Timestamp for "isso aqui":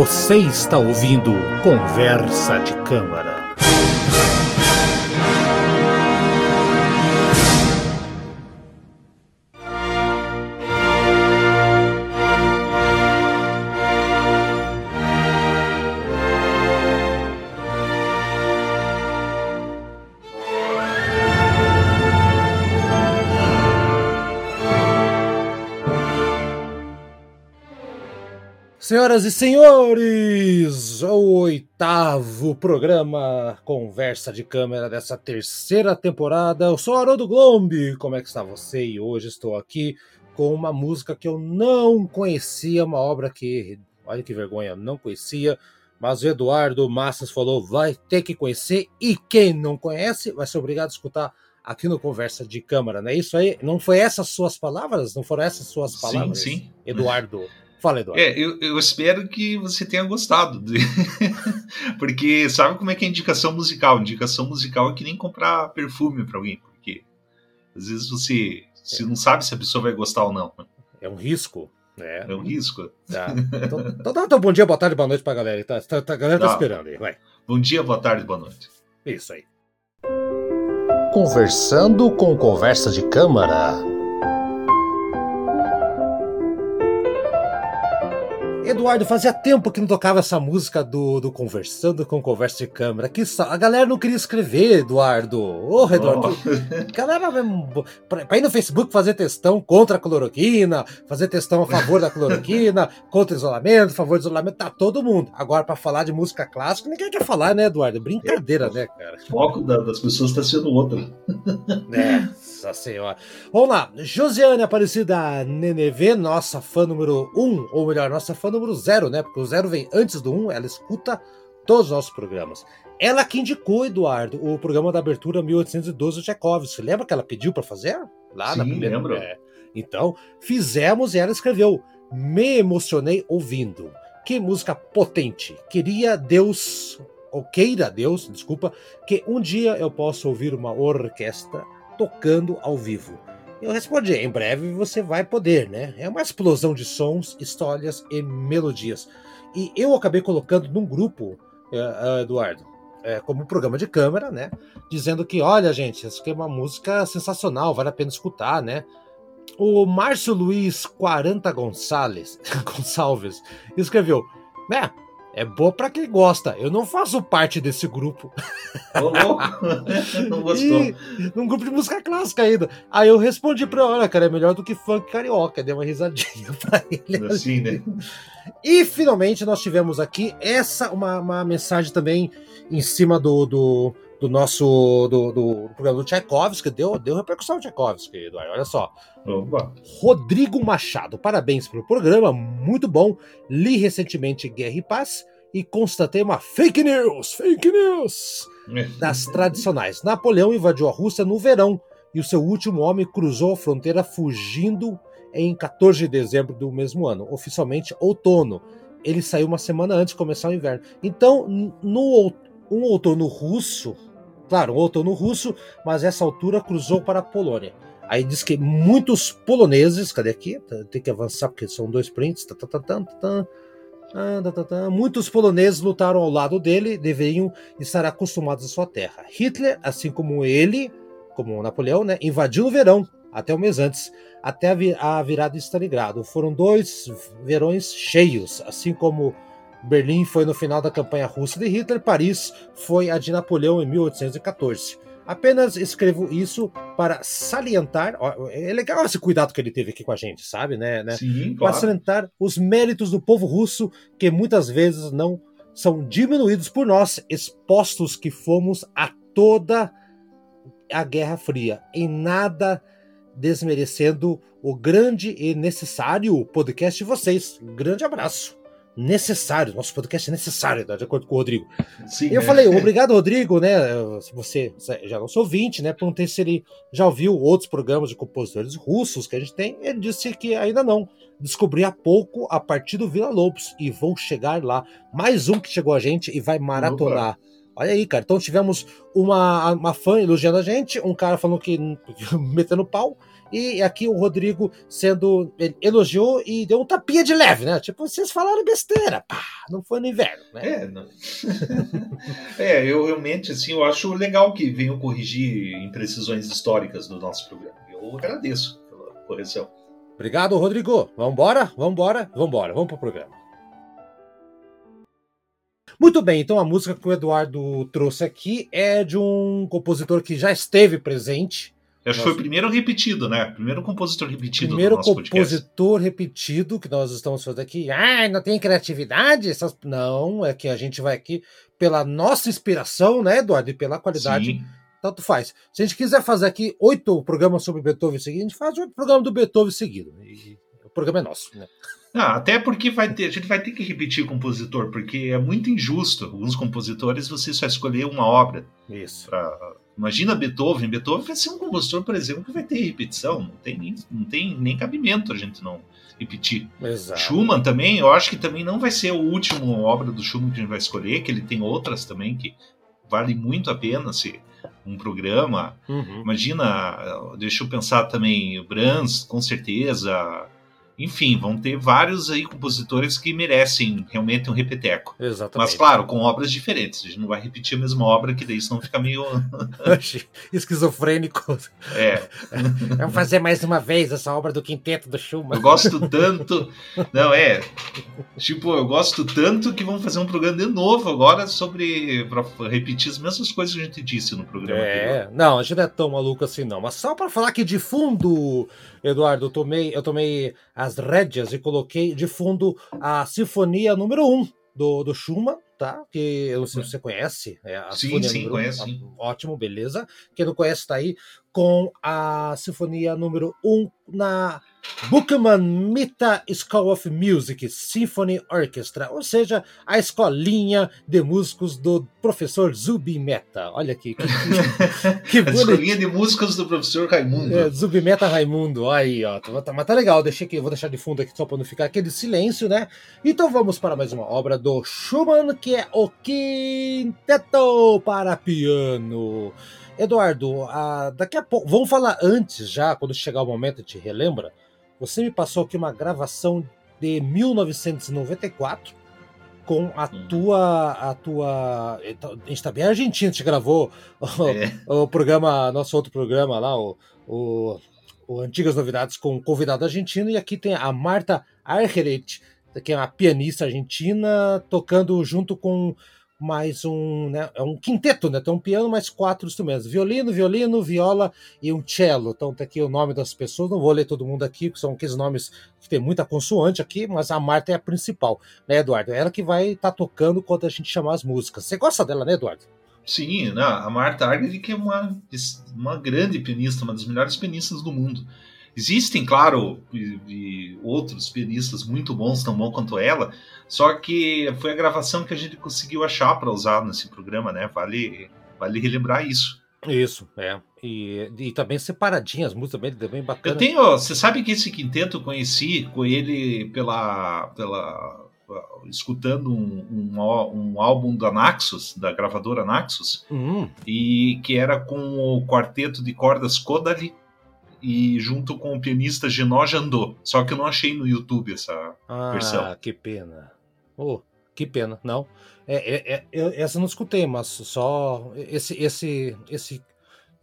156.06-156.30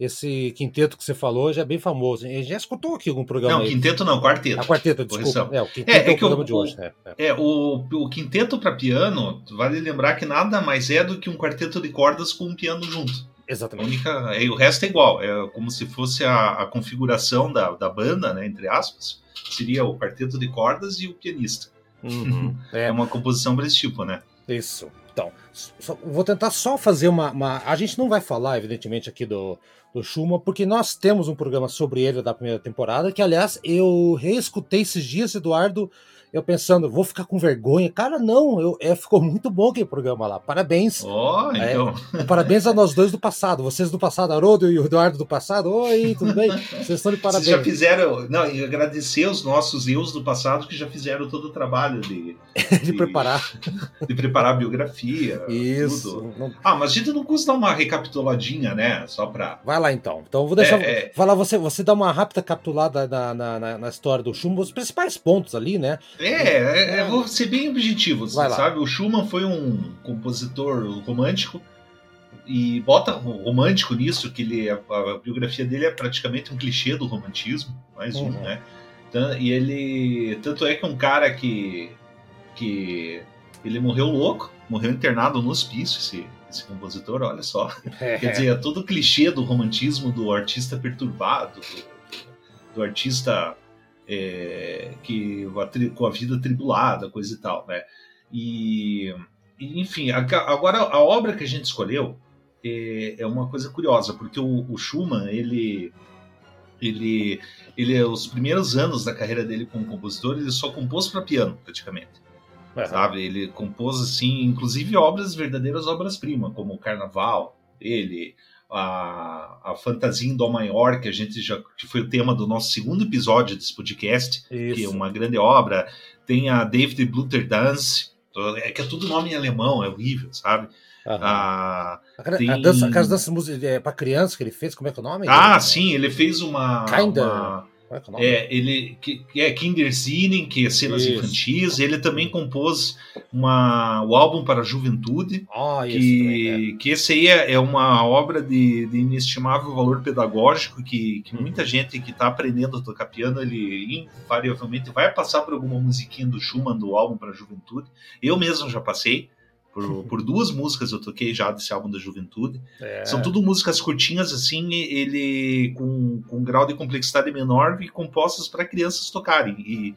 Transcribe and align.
esse 0.00 0.52
quinteto 0.52 0.96
que 0.96 1.02
você 1.02 1.12
falou 1.12 1.52
já 1.52 1.62
é 1.62 1.64
bem 1.64 1.78
famoso. 1.78 2.24
A 2.24 2.28
gente 2.28 2.48
já 2.48 2.56
escutou 2.56 2.94
aqui 2.94 3.10
algum 3.10 3.24
programa. 3.24 3.56
Não, 3.56 3.62
aí. 3.62 3.70
quinteto 3.70 4.04
não, 4.04 4.20
quarteto. 4.20 4.60
A 4.60 4.62
ah, 4.62 4.66
quarteto, 4.66 5.04
desculpa. 5.04 5.48
É, 5.52 5.60
o 5.60 5.66
quinteto 5.66 5.90
é, 5.90 6.02
é, 6.02 6.10
é 6.10 6.14
o 6.14 6.18
programa 6.18 6.42
o, 6.42 6.44
de 6.44 6.52
hoje. 6.52 6.76
É, 6.78 6.92
é. 7.04 7.26
é, 7.26 7.34
o, 7.34 7.84
o 7.92 8.08
quinteto 8.08 8.58
para 8.58 8.76
piano, 8.76 9.42
vale 9.50 9.80
lembrar 9.80 10.14
que 10.14 10.24
nada 10.24 10.60
mais 10.60 10.88
é 10.88 11.02
do 11.02 11.18
que 11.18 11.28
um 11.28 11.36
quarteto 11.36 11.80
de 11.80 11.88
cordas 11.88 12.32
com 12.32 12.44
um 12.44 12.54
piano 12.54 12.84
junto. 12.84 13.27
Exatamente. 13.48 13.88
única, 13.88 14.10
é, 14.34 14.48
o 14.48 14.54
resto 14.54 14.84
é 14.84 14.88
igual, 14.88 15.22
é 15.22 15.48
como 15.48 15.70
se 15.70 15.86
fosse 15.86 16.22
a, 16.22 16.50
a 16.52 16.66
configuração 16.66 17.50
da, 17.50 17.70
da 17.70 17.88
banda, 17.88 18.34
né, 18.34 18.46
entre 18.46 18.68
aspas, 18.68 19.22
seria 19.50 19.84
o 19.84 19.98
quarteto 19.98 20.38
de 20.38 20.48
cordas 20.48 21.00
e 21.00 21.06
o 21.06 21.14
pianista. 21.14 21.68
Uhum, 22.02 22.54
é. 22.72 22.84
é. 22.84 22.90
uma 22.90 23.06
composição 23.06 23.56
desse 23.56 23.76
tipo, 23.76 24.04
né? 24.04 24.22
Isso. 24.46 24.90
Então, 25.12 25.32
só, 25.52 25.98
vou 26.04 26.22
tentar 26.22 26.50
só 26.50 26.78
fazer 26.78 27.08
uma, 27.08 27.32
uma, 27.32 27.62
A 27.64 27.74
gente 27.74 27.98
não 27.98 28.08
vai 28.08 28.20
falar, 28.20 28.58
evidentemente, 28.58 29.08
aqui 29.08 29.26
do, 29.26 29.58
do 29.92 30.02
Schumann, 30.02 30.40
porque 30.40 30.64
nós 30.64 30.94
temos 30.94 31.26
um 31.26 31.34
programa 31.34 31.68
sobre 31.68 32.02
ele 32.02 32.22
da 32.22 32.34
primeira 32.34 32.58
temporada, 32.58 33.10
que, 33.10 33.20
aliás, 33.20 33.58
eu 33.64 34.14
reescutei 34.14 34.82
esses 34.82 35.04
dias, 35.04 35.34
Eduardo, 35.34 35.90
eu 36.32 36.42
pensando, 36.42 36.90
vou 36.90 37.04
ficar 37.04 37.24
com 37.24 37.38
vergonha. 37.38 37.90
Cara, 37.90 38.18
não, 38.18 38.60
eu, 38.60 38.76
é, 38.80 38.94
ficou 38.94 39.20
muito 39.20 39.50
bom 39.50 39.70
aquele 39.70 39.86
programa 39.86 40.26
lá. 40.26 40.38
Parabéns. 40.38 41.02
Oh, 41.02 41.50
então. 41.54 41.94
É, 42.14 42.24
parabéns 42.24 42.66
a 42.66 42.74
nós 42.74 42.94
dois 42.94 43.10
do 43.10 43.18
passado. 43.18 43.62
Vocês 43.62 43.90
do 43.90 43.98
passado, 43.98 44.32
Haroldo 44.32 44.70
e 44.70 44.78
o 44.78 44.84
Eduardo 44.84 45.18
do 45.18 45.26
passado. 45.26 45.72
Oi, 45.72 46.14
tudo 46.18 46.34
bem? 46.34 46.50
Vocês 46.50 46.90
estão 46.90 47.12
de 47.12 47.18
parabéns. 47.18 47.46
Vocês 47.46 47.56
já 47.56 47.62
fizeram. 47.64 48.28
Não, 48.28 48.46
e 48.46 48.62
agradecer 48.62 49.26
os 49.26 49.42
nossos 49.42 49.88
eus 49.88 50.12
do 50.12 50.22
passado 50.22 50.66
que 50.66 50.76
já 50.76 50.86
fizeram 50.86 51.28
todo 51.28 51.46
o 51.46 51.50
trabalho 51.50 52.00
de, 52.00 52.36
de, 52.54 52.78
de 52.84 52.92
preparar. 52.92 53.58
De 54.06 54.14
preparar 54.14 54.54
a 54.54 54.56
biografia. 54.56 55.42
Isso. 55.48 56.32
Não... 56.38 56.52
Ah, 56.62 56.74
mas 56.74 56.90
a 56.90 56.94
gente 56.94 57.10
não 57.10 57.24
custa 57.24 57.48
dar 57.48 57.58
uma 57.58 57.72
recapituladinha, 57.72 58.74
né? 58.74 59.04
Só 59.06 59.26
pra. 59.26 59.60
Vai 59.64 59.80
lá 59.80 59.92
então. 59.92 60.22
Então 60.28 60.42
eu 60.42 60.46
vou 60.46 60.56
deixar. 60.56 60.80
É, 60.80 60.90
é... 60.90 61.12
Vai 61.14 61.26
lá, 61.26 61.34
você, 61.34 61.56
você 61.56 61.82
dá 61.82 61.94
uma 61.94 62.12
rápida 62.12 62.42
capitulada 62.42 63.08
na, 63.08 63.34
na, 63.34 63.58
na, 63.58 63.78
na 63.78 63.88
história 63.88 64.22
do 64.22 64.34
Chumbo, 64.34 64.60
os 64.60 64.70
principais 64.70 65.16
pontos 65.16 65.54
ali, 65.54 65.78
né? 65.78 65.98
É, 66.18 66.32
é, 66.32 66.96
é 66.98 67.04
vou 67.04 67.26
ser 67.26 67.46
bem 67.46 67.68
objetivo, 67.68 68.26
Vai 68.26 68.50
sabe? 68.50 68.78
O 68.78 68.86
Schumann 68.86 69.26
foi 69.26 69.44
um 69.44 69.94
compositor 70.02 70.84
romântico 71.00 71.62
e 72.46 72.80
bota 72.80 73.12
romântico 73.12 73.94
nisso, 73.94 74.32
que 74.32 74.42
ele, 74.42 74.70
a, 74.70 74.74
a, 74.74 75.18
biografia 75.18 75.64
dele 75.64 75.84
é 75.84 75.90
praticamente 75.90 76.52
um 76.52 76.56
clichê 76.56 76.96
do 76.96 77.06
romantismo, 77.06 77.76
mais 77.94 78.16
uhum. 78.16 78.28
um, 78.28 78.30
né? 78.30 78.62
E 79.38 79.50
ele. 79.50 80.38
Tanto 80.42 80.66
é 80.66 80.74
que 80.74 80.84
é 80.84 80.88
um 80.88 80.96
cara 80.96 81.32
que. 81.32 81.90
que 82.54 83.22
ele 83.64 83.80
morreu 83.80 84.06
louco, 84.06 84.52
morreu 84.68 84.90
internado 84.90 85.42
no 85.42 85.50
hospício, 85.50 85.98
esse, 85.98 86.26
esse 86.50 86.64
compositor, 86.64 87.22
olha 87.22 87.42
só. 87.42 87.70
É. 88.00 88.18
Quer 88.18 88.30
dizer, 88.32 88.46
é 88.48 88.54
todo 88.54 88.84
clichê 88.84 89.30
do 89.30 89.42
romantismo 89.42 90.12
do 90.12 90.32
artista 90.32 90.76
perturbado, 90.76 91.60
do, 91.60 92.76
do 92.76 92.82
artista 92.82 93.56
é, 94.08 94.94
que 95.02 95.46
com 95.94 96.06
a 96.06 96.10
vida 96.10 96.40
tribulada, 96.40 97.10
coisa 97.10 97.34
e 97.34 97.36
tal, 97.36 97.66
né? 97.66 97.82
E, 98.32 99.14
enfim, 99.60 100.10
agora 100.10 100.78
a 100.78 100.98
obra 100.98 101.34
que 101.36 101.44
a 101.44 101.46
gente 101.46 101.64
escolheu 101.64 102.18
é, 102.64 103.16
é 103.18 103.26
uma 103.26 103.48
coisa 103.48 103.68
curiosa, 103.70 104.14
porque 104.14 104.40
o, 104.40 104.66
o, 104.70 104.78
Schumann, 104.78 105.28
ele, 105.28 105.92
ele, 106.80 107.40
ele, 107.76 108.02
os 108.02 108.26
primeiros 108.26 108.76
anos 108.76 109.04
da 109.04 109.14
carreira 109.14 109.44
dele 109.44 109.66
como 109.66 109.86
compositor, 109.86 110.38
ele 110.38 110.50
só 110.50 110.70
compôs 110.70 111.08
para 111.08 111.22
piano, 111.22 111.58
praticamente. 111.62 112.22
Uhum. 112.76 112.86
Sabe? 112.86 113.22
Ele 113.22 113.48
compôs, 113.48 114.00
assim, 114.00 114.42
inclusive 114.42 114.96
obras, 114.96 115.34
verdadeiras 115.34 115.86
obras-primas, 115.86 116.54
como 116.54 116.74
o 116.74 116.78
Carnaval, 116.78 117.58
ele, 117.80 118.34
a, 118.70 119.58
a 119.64 119.74
fantasia 119.76 120.30
em 120.30 120.36
Dó 120.36 120.48
maior, 120.48 121.00
que 121.00 121.08
a 121.08 121.12
gente 121.12 121.40
já 121.40 121.60
que 121.76 121.86
foi 121.86 122.02
o 122.02 122.08
tema 122.08 122.34
do 122.34 122.46
nosso 122.46 122.72
segundo 122.72 123.04
episódio 123.04 123.56
desse 123.56 123.74
podcast, 123.74 124.44
Isso. 124.50 124.74
que 124.74 124.84
é 124.84 124.88
uma 124.88 125.10
grande 125.10 125.38
obra. 125.38 125.88
Tem 126.26 126.48
a 126.50 126.64
David 126.64 127.04
Bluter 127.06 127.46
Dance, 127.46 128.10
é 128.56 128.70
que 128.70 128.82
é 128.82 128.84
tudo 128.84 129.08
nome 129.08 129.30
em 129.30 129.34
alemão, 129.34 129.82
é 129.82 129.88
horrível, 129.88 130.28
sabe? 130.32 130.68
Uhum. 131.06 131.18
A, 131.22 132.00
tem... 132.36 132.50
a 132.50 132.58
dança, 132.58 132.86
aquelas 132.86 133.08
danças 133.08 133.62
é, 133.62 133.80
para 133.80 133.92
criança 133.92 134.36
que 134.36 134.42
ele 134.42 134.50
fez, 134.50 134.74
como 134.74 134.88
é 134.88 134.92
que 134.92 135.00
é 135.00 135.02
o 135.02 135.04
nome? 135.04 135.26
Ah, 135.28 135.58
sim, 135.58 135.92
ele 135.92 136.10
fez 136.10 136.42
uma. 136.42 136.84
Kinda. 136.84 137.24
Uma 137.24 137.67
é, 137.90 138.26
é, 138.26 138.54
ele 138.54 138.98
que, 139.00 139.24
é 139.36 139.50
Kindersinen, 139.50 140.46
que 140.46 140.66
é 140.66 140.70
cenas 140.70 141.02
isso. 141.02 141.12
infantis. 141.12 141.78
Ele 141.78 141.98
também 141.98 142.28
compôs 142.28 142.98
uma, 143.32 144.04
o 144.04 144.14
álbum 144.14 144.44
para 144.44 144.60
a 144.60 144.64
juventude, 144.64 145.46
oh, 145.54 145.82
que, 145.82 146.76
que 146.78 146.90
esse 146.90 147.12
aí 147.12 147.26
é, 147.28 147.52
é 147.52 147.58
uma 147.58 148.04
obra 148.04 148.42
de, 148.42 148.86
de, 148.86 148.98
inestimável 148.98 149.74
valor 149.74 150.02
pedagógico 150.02 150.82
que, 150.82 151.22
que 151.22 151.34
hum. 151.34 151.40
muita 151.40 151.64
gente 151.64 151.98
que 151.98 152.10
está 152.10 152.26
aprendendo 152.26 152.76
a 152.76 152.82
tocar 152.82 153.06
piano, 153.06 153.40
ele 153.40 154.08
invariavelmente 154.24 154.90
vai 154.90 155.12
passar 155.12 155.42
por 155.42 155.54
alguma 155.54 155.80
musiquinha 155.80 156.26
do 156.26 156.40
Schumann 156.40 156.78
do 156.78 156.94
álbum 156.94 157.16
para 157.16 157.30
a 157.30 157.34
juventude. 157.34 157.88
Eu 158.22 158.36
mesmo 158.36 158.68
já 158.68 158.80
passei. 158.80 159.30
Por, 159.86 160.04
por, 160.04 160.22
duas 160.22 160.50
músicas 160.50 160.92
eu 160.92 161.00
toquei 161.00 161.34
já 161.34 161.50
desse 161.50 161.72
álbum 161.72 161.90
da 161.90 161.98
juventude. 161.98 162.60
É. 162.80 163.04
São 163.04 163.22
tudo 163.22 163.42
músicas 163.42 163.80
curtinhas, 163.80 164.32
assim, 164.32 164.72
ele 164.72 165.72
com, 165.74 166.22
com 166.26 166.38
um 166.38 166.44
grau 166.44 166.66
de 166.66 166.74
complexidade 166.74 167.30
menor 167.30 167.82
e 167.82 167.88
compostas 167.88 168.48
para 168.48 168.64
crianças 168.64 169.10
tocarem. 169.10 169.56
E, 169.58 169.94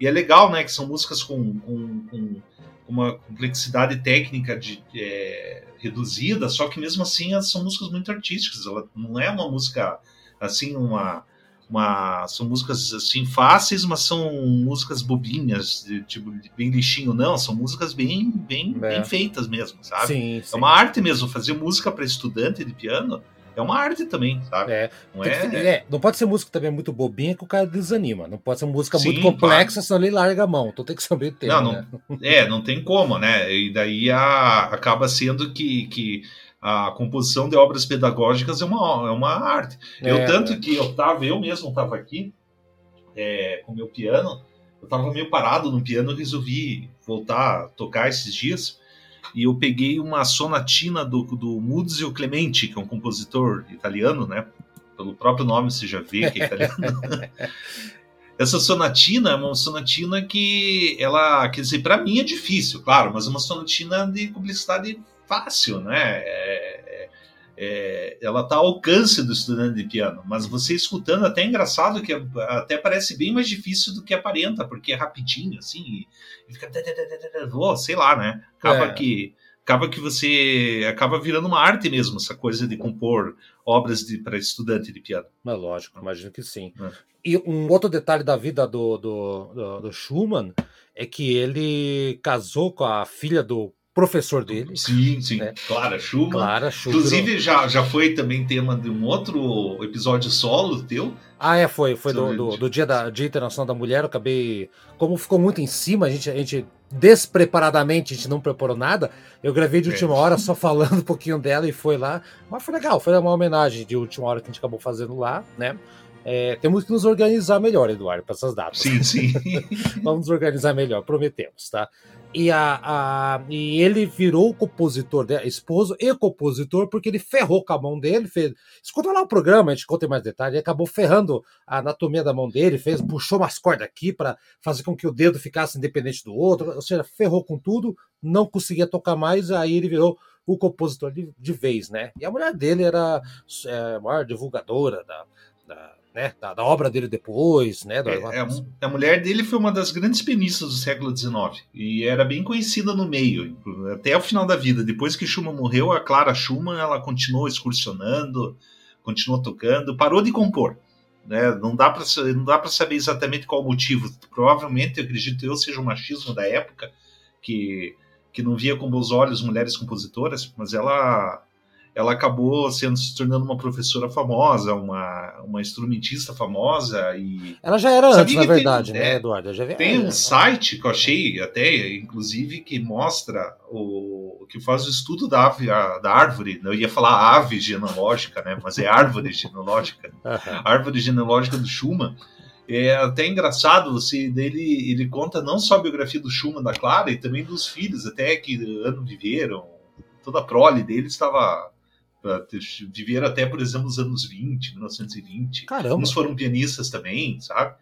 e, 0.00 0.06
é 0.06 0.10
legal, 0.10 0.50
né, 0.50 0.62
que 0.62 0.72
são 0.72 0.86
músicas 0.86 1.22
com, 1.22 1.58
com, 1.60 2.06
com 2.10 2.42
uma 2.86 3.14
complexidade 3.14 4.02
técnica 4.02 4.56
de, 4.56 4.82
é, 4.94 5.64
reduzida, 5.78 6.48
só 6.48 6.68
que 6.68 6.80
mesmo 6.80 7.02
assim 7.02 7.32
elas 7.32 7.50
são 7.50 7.64
músicas 7.64 7.90
muito 7.90 8.10
artísticas. 8.10 8.66
Ela 8.66 8.86
não 8.94 9.18
é 9.20 9.30
uma 9.30 9.50
música 9.50 9.98
assim, 10.40 10.76
uma 10.76 11.24
uma, 11.68 12.26
são 12.28 12.48
músicas 12.48 12.92
assim 12.92 13.24
fáceis, 13.24 13.84
mas 13.84 14.00
são 14.00 14.30
músicas 14.46 15.02
bobinhas, 15.02 15.84
de, 15.86 16.02
tipo, 16.02 16.32
bem 16.56 16.70
lixinho, 16.70 17.14
não, 17.14 17.38
são 17.38 17.54
músicas 17.54 17.92
bem, 17.92 18.30
bem, 18.30 18.76
é. 18.82 18.88
bem 18.90 19.04
feitas 19.04 19.48
mesmo, 19.48 19.78
sabe? 19.82 20.06
Sim, 20.06 20.42
sim. 20.42 20.54
É 20.54 20.56
uma 20.56 20.70
arte 20.70 21.00
mesmo, 21.00 21.28
fazer 21.28 21.54
música 21.54 21.90
para 21.90 22.04
estudante 22.04 22.64
de 22.64 22.72
piano 22.72 23.22
é 23.56 23.62
uma 23.62 23.78
arte 23.78 24.04
também, 24.06 24.42
sabe? 24.50 24.72
É. 24.72 24.90
Não, 25.14 25.24
é... 25.24 25.30
é... 25.30 25.84
não 25.88 26.00
pode 26.00 26.16
ser 26.16 26.26
música 26.26 26.50
também 26.50 26.70
muito 26.70 26.92
bobinha 26.92 27.36
que 27.36 27.44
o 27.44 27.46
cara 27.46 27.66
desanima. 27.66 28.26
Não 28.26 28.38
pode 28.38 28.58
ser 28.58 28.66
música 28.66 28.98
Sim, 28.98 29.12
muito 29.12 29.22
complexa, 29.22 29.74
claro. 29.74 29.86
senão 29.86 30.00
ele 30.00 30.10
larga 30.10 30.42
a 30.42 30.46
mão. 30.46 30.70
Então 30.72 30.84
tem 30.84 30.96
que 30.96 31.02
saber 31.02 31.32
ter. 31.32 31.46
Não, 31.46 31.72
né? 31.72 31.86
não, 32.08 32.18
é, 32.20 32.48
não 32.48 32.62
tem 32.62 32.82
como, 32.82 33.18
né? 33.18 33.52
E 33.52 33.72
daí 33.72 34.10
a, 34.10 34.64
acaba 34.64 35.08
sendo 35.08 35.52
que, 35.52 35.86
que 35.86 36.22
a 36.66 36.90
composição 36.92 37.46
de 37.46 37.56
obras 37.56 37.84
pedagógicas 37.84 38.62
é 38.62 38.64
uma, 38.64 39.06
é 39.06 39.10
uma 39.10 39.28
arte. 39.28 39.78
É, 40.00 40.10
eu 40.10 40.24
tanto 40.24 40.58
que 40.58 40.74
eu 40.74 40.94
tava, 40.94 41.26
eu 41.26 41.38
mesmo 41.38 41.68
estava 41.68 41.94
aqui 41.94 42.32
é, 43.14 43.62
com 43.66 43.74
meu 43.74 43.86
piano, 43.86 44.40
eu 44.80 44.86
estava 44.86 45.12
meio 45.12 45.28
parado 45.28 45.70
no 45.70 45.82
piano, 45.82 46.14
resolvi 46.14 46.88
voltar 47.06 47.64
a 47.64 47.68
tocar 47.68 48.08
esses 48.08 48.34
dias 48.34 48.80
e 49.34 49.42
eu 49.42 49.54
peguei 49.56 50.00
uma 50.00 50.24
sonatina 50.24 51.04
do, 51.04 51.24
do 51.36 51.60
Muzio 51.60 52.10
Clemente, 52.12 52.66
que 52.66 52.78
é 52.78 52.80
um 52.80 52.86
compositor 52.86 53.66
italiano, 53.70 54.26
né? 54.26 54.46
Pelo 54.96 55.14
próprio 55.14 55.44
nome 55.44 55.70
você 55.70 55.86
já 55.86 56.00
vê 56.00 56.30
que 56.30 56.40
é 56.40 56.46
italiano. 56.46 56.76
Essa 58.38 58.58
sonatina 58.58 59.32
é 59.32 59.34
uma 59.34 59.54
sonatina 59.54 60.22
que 60.22 60.96
ela, 60.98 61.46
quer 61.50 61.60
dizer, 61.60 61.80
para 61.80 62.02
mim 62.02 62.20
é 62.20 62.24
difícil, 62.24 62.82
claro, 62.82 63.12
mas 63.12 63.26
é 63.26 63.30
uma 63.30 63.38
sonatina 63.38 64.06
de 64.06 64.28
publicidade 64.28 64.98
fácil, 65.26 65.80
né? 65.80 66.18
É, 66.18 66.84
é, 66.86 67.10
é 67.56 68.18
ela 68.20 68.40
está 68.40 68.56
ao 68.56 68.66
alcance 68.66 69.22
do 69.22 69.32
estudante 69.32 69.76
de 69.76 69.88
piano, 69.88 70.22
mas 70.26 70.46
você 70.46 70.74
escutando 70.74 71.26
até 71.26 71.42
é 71.42 71.46
engraçado 71.46 72.02
que 72.02 72.12
até 72.48 72.78
parece 72.78 73.16
bem 73.16 73.32
mais 73.32 73.48
difícil 73.48 73.94
do 73.94 74.02
que 74.02 74.14
aparenta, 74.14 74.66
porque 74.66 74.92
é 74.92 74.96
rapidinho, 74.96 75.58
assim, 75.58 76.06
e 76.48 76.54
fica, 76.54 76.70
oh, 77.52 77.76
sei 77.76 77.96
lá, 77.96 78.16
né? 78.16 78.44
Acaba 78.58 78.86
é. 78.86 78.92
que 78.92 79.34
acaba 79.62 79.88
que 79.88 79.98
você 79.98 80.86
acaba 80.88 81.18
virando 81.18 81.48
uma 81.48 81.58
arte 81.58 81.88
mesmo 81.88 82.18
essa 82.18 82.34
coisa 82.34 82.68
de 82.68 82.76
compor 82.76 83.34
obras 83.64 84.04
para 84.22 84.36
estudante 84.36 84.92
de 84.92 85.00
piano. 85.00 85.26
É 85.46 85.52
lógico, 85.52 85.98
imagino 85.98 86.30
que 86.30 86.42
sim. 86.42 86.72
É. 86.80 86.90
E 87.24 87.38
um 87.38 87.70
outro 87.70 87.88
detalhe 87.88 88.22
da 88.22 88.36
vida 88.36 88.66
do, 88.66 88.98
do, 88.98 89.44
do, 89.54 89.80
do 89.80 89.92
Schumann 89.92 90.52
é 90.94 91.06
que 91.06 91.34
ele 91.34 92.20
casou 92.22 92.70
com 92.70 92.84
a 92.84 93.06
filha 93.06 93.42
do 93.42 93.72
professor 93.94 94.44
dele. 94.44 94.76
Sim, 94.76 95.20
sim. 95.20 95.38
Né? 95.38 95.54
Clara 95.68 95.98
Schumann. 95.98 96.30
Clara 96.30 96.70
Schumann. 96.70 96.98
Inclusive, 96.98 97.38
já, 97.38 97.68
já 97.68 97.84
foi 97.84 98.12
também 98.12 98.44
tema 98.44 98.76
de 98.76 98.90
um 98.90 99.04
outro 99.04 99.82
episódio 99.82 100.28
solo 100.30 100.82
teu. 100.82 101.14
Ah, 101.38 101.56
é, 101.56 101.68
foi. 101.68 101.94
Foi 101.94 102.12
do, 102.12 102.34
do, 102.34 102.56
do, 102.56 102.70
dia, 102.70 102.84
da, 102.84 103.08
dia 103.08 103.26
Internacional 103.26 103.66
da 103.66 103.74
Mulher. 103.74 104.00
Eu 104.00 104.06
acabei. 104.06 104.68
Como 104.98 105.16
ficou 105.16 105.38
muito 105.38 105.60
em 105.60 105.66
cima, 105.66 106.06
a 106.06 106.10
gente, 106.10 106.28
a 106.28 106.34
gente 106.34 106.66
despreparadamente, 106.90 108.14
a 108.14 108.16
gente 108.16 108.28
não 108.28 108.40
preparou 108.40 108.76
nada. 108.76 109.10
Eu 109.42 109.52
gravei 109.52 109.80
de 109.80 109.88
é. 109.88 109.92
última 109.92 110.14
é. 110.14 110.18
hora 110.18 110.38
só 110.38 110.54
falando 110.54 110.94
um 110.98 111.02
pouquinho 111.02 111.38
dela 111.38 111.68
e 111.68 111.72
foi 111.72 111.96
lá. 111.96 112.20
Mas 112.50 112.62
foi 112.62 112.74
legal, 112.74 112.98
foi 112.98 113.16
uma 113.16 113.30
homenagem 113.30 113.86
de 113.86 113.96
última 113.96 114.26
hora 114.26 114.40
que 114.40 114.46
a 114.46 114.48
gente 114.48 114.58
acabou 114.58 114.80
fazendo 114.80 115.16
lá, 115.16 115.44
né? 115.56 115.78
É, 116.24 116.56
temos 116.56 116.84
que 116.84 116.90
nos 116.90 117.04
organizar 117.04 117.60
melhor, 117.60 117.90
Eduardo, 117.90 118.24
para 118.24 118.34
essas 118.34 118.54
datas. 118.54 118.78
Sim, 118.78 119.02
sim. 119.02 119.32
Vamos 120.02 120.20
nos 120.20 120.30
organizar 120.30 120.72
melhor, 120.72 121.02
prometemos, 121.02 121.68
tá? 121.68 121.86
E, 122.34 122.50
a, 122.50 122.80
a, 122.82 123.44
e 123.48 123.80
ele 123.80 124.04
virou 124.04 124.52
compositor, 124.52 125.24
né, 125.28 125.46
esposo 125.46 125.96
e 126.00 126.12
compositor, 126.16 126.88
porque 126.88 127.08
ele 127.08 127.20
ferrou 127.20 127.64
com 127.64 127.72
a 127.72 127.80
mão 127.80 127.98
dele. 127.98 128.26
Fez, 128.26 128.52
escuta 128.82 129.12
lá 129.12 129.22
o 129.22 129.28
programa, 129.28 129.70
a 129.70 129.74
gente 129.74 129.86
conta 129.86 130.08
mais 130.08 130.22
detalhes. 130.22 130.54
Ele 130.54 130.60
acabou 130.60 130.86
ferrando 130.86 131.44
a 131.64 131.78
anatomia 131.78 132.24
da 132.24 132.34
mão 132.34 132.48
dele, 132.48 132.76
fez, 132.76 133.00
puxou 133.00 133.38
umas 133.38 133.58
cordas 133.58 133.86
aqui 133.86 134.12
para 134.12 134.36
fazer 134.60 134.82
com 134.82 134.96
que 134.96 135.06
o 135.06 135.12
dedo 135.12 135.38
ficasse 135.38 135.78
independente 135.78 136.24
do 136.24 136.34
outro, 136.34 136.74
ou 136.74 136.82
seja, 136.82 137.04
ferrou 137.04 137.44
com 137.44 137.56
tudo, 137.56 137.96
não 138.20 138.46
conseguia 138.46 138.86
tocar 138.86 139.14
mais, 139.14 139.52
aí 139.52 139.76
ele 139.76 139.88
virou 139.88 140.18
o 140.44 140.58
compositor 140.58 141.12
de, 141.12 141.32
de 141.38 141.52
vez, 141.52 141.88
né? 141.88 142.10
E 142.18 142.24
a 142.24 142.30
mulher 142.30 142.52
dele 142.52 142.82
era 142.82 143.22
é, 143.66 143.94
a 143.94 144.00
maior 144.00 144.24
divulgadora 144.24 145.04
da, 145.04 145.24
da 145.66 145.96
né, 146.14 146.32
da, 146.40 146.54
da, 146.54 146.62
obra 146.62 146.88
dele 146.88 147.08
depois, 147.08 147.84
né? 147.84 147.96
É, 147.96 148.38
é, 148.38 148.46
a 148.80 148.88
mulher 148.88 149.20
dele 149.20 149.42
foi 149.42 149.58
uma 149.58 149.72
das 149.72 149.90
grandes 149.90 150.22
pianistas 150.22 150.68
do 150.68 150.74
século 150.76 151.14
XIX 151.14 151.64
e 151.74 152.04
era 152.04 152.24
bem 152.24 152.44
conhecida 152.44 152.94
no 152.94 153.08
meio, 153.08 153.56
até 153.92 154.16
o 154.16 154.20
final 154.20 154.46
da 154.46 154.54
vida. 154.54 154.84
Depois 154.84 155.16
que 155.16 155.26
Schumann 155.26 155.56
morreu, 155.56 155.90
a 155.90 155.98
Clara 155.98 156.32
Schumann 156.32 156.78
ela 156.78 157.00
continuou 157.00 157.48
excursionando, 157.48 158.56
continuou 159.02 159.42
tocando, 159.42 159.96
parou 159.96 160.22
de 160.22 160.30
compor. 160.30 160.76
né? 161.26 161.52
Não 161.56 161.74
dá 161.74 161.90
para 161.90 162.04
não 162.32 162.44
dá 162.44 162.60
para 162.60 162.70
saber 162.70 162.94
exatamente 162.94 163.44
qual 163.44 163.62
o 163.62 163.66
motivo. 163.66 164.08
Provavelmente, 164.30 165.00
eu 165.00 165.04
acredito 165.04 165.44
eu, 165.44 165.56
seja 165.56 165.80
o 165.80 165.84
machismo 165.84 166.32
da 166.32 166.46
época 166.46 166.92
que 167.42 167.96
que 168.32 168.42
não 168.42 168.56
via 168.56 168.76
com 168.76 168.90
bons 168.90 169.12
olhos 169.12 169.42
mulheres 169.42 169.76
compositoras, 169.76 170.52
mas 170.56 170.74
ela 170.74 171.43
ela 171.94 172.12
acabou 172.12 172.70
sendo 172.72 172.96
se 172.96 173.14
tornando 173.14 173.44
uma 173.44 173.56
professora 173.56 174.10
famosa, 174.10 174.74
uma, 174.74 175.42
uma 175.44 175.60
instrumentista 175.60 176.34
famosa 176.34 177.16
e 177.16 177.56
ela 177.62 177.78
já 177.78 177.90
era 177.92 178.08
antes, 178.08 178.34
na 178.34 178.44
verdade, 178.44 178.92
tem, 178.92 179.00
né, 179.00 179.12
é, 179.12 179.14
Eduardo? 179.16 179.54
Já 179.54 179.66
tem 179.66 180.04
um 180.04 180.10
site 180.10 180.78
que 180.78 180.86
eu 180.86 180.90
achei 180.90 181.40
até, 181.40 181.94
inclusive, 181.94 182.60
que 182.60 182.80
mostra 182.80 183.56
o 183.70 184.46
que 184.48 184.60
faz 184.60 184.86
o 184.86 184.90
estudo 184.90 185.28
da 185.28 185.46
ave, 185.46 185.70
a, 185.70 185.98
da 185.98 186.12
árvore. 186.12 186.60
Eu 186.64 186.74
ia 186.74 186.88
falar 186.88 187.36
ave 187.36 187.60
genealógica, 187.60 188.42
né? 188.42 188.58
Mas 188.62 188.78
é 188.78 188.86
árvore 188.86 189.30
genealógica, 189.32 190.10
árvore 190.64 190.98
genealógica 190.98 191.56
do 191.56 191.66
Schumann. 191.66 192.16
É 192.68 192.96
até 192.96 193.26
engraçado, 193.26 193.92
você 193.92 194.30
dele 194.30 194.90
ele 194.90 195.06
conta 195.08 195.42
não 195.42 195.58
só 195.58 195.76
a 195.76 195.82
biografia 195.82 196.20
do 196.20 196.30
Schumann 196.30 196.62
da 196.62 196.72
Clara 196.72 197.10
e 197.10 197.16
também 197.16 197.44
dos 197.44 197.68
filhos, 197.68 198.06
até 198.06 198.34
que 198.36 198.56
ano 198.84 199.04
viveram. 199.04 199.66
Toda 200.22 200.38
a 200.38 200.42
prole 200.42 200.82
dele 200.82 201.06
estava 201.06 201.70
viveram 202.92 203.26
até, 203.26 203.46
por 203.46 203.60
exemplo, 203.60 203.86
nos 203.86 203.98
anos 203.98 204.24
20, 204.24 204.72
1920. 204.72 205.66
Caramba. 205.66 205.96
Uns 205.96 206.12
foram 206.12 206.34
pianistas 206.34 206.90
também, 206.90 207.40
sabe? 207.40 207.74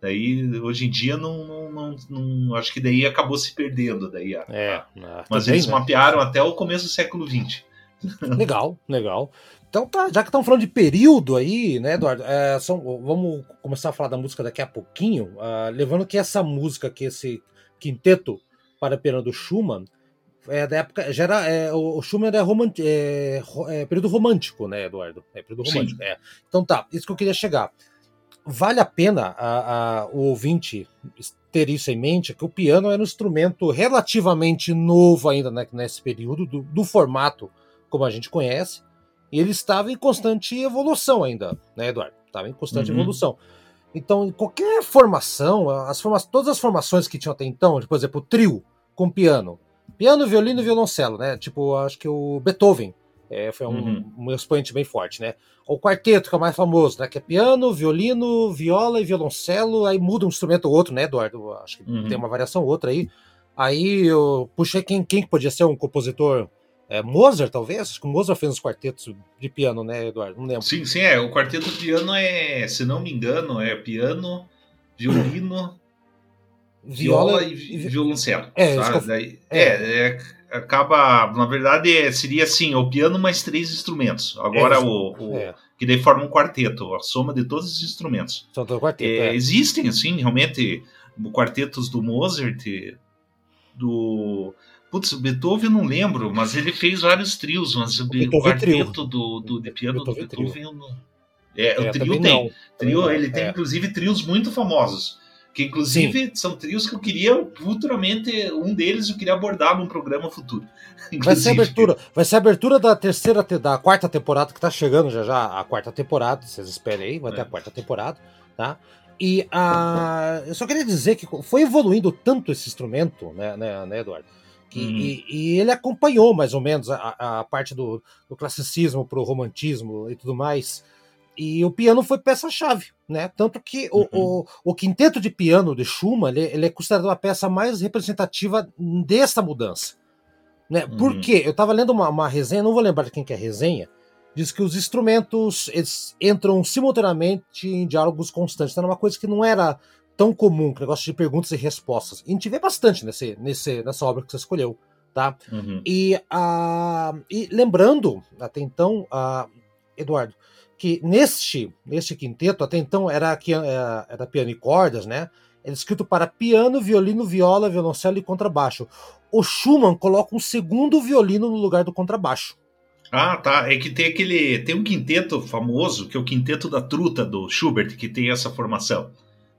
Daí, 0.00 0.58
hoje 0.60 0.86
em 0.86 0.90
dia, 0.90 1.16
não, 1.16 1.46
não, 1.46 1.96
não, 2.08 2.20
não 2.20 2.54
acho 2.54 2.72
que 2.72 2.80
daí 2.80 3.04
acabou 3.04 3.36
se 3.36 3.54
perdendo. 3.54 4.10
Daí 4.10 4.34
a, 4.34 4.44
é, 4.48 4.82
mas 5.28 5.46
eles 5.46 5.66
né? 5.66 5.72
mapearam 5.72 6.20
até 6.20 6.42
o 6.42 6.54
começo 6.54 6.84
do 6.84 6.90
século 6.90 7.28
XX. 7.28 7.62
Legal, 8.22 8.78
legal. 8.88 9.30
Então 9.68 9.86
tá, 9.86 10.08
já 10.08 10.22
que 10.22 10.30
estamos 10.30 10.46
falando 10.46 10.62
de 10.62 10.66
período 10.66 11.36
aí, 11.36 11.78
né, 11.78 11.94
Eduardo? 11.94 12.22
É, 12.24 12.58
são, 12.58 12.80
vamos 12.80 13.44
começar 13.62 13.90
a 13.90 13.92
falar 13.92 14.08
da 14.08 14.16
música 14.16 14.42
daqui 14.42 14.62
a 14.62 14.66
pouquinho, 14.66 15.34
uh, 15.36 15.70
levando 15.70 16.06
que 16.06 16.16
essa 16.16 16.42
música, 16.42 16.88
que 16.88 17.04
esse 17.04 17.42
quinteto 17.78 18.40
para 18.80 18.96
piano 18.96 19.22
do 19.22 19.32
Schumann, 19.32 19.84
é 20.48 20.66
da 20.66 20.76
época. 20.78 21.12
Já 21.12 21.24
era, 21.24 21.46
é, 21.48 21.72
o 21.72 22.00
Schumann 22.02 22.30
é, 22.34 22.40
romant, 22.40 22.78
é, 22.78 23.42
é, 23.68 23.86
período 23.86 24.08
romântico, 24.08 24.66
né, 24.66 24.86
Eduardo? 24.86 25.24
É 25.34 25.42
período 25.42 25.68
romântico. 25.68 26.02
É. 26.02 26.16
Então 26.48 26.64
tá, 26.64 26.86
isso 26.92 27.06
que 27.06 27.12
eu 27.12 27.16
queria 27.16 27.34
chegar. 27.34 27.70
Vale 28.44 28.80
a 28.80 28.84
pena 28.84 29.34
a, 29.38 30.00
a, 30.00 30.06
o 30.06 30.20
ouvinte 30.20 30.88
ter 31.52 31.68
isso 31.68 31.90
em 31.90 31.96
mente, 31.96 32.34
que 32.34 32.44
o 32.44 32.48
piano 32.48 32.90
era 32.90 33.00
um 33.00 33.04
instrumento 33.04 33.70
relativamente 33.70 34.72
novo 34.72 35.28
ainda 35.28 35.50
né, 35.50 35.66
nesse 35.72 36.00
período, 36.00 36.46
do, 36.46 36.62
do, 36.62 36.84
formato 36.84 37.50
como 37.88 38.04
a 38.04 38.10
gente 38.10 38.30
conhece, 38.30 38.82
e 39.32 39.40
ele 39.40 39.50
estava 39.50 39.90
em 39.90 39.96
constante 39.96 40.58
evolução 40.58 41.24
ainda, 41.24 41.58
né, 41.76 41.88
Eduardo? 41.88 42.14
Estava 42.26 42.48
em 42.48 42.52
constante 42.52 42.90
uhum. 42.90 42.98
evolução. 42.98 43.36
Então, 43.94 44.30
qualquer 44.30 44.82
formação, 44.82 45.68
as 45.68 46.00
forma 46.00 46.20
todas 46.20 46.48
as 46.48 46.58
formações 46.58 47.08
que 47.08 47.18
tinham 47.18 47.32
até 47.32 47.44
então, 47.44 47.80
por 47.80 47.96
exemplo, 47.96 48.20
o 48.20 48.24
trio 48.24 48.62
com 48.94 49.10
piano, 49.10 49.58
Piano, 49.96 50.26
violino 50.26 50.60
e 50.60 50.64
violoncelo, 50.64 51.18
né? 51.18 51.36
Tipo, 51.36 51.76
acho 51.76 51.98
que 51.98 52.08
o 52.08 52.40
Beethoven 52.40 52.94
é, 53.30 53.52
foi 53.52 53.66
um, 53.66 53.70
uhum. 53.70 54.12
um, 54.18 54.32
expoente 54.32 54.72
bem 54.72 54.84
forte, 54.84 55.20
né? 55.20 55.34
O 55.66 55.78
quarteto, 55.78 56.28
que 56.28 56.34
é 56.34 56.38
o 56.38 56.40
mais 56.40 56.56
famoso, 56.56 56.98
né? 57.00 57.06
Que 57.06 57.18
é 57.18 57.20
piano, 57.20 57.72
violino, 57.72 58.52
viola 58.52 59.00
e 59.00 59.04
violoncelo, 59.04 59.86
aí 59.86 59.98
muda 59.98 60.26
um 60.26 60.28
instrumento 60.28 60.64
ou 60.64 60.74
outro, 60.74 60.92
né, 60.92 61.04
Eduardo? 61.04 61.52
Acho 61.54 61.78
que 61.78 61.90
uhum. 61.90 62.08
tem 62.08 62.18
uma 62.18 62.28
variação 62.28 62.62
ou 62.62 62.68
outra 62.68 62.90
aí. 62.90 63.08
Aí 63.56 64.06
eu 64.06 64.50
puxei 64.56 64.82
quem, 64.82 65.04
quem 65.04 65.24
podia 65.24 65.50
ser 65.50 65.64
um 65.64 65.76
compositor. 65.76 66.48
É, 66.88 67.02
Mozart, 67.02 67.52
talvez? 67.52 67.82
Acho 67.82 68.00
que 68.00 68.06
o 68.06 68.10
Mozart 68.10 68.40
fez 68.40 68.50
uns 68.50 68.58
quartetos 68.58 69.14
de 69.38 69.48
piano, 69.48 69.84
né, 69.84 70.08
Eduardo? 70.08 70.40
Não 70.40 70.46
lembro. 70.46 70.62
Sim, 70.62 70.84
sim, 70.84 70.98
é. 70.98 71.20
O 71.20 71.30
quarteto 71.30 71.70
de 71.70 71.76
piano 71.76 72.12
é, 72.12 72.66
se 72.66 72.84
não 72.84 73.00
me 73.00 73.12
engano, 73.12 73.60
é 73.60 73.76
piano, 73.76 74.44
violino, 74.98 75.78
viola, 76.84 77.38
viola 77.38 77.44
e, 77.44 77.74
e 77.74 77.88
violoncelo. 77.88 78.46
É, 78.54 78.76
Daí, 79.06 79.38
é. 79.50 79.58
é, 79.58 80.06
é, 80.06 80.18
acaba, 80.50 81.32
na 81.32 81.46
verdade, 81.46 81.96
é, 81.96 82.10
seria 82.12 82.44
assim, 82.44 82.74
o 82.74 82.88
piano 82.88 83.18
mais 83.18 83.42
três 83.42 83.70
instrumentos. 83.70 84.38
Agora 84.38 84.76
é, 84.76 84.78
o, 84.78 85.14
o 85.18 85.36
é. 85.36 85.54
que 85.78 85.86
daí 85.86 86.02
forma 86.02 86.24
um 86.24 86.28
quarteto, 86.28 86.94
a 86.94 87.00
soma 87.00 87.32
de 87.32 87.44
todos 87.44 87.66
os 87.66 87.82
instrumentos. 87.82 88.48
São 88.52 88.66
todos 88.66 88.82
quarteto, 88.82 89.22
é, 89.22 89.34
Existem, 89.34 89.88
assim, 89.88 90.16
realmente, 90.16 90.82
quartetos 91.32 91.88
do 91.88 92.02
Mozart, 92.02 92.64
do 93.74 94.54
Putz, 94.90 95.12
Beethoven 95.12 95.70
não 95.70 95.84
lembro, 95.84 96.34
mas 96.34 96.56
ele 96.56 96.72
fez 96.72 97.02
vários 97.02 97.36
trios, 97.36 97.76
mas 97.76 98.00
o, 98.00 98.06
o 98.06 98.42
quarteto 98.42 98.92
trio. 98.92 99.06
do, 99.06 99.40
do 99.40 99.60
de 99.60 99.70
piano 99.70 100.04
Beethoven 100.04 100.26
do 100.26 100.36
Beethoven 100.36 100.62
eu 100.62 100.72
não. 100.72 101.10
É, 101.56 101.80
o 101.80 101.90
trio 101.90 102.20
tem. 102.20 102.52
Trio, 102.78 103.10
ele 103.10 103.30
tem, 103.30 103.48
inclusive, 103.48 103.92
trios 103.92 104.24
muito 104.24 104.50
famosos. 104.50 105.19
Que 105.52 105.64
inclusive 105.64 106.26
Sim. 106.26 106.34
são 106.34 106.56
trios 106.56 106.88
que 106.88 106.94
eu 106.94 107.00
queria 107.00 107.44
futuramente, 107.56 108.52
um 108.52 108.72
deles 108.72 109.08
eu 109.08 109.16
queria 109.16 109.34
abordar 109.34 109.76
num 109.76 109.86
programa 109.86 110.30
futuro. 110.30 110.64
Vai 111.24 111.34
ser 111.34 111.50
abertura, 111.50 111.96
vai 112.14 112.24
ser 112.24 112.36
abertura 112.36 112.78
da 112.78 112.94
terceira, 112.94 113.42
da 113.42 113.76
quarta 113.78 114.08
temporada 114.08 114.52
que 114.52 114.60
tá 114.60 114.70
chegando 114.70 115.10
já 115.10 115.24
já 115.24 115.58
a 115.58 115.64
quarta 115.64 115.90
temporada, 115.90 116.46
vocês 116.46 116.68
esperem 116.68 117.08
aí, 117.08 117.18
vai 117.18 117.32
é. 117.32 117.34
ter 117.34 117.40
a 117.40 117.44
quarta 117.44 117.68
temporada, 117.68 118.16
tá? 118.56 118.78
E 119.20 119.46
a, 119.50 120.40
eu 120.46 120.54
só 120.54 120.66
queria 120.66 120.84
dizer 120.84 121.16
que 121.16 121.26
foi 121.42 121.62
evoluindo 121.62 122.12
tanto 122.12 122.52
esse 122.52 122.68
instrumento, 122.68 123.32
né, 123.32 123.56
né, 123.56 123.84
né 123.86 123.98
Eduardo? 123.98 124.26
Que, 124.70 124.80
uhum. 124.80 124.96
e, 124.96 125.24
e, 125.28 125.60
ele 125.60 125.72
acompanhou 125.72 126.32
mais 126.32 126.54
ou 126.54 126.60
menos 126.60 126.88
a, 126.88 127.16
a 127.18 127.44
parte 127.44 127.74
do, 127.74 128.00
do 128.28 128.36
classicismo 128.36 129.04
para 129.04 129.18
o 129.18 129.24
romantismo 129.24 130.08
e 130.08 130.14
tudo 130.14 130.32
mais. 130.32 130.84
E 131.36 131.64
o 131.64 131.70
piano 131.70 132.02
foi 132.02 132.18
peça-chave, 132.18 132.86
né? 133.08 133.30
Tanto 133.34 133.60
que 133.60 133.88
uhum. 133.92 134.06
o, 134.12 134.40
o, 134.40 134.46
o, 134.64 134.74
quinteto 134.74 135.20
de 135.20 135.30
piano 135.30 135.74
de 135.74 135.84
Schumann 135.84 136.30
ele, 136.30 136.40
ele, 136.40 136.66
é 136.66 136.70
considerado 136.70 137.08
a 137.08 137.16
peça 137.16 137.48
mais 137.48 137.80
representativa 137.80 138.68
dessa 139.06 139.40
mudança. 139.40 139.94
Né? 140.68 140.84
Uhum. 140.84 140.96
Por 140.96 141.20
quê? 141.20 141.42
Eu 141.44 141.52
estava 141.52 141.72
lendo 141.72 141.90
uma, 141.90 142.08
uma, 142.08 142.28
resenha, 142.28 142.62
não 142.62 142.72
vou 142.72 142.82
lembrar 142.82 143.04
de 143.04 143.10
quem 143.10 143.24
que 143.24 143.32
é 143.32 143.36
a 143.36 143.38
resenha, 143.38 143.88
diz 144.34 144.52
que 144.52 144.62
os 144.62 144.76
instrumentos 144.76 145.70
entram 146.20 146.62
simultaneamente 146.62 147.68
em 147.68 147.86
diálogos 147.86 148.30
constantes. 148.30 148.72
Então, 148.72 148.82
era 148.82 148.92
uma 148.92 148.98
coisa 148.98 149.18
que 149.18 149.26
não 149.26 149.44
era 149.44 149.78
tão 150.16 150.32
comum, 150.32 150.72
que 150.72 150.80
negócio 150.80 151.04
de 151.06 151.14
perguntas 151.14 151.50
e 151.50 151.56
respostas. 151.56 152.22
E 152.26 152.30
a 152.30 152.32
gente 152.32 152.48
vê 152.48 152.58
bastante 152.58 153.04
nesse, 153.04 153.36
nesse, 153.40 153.82
nessa 153.82 154.04
obra 154.04 154.22
que 154.22 154.30
você 154.30 154.36
escolheu. 154.36 154.78
Tá? 155.12 155.36
Uhum. 155.50 155.82
E, 155.84 156.14
uh, 156.32 157.20
e 157.28 157.48
lembrando, 157.50 158.22
até 158.38 158.60
então, 158.60 159.08
uh, 159.12 159.50
Eduardo, 159.96 160.34
que 160.80 160.98
neste, 161.04 161.70
neste 161.84 162.16
quinteto, 162.16 162.64
até 162.64 162.78
então 162.78 163.10
era, 163.10 163.38
era, 163.46 164.06
era 164.08 164.26
piano 164.26 164.48
e 164.48 164.54
cordas, 164.54 165.04
né? 165.04 165.28
Era 165.62 165.74
escrito 165.74 166.06
para 166.06 166.26
piano, 166.26 166.80
violino, 166.80 167.22
viola, 167.22 167.68
violoncelo 167.68 168.16
e 168.16 168.22
contrabaixo. 168.22 168.88
O 169.30 169.42
Schumann 169.42 169.94
coloca 169.94 170.34
um 170.34 170.40
segundo 170.40 170.98
violino 171.02 171.50
no 171.50 171.56
lugar 171.56 171.84
do 171.84 171.92
contrabaixo. 171.92 172.56
Ah, 173.12 173.36
tá. 173.36 173.70
É 173.70 173.76
que 173.76 173.90
tem 173.90 174.06
aquele. 174.06 174.60
Tem 174.60 174.74
um 174.74 174.82
quinteto 174.82 175.42
famoso, 175.42 176.08
que 176.08 176.16
é 176.16 176.20
o 176.20 176.24
quinteto 176.24 176.70
da 176.70 176.80
truta 176.80 177.26
do 177.26 177.46
Schubert, 177.50 177.94
que 177.98 178.08
tem 178.08 178.30
essa 178.30 178.48
formação 178.48 179.10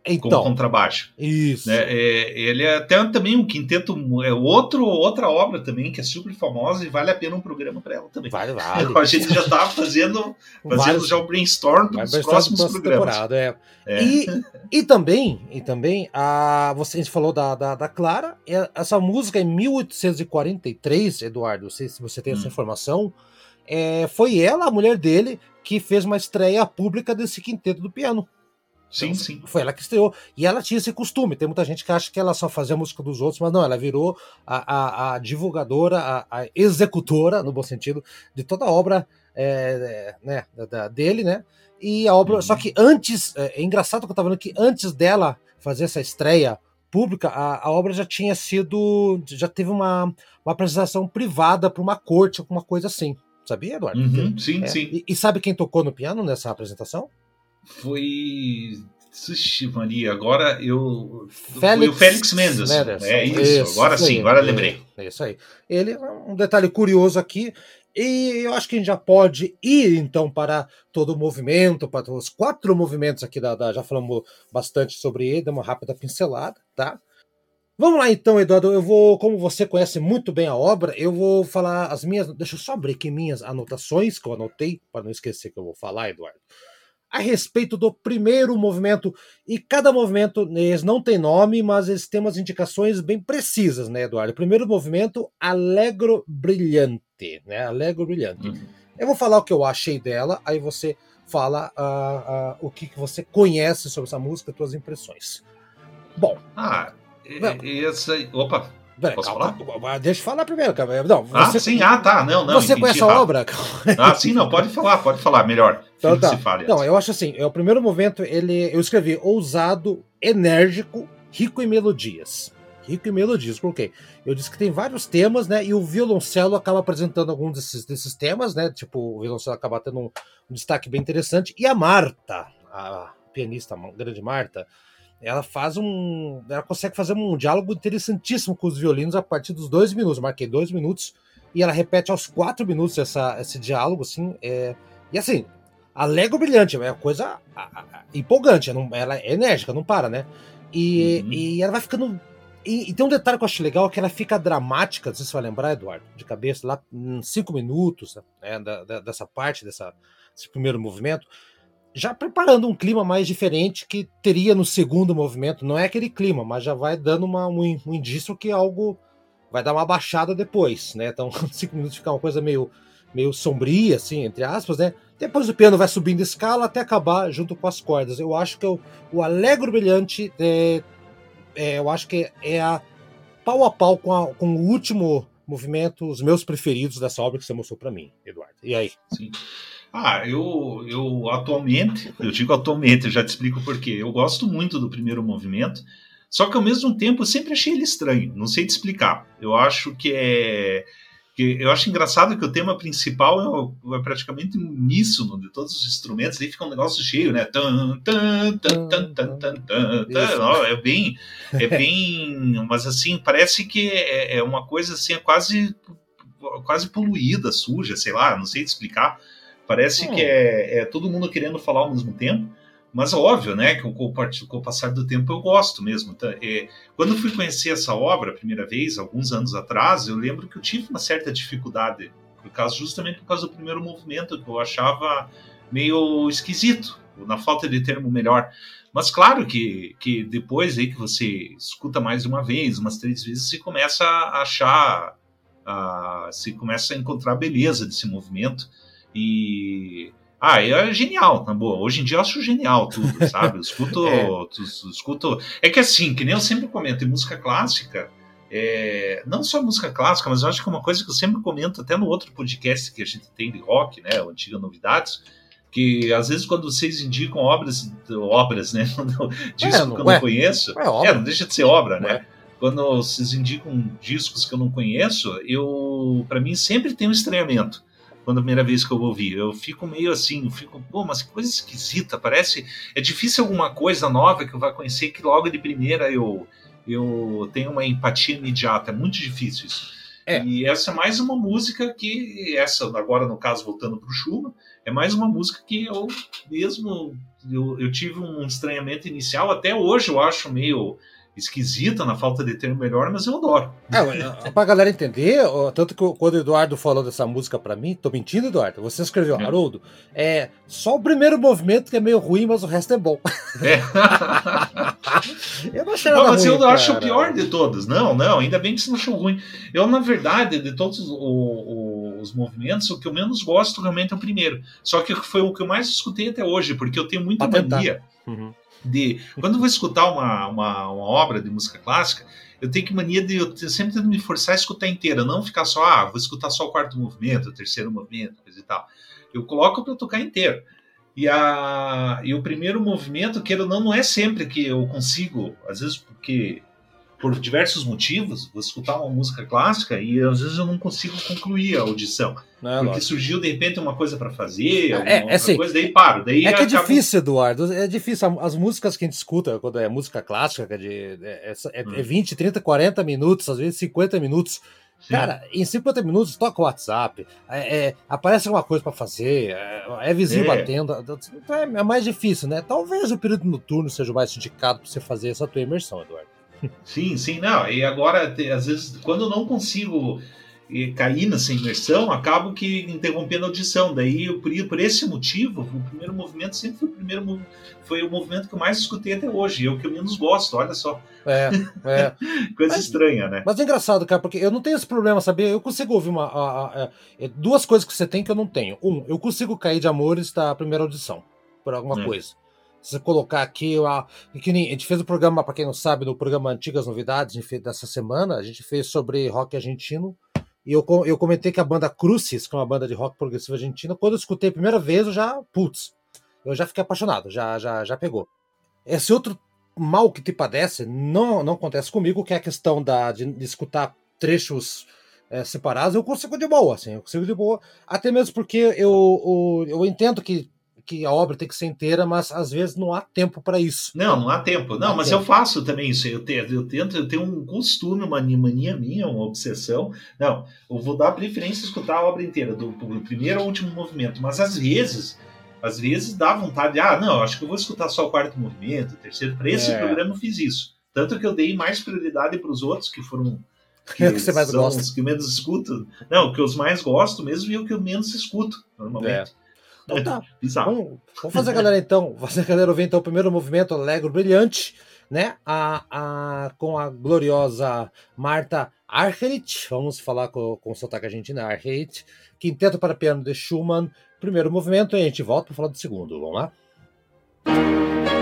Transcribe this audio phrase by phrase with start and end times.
[0.06, 1.14] então, como contrabaixo.
[1.18, 1.70] Isso.
[1.70, 1.84] Né?
[1.84, 6.34] É, ele é até também um quinteto, é outro, outra obra também que é super
[6.34, 8.32] famosa e vale a pena um programa para ela também.
[8.32, 8.98] Vale, vale.
[8.98, 10.36] a gente já está fazendo,
[10.68, 13.16] fazendo já o brainstorm dos próximos programas.
[13.32, 13.56] É.
[13.86, 14.04] É.
[14.04, 14.26] E,
[14.72, 18.38] e também, e também a, você a gente falou da, da, da Clara,
[18.74, 22.38] essa música em 1843, Eduardo, não sei se você tem hum.
[22.38, 23.14] essa informação,
[23.68, 28.28] é, foi ela, a mulher dele, que fez uma estreia pública desse quinteto do piano.
[28.92, 29.42] Sim, então, sim.
[29.46, 30.14] Foi ela que estreou.
[30.36, 31.36] E ela tinha esse costume.
[31.36, 33.78] Tem muita gente que acha que ela só fazia música dos outros, mas não, ela
[33.78, 38.04] virou a, a, a divulgadora, a, a, executora, no bom sentido,
[38.36, 41.46] de toda a obra é, é, né, da, dele, né?
[41.82, 42.36] E a obra.
[42.36, 42.42] Uhum.
[42.42, 43.34] Só que antes.
[43.38, 46.60] É, é, engraçado que eu tava vendo que antes dela fazer essa estreia
[46.92, 49.24] pública, a, a obra já tinha sido.
[49.26, 50.14] Já teve uma,
[50.46, 53.16] uma apresentação privada para uma corte, alguma coisa assim.
[53.46, 54.00] Sabia, Eduardo?
[54.00, 54.68] Uhum, sim, é.
[54.68, 54.90] sim.
[54.92, 57.10] E, e sabe quem tocou no piano nessa apresentação?
[57.64, 58.80] Foi.
[59.12, 61.28] Sushi Maria, agora eu.
[61.30, 62.70] Félix foi o Félix Mendes.
[62.70, 63.04] Mendes.
[63.04, 64.82] É isso, isso agora sim, agora lembrei.
[64.98, 65.38] É isso aí.
[65.70, 67.54] Ele, um detalhe curioso aqui,
[67.94, 72.10] E eu acho que a gente já pode ir então para todo o movimento, para
[72.12, 76.60] os quatro movimentos aqui da, da já falamos bastante sobre ele, dá uma rápida pincelada,
[76.74, 76.98] tá?
[77.78, 78.72] Vamos lá então, Eduardo.
[78.72, 82.34] Eu vou, como você conhece muito bem a obra, eu vou falar as minhas.
[82.36, 85.64] Deixa eu só abrir aqui minhas anotações que eu anotei para não esquecer que eu
[85.64, 86.40] vou falar, Eduardo.
[87.12, 89.14] A respeito do primeiro movimento
[89.46, 94.04] e cada movimento eles não tem nome, mas eles têm umas indicações bem precisas, né,
[94.04, 94.32] Eduardo?
[94.32, 97.66] O primeiro movimento, Allegro Brilhante, né?
[97.66, 98.48] Allegro Brilhante.
[98.48, 98.68] Uhum.
[98.98, 100.96] Eu vou falar o que eu achei dela, aí você
[101.28, 105.44] fala uh, uh, o que, que você conhece sobre essa música, suas impressões.
[106.16, 106.38] Bom.
[106.56, 106.94] Ah,
[107.26, 108.30] essa aí.
[108.34, 108.81] Opa!
[109.02, 109.98] Peraí, Posso calma, falar?
[109.98, 111.04] Deixa eu falar primeiro, cara.
[111.04, 112.24] Não, ah, você, ah, sim, ah, tá.
[112.24, 112.62] Não, não.
[112.62, 113.44] Você conhece a obra?
[113.98, 115.84] Ah, sim, não, pode falar, pode falar, melhor.
[115.98, 116.38] Então, tá.
[116.38, 121.64] Fale, não, eu acho assim, é o primeiro momento, ele, eu escrevi ousado, enérgico, rico
[121.64, 122.54] em melodias.
[122.84, 123.92] Rico em melodias, coloquei.
[124.24, 125.66] Eu disse que tem vários temas, né?
[125.66, 128.72] E o violoncelo acaba apresentando alguns desses, desses temas, né?
[128.72, 130.12] Tipo, o violoncelo acaba tendo um,
[130.50, 131.56] um destaque bem interessante.
[131.58, 134.68] E a Marta, a pianista, a grande Marta,
[135.22, 136.42] ela faz um.
[136.50, 140.18] Ela consegue fazer um diálogo interessantíssimo com os violinos a partir dos dois minutos.
[140.18, 141.14] Eu marquei dois minutos
[141.54, 144.36] e ela repete aos quatro minutos essa, esse diálogo, assim.
[144.42, 144.76] É,
[145.14, 145.46] e assim,
[145.94, 147.40] alegre brilhante, é uma coisa
[148.14, 150.26] empolgante, ela é enérgica, não para, né?
[150.74, 151.34] E, uhum.
[151.34, 152.20] e ela vai ficando.
[152.66, 155.26] E, e, tem um detalhe que eu acho legal, que ela fica dramática, não sei
[155.26, 159.26] se você vai lembrar, Eduardo, de cabeça, lá em cinco minutos, né, da, da, dessa
[159.26, 159.92] parte, dessa,
[160.36, 161.28] desse primeiro movimento
[161.94, 165.66] já preparando um clima mais diferente que teria no segundo movimento.
[165.66, 168.98] Não é aquele clima, mas já vai dando uma, um, um indício que algo
[169.52, 171.08] vai dar uma baixada depois, né?
[171.08, 172.72] Então, cinco minutos fica uma coisa meio,
[173.14, 174.94] meio sombria, assim, entre aspas, né?
[175.20, 178.20] Depois o piano vai subindo escala até acabar junto com as cordas.
[178.20, 178.80] Eu acho que o,
[179.12, 180.82] o Alegro Brilhante, é,
[181.56, 182.82] é, eu acho que é a
[183.44, 187.46] pau a pau com, a, com o último movimento, os meus preferidos dessa obra que
[187.46, 188.56] você mostrou para mim, Eduardo.
[188.64, 188.92] E aí?
[189.14, 189.32] Sim.
[189.94, 193.98] Ah, eu, eu atualmente, eu digo atualmente, eu já te explico por quê.
[194.00, 195.84] Eu gosto muito do primeiro movimento,
[196.30, 199.28] só que ao mesmo tempo eu sempre achei ele estranho, não sei te explicar.
[199.42, 200.86] Eu acho que é.
[201.36, 205.78] Que eu acho engraçado que o tema principal é, é praticamente um uníssono de todos
[205.78, 207.46] os instrumentos, aí fica um negócio cheio, né?
[207.46, 210.68] Tan, tan, tan, tan, tan, tan, tan, tan.
[210.68, 211.18] É bem.
[211.54, 212.66] É bem.
[212.68, 215.76] Mas assim, parece que é, é uma coisa assim, é quase
[216.66, 219.20] quase poluída, suja, sei lá, não sei te explicar.
[219.68, 220.16] Parece hum.
[220.16, 222.50] que é, é, todo mundo querendo falar ao mesmo tempo,
[222.94, 226.14] mas é óbvio, né, que com, com o passar do tempo eu gosto mesmo.
[226.14, 226.36] Tá?
[226.42, 230.48] É, quando eu fui conhecer essa obra a primeira vez, alguns anos atrás, eu lembro
[230.48, 234.50] que eu tive uma certa dificuldade, por causa, justamente por causa do primeiro movimento, que
[234.50, 235.30] eu achava
[235.72, 238.50] meio esquisito, na falta de termo melhor.
[238.94, 243.24] Mas claro que, que depois aí que você escuta mais de uma vez, umas três
[243.24, 245.16] vezes, você começa a achar,
[245.66, 248.70] a, você começa a encontrar a beleza desse movimento.
[249.14, 250.14] E.
[250.40, 251.78] Ah, é genial, na boa.
[251.78, 253.58] Hoje em dia eu acho genial tudo, sabe?
[253.58, 254.28] Eu escuto, é.
[254.90, 255.40] escuto.
[255.62, 258.10] É que assim, que nem eu sempre comento, em música clássica,
[258.50, 259.22] é...
[259.28, 261.82] não só música clássica, mas eu acho que é uma coisa que eu sempre comento
[261.82, 264.22] até no outro podcast que a gente tem de rock, né?
[264.22, 265.22] O Antiga Novidades.
[265.72, 268.84] Que às vezes quando vocês indicam obras, obras, né?
[269.56, 270.78] Disco é, que eu não conheço.
[270.78, 272.26] É, é, não deixa de ser obra, né?
[272.60, 277.84] Quando vocês indicam discos que eu não conheço, eu, para mim, sempre tem um estranhamento
[278.24, 279.34] quando a primeira vez que eu ouvi.
[279.34, 282.66] Eu fico meio assim, eu fico, pô, mas que coisa esquisita, parece.
[282.96, 286.48] É difícil alguma coisa nova que eu vá conhecer que logo de primeira eu,
[286.88, 288.92] eu tenho uma empatia imediata.
[288.92, 290.02] É muito difícil isso.
[290.26, 290.44] É.
[290.44, 294.54] E essa é mais uma música que, essa agora no caso voltando para o Schumann,
[294.86, 296.08] é mais uma música que eu
[296.50, 297.18] mesmo
[297.50, 299.50] eu, eu tive um estranhamento inicial.
[299.50, 300.98] Até hoje eu acho meio
[301.36, 303.72] esquisita na falta de termo melhor, mas eu adoro.
[303.92, 305.42] É, é pra galera entender,
[305.74, 308.82] tanto que quando o Eduardo falou dessa música para mim, tô mentindo, Eduardo?
[308.82, 309.44] Você escreveu, é.
[309.44, 309.82] Haroldo,
[310.14, 313.18] é só o primeiro movimento que é meio ruim, mas o resto é bom.
[313.62, 313.80] É.
[315.74, 316.74] eu não achei nada não, mas ruim, eu cara.
[316.74, 317.88] acho o pior de todos.
[317.88, 319.42] Não, não, ainda bem que você não achou ruim.
[319.74, 321.10] Eu, na verdade, de todos os,
[322.22, 324.62] os movimentos, o que eu menos gosto realmente é o primeiro.
[324.84, 328.02] Só que foi o que eu mais escutei até hoje, porque eu tenho muita mania.
[328.28, 328.54] Uhum
[328.84, 329.20] de.
[329.40, 332.26] Quando eu vou escutar uma, uma, uma, obra de música clássica,
[332.60, 333.38] eu tenho que mania de.
[333.38, 336.66] Eu sempre tento me forçar a escutar inteira, não ficar só, ah, vou escutar só
[336.66, 338.88] o quarto movimento, o terceiro movimento, coisa e tal.
[339.34, 340.62] Eu coloco para tocar inteiro.
[341.16, 345.82] E, a, e o primeiro movimento, que não, não é sempre que eu consigo, às
[345.82, 346.64] vezes porque
[347.22, 351.78] por diversos motivos, vou escutar uma música clássica e às vezes eu não consigo concluir
[351.78, 352.36] a audição.
[352.64, 353.02] É porque lógico.
[353.02, 356.24] surgiu de repente uma coisa para fazer, é, é assim, coisa, daí paro.
[356.24, 357.72] Daí é que é difícil, Eduardo.
[357.74, 358.40] É difícil.
[358.40, 361.84] As músicas que a gente escuta, quando é música clássica, que é, de, é, é,
[361.84, 361.94] hum.
[361.96, 364.62] é 20, 30, 40 minutos, às vezes 50 minutos.
[365.00, 365.16] Sim.
[365.16, 369.84] Cara, em 50 minutos toca o WhatsApp, é, é, aparece alguma coisa para fazer, é,
[370.02, 370.48] é vizinho é.
[370.48, 370.96] batendo.
[371.02, 372.62] Então é, é, mais difícil, né?
[372.62, 376.30] Talvez o período noturno seja o mais indicado para você fazer essa tua imersão, Eduardo.
[376.84, 377.68] Sim, sim, não.
[377.70, 380.22] E agora, às vezes, quando eu não consigo
[380.96, 383.94] cair nessa imersão, acabo que interrompendo a audição.
[383.94, 387.42] Daí, eu, por, por esse motivo, o primeiro movimento sempre foi o primeiro
[387.84, 389.68] foi o movimento que eu mais escutei até hoje.
[389.68, 391.02] É o que eu menos gosto, olha só.
[391.26, 391.50] É,
[391.84, 392.12] é.
[392.56, 393.44] Coisa mas, estranha, né?
[393.46, 395.50] Mas é engraçado, cara, porque eu não tenho esse problema, sabia?
[395.50, 396.26] Eu consigo ouvir uma.
[396.26, 398.78] A, a, a, é, duas coisas que você tem que eu não tenho.
[398.82, 401.22] Um, eu consigo cair de amores da primeira audição,
[401.66, 402.06] por alguma é.
[402.06, 402.41] coisa.
[402.82, 404.06] Se você colocar aqui, a,
[404.42, 406.88] que nem, a gente fez o um programa, para quem não sabe, no programa Antigas
[406.88, 410.18] Novidades, dessa semana, a gente fez sobre rock argentino.
[410.66, 413.54] E eu, eu comentei que a banda Crucis, que é uma banda de rock progressivo
[413.54, 415.94] argentina, quando eu escutei a primeira vez, eu já, putz,
[416.46, 418.28] eu já fiquei apaixonado, já, já, já pegou.
[418.86, 419.38] Esse outro
[419.78, 423.46] mal que te padece não, não acontece comigo, que é a questão da, de, de
[423.46, 424.88] escutar trechos
[425.30, 428.76] é, separados, eu consigo de boa, assim, eu consigo de boa, até mesmo porque eu,
[428.78, 430.50] eu, eu entendo que
[430.82, 433.92] que a obra tem que ser inteira, mas às vezes não há tempo para isso.
[433.96, 434.74] Não, não há tempo.
[434.74, 435.22] Não, não mas tempo.
[435.22, 436.08] eu faço também isso.
[436.08, 439.94] Eu, te, eu tento, eu tenho um costume, uma mania minha, uma obsessão.
[440.20, 443.72] Não, eu vou dar preferência a escutar a obra inteira, do, do primeiro ao último
[443.72, 444.22] movimento.
[444.22, 445.18] Mas às vezes,
[445.62, 448.94] às vezes dá vontade, ah, não, acho que eu vou escutar só o quarto movimento,
[448.94, 449.38] o terceiro.
[449.38, 449.78] Para esse é.
[449.78, 450.76] programa eu fiz isso.
[450.94, 453.40] Tanto que eu dei mais prioridade para os outros que foram
[453.96, 454.82] que, é que você mais são gosta?
[454.82, 455.88] os que menos escuto.
[456.10, 459.32] Não, o que eu mais gosto mesmo e o que eu menos escuto, normalmente.
[459.32, 459.41] É.
[459.84, 460.22] Então tá.
[460.42, 462.16] Vamos, vamos fazer a galera então.
[462.18, 464.76] Fazer a galera ouvir então o primeiro movimento alegre brilhante,
[465.10, 465.36] né?
[465.46, 469.68] A, a, com a gloriosa Marta Argerich.
[469.70, 472.06] Vamos falar com, com o sotaque argentino, Argerich.
[472.40, 473.90] Quinteto para piano de Schumann.
[474.20, 476.20] Primeiro movimento e a gente volta para falar do segundo.
[476.20, 478.21] Vamos lá?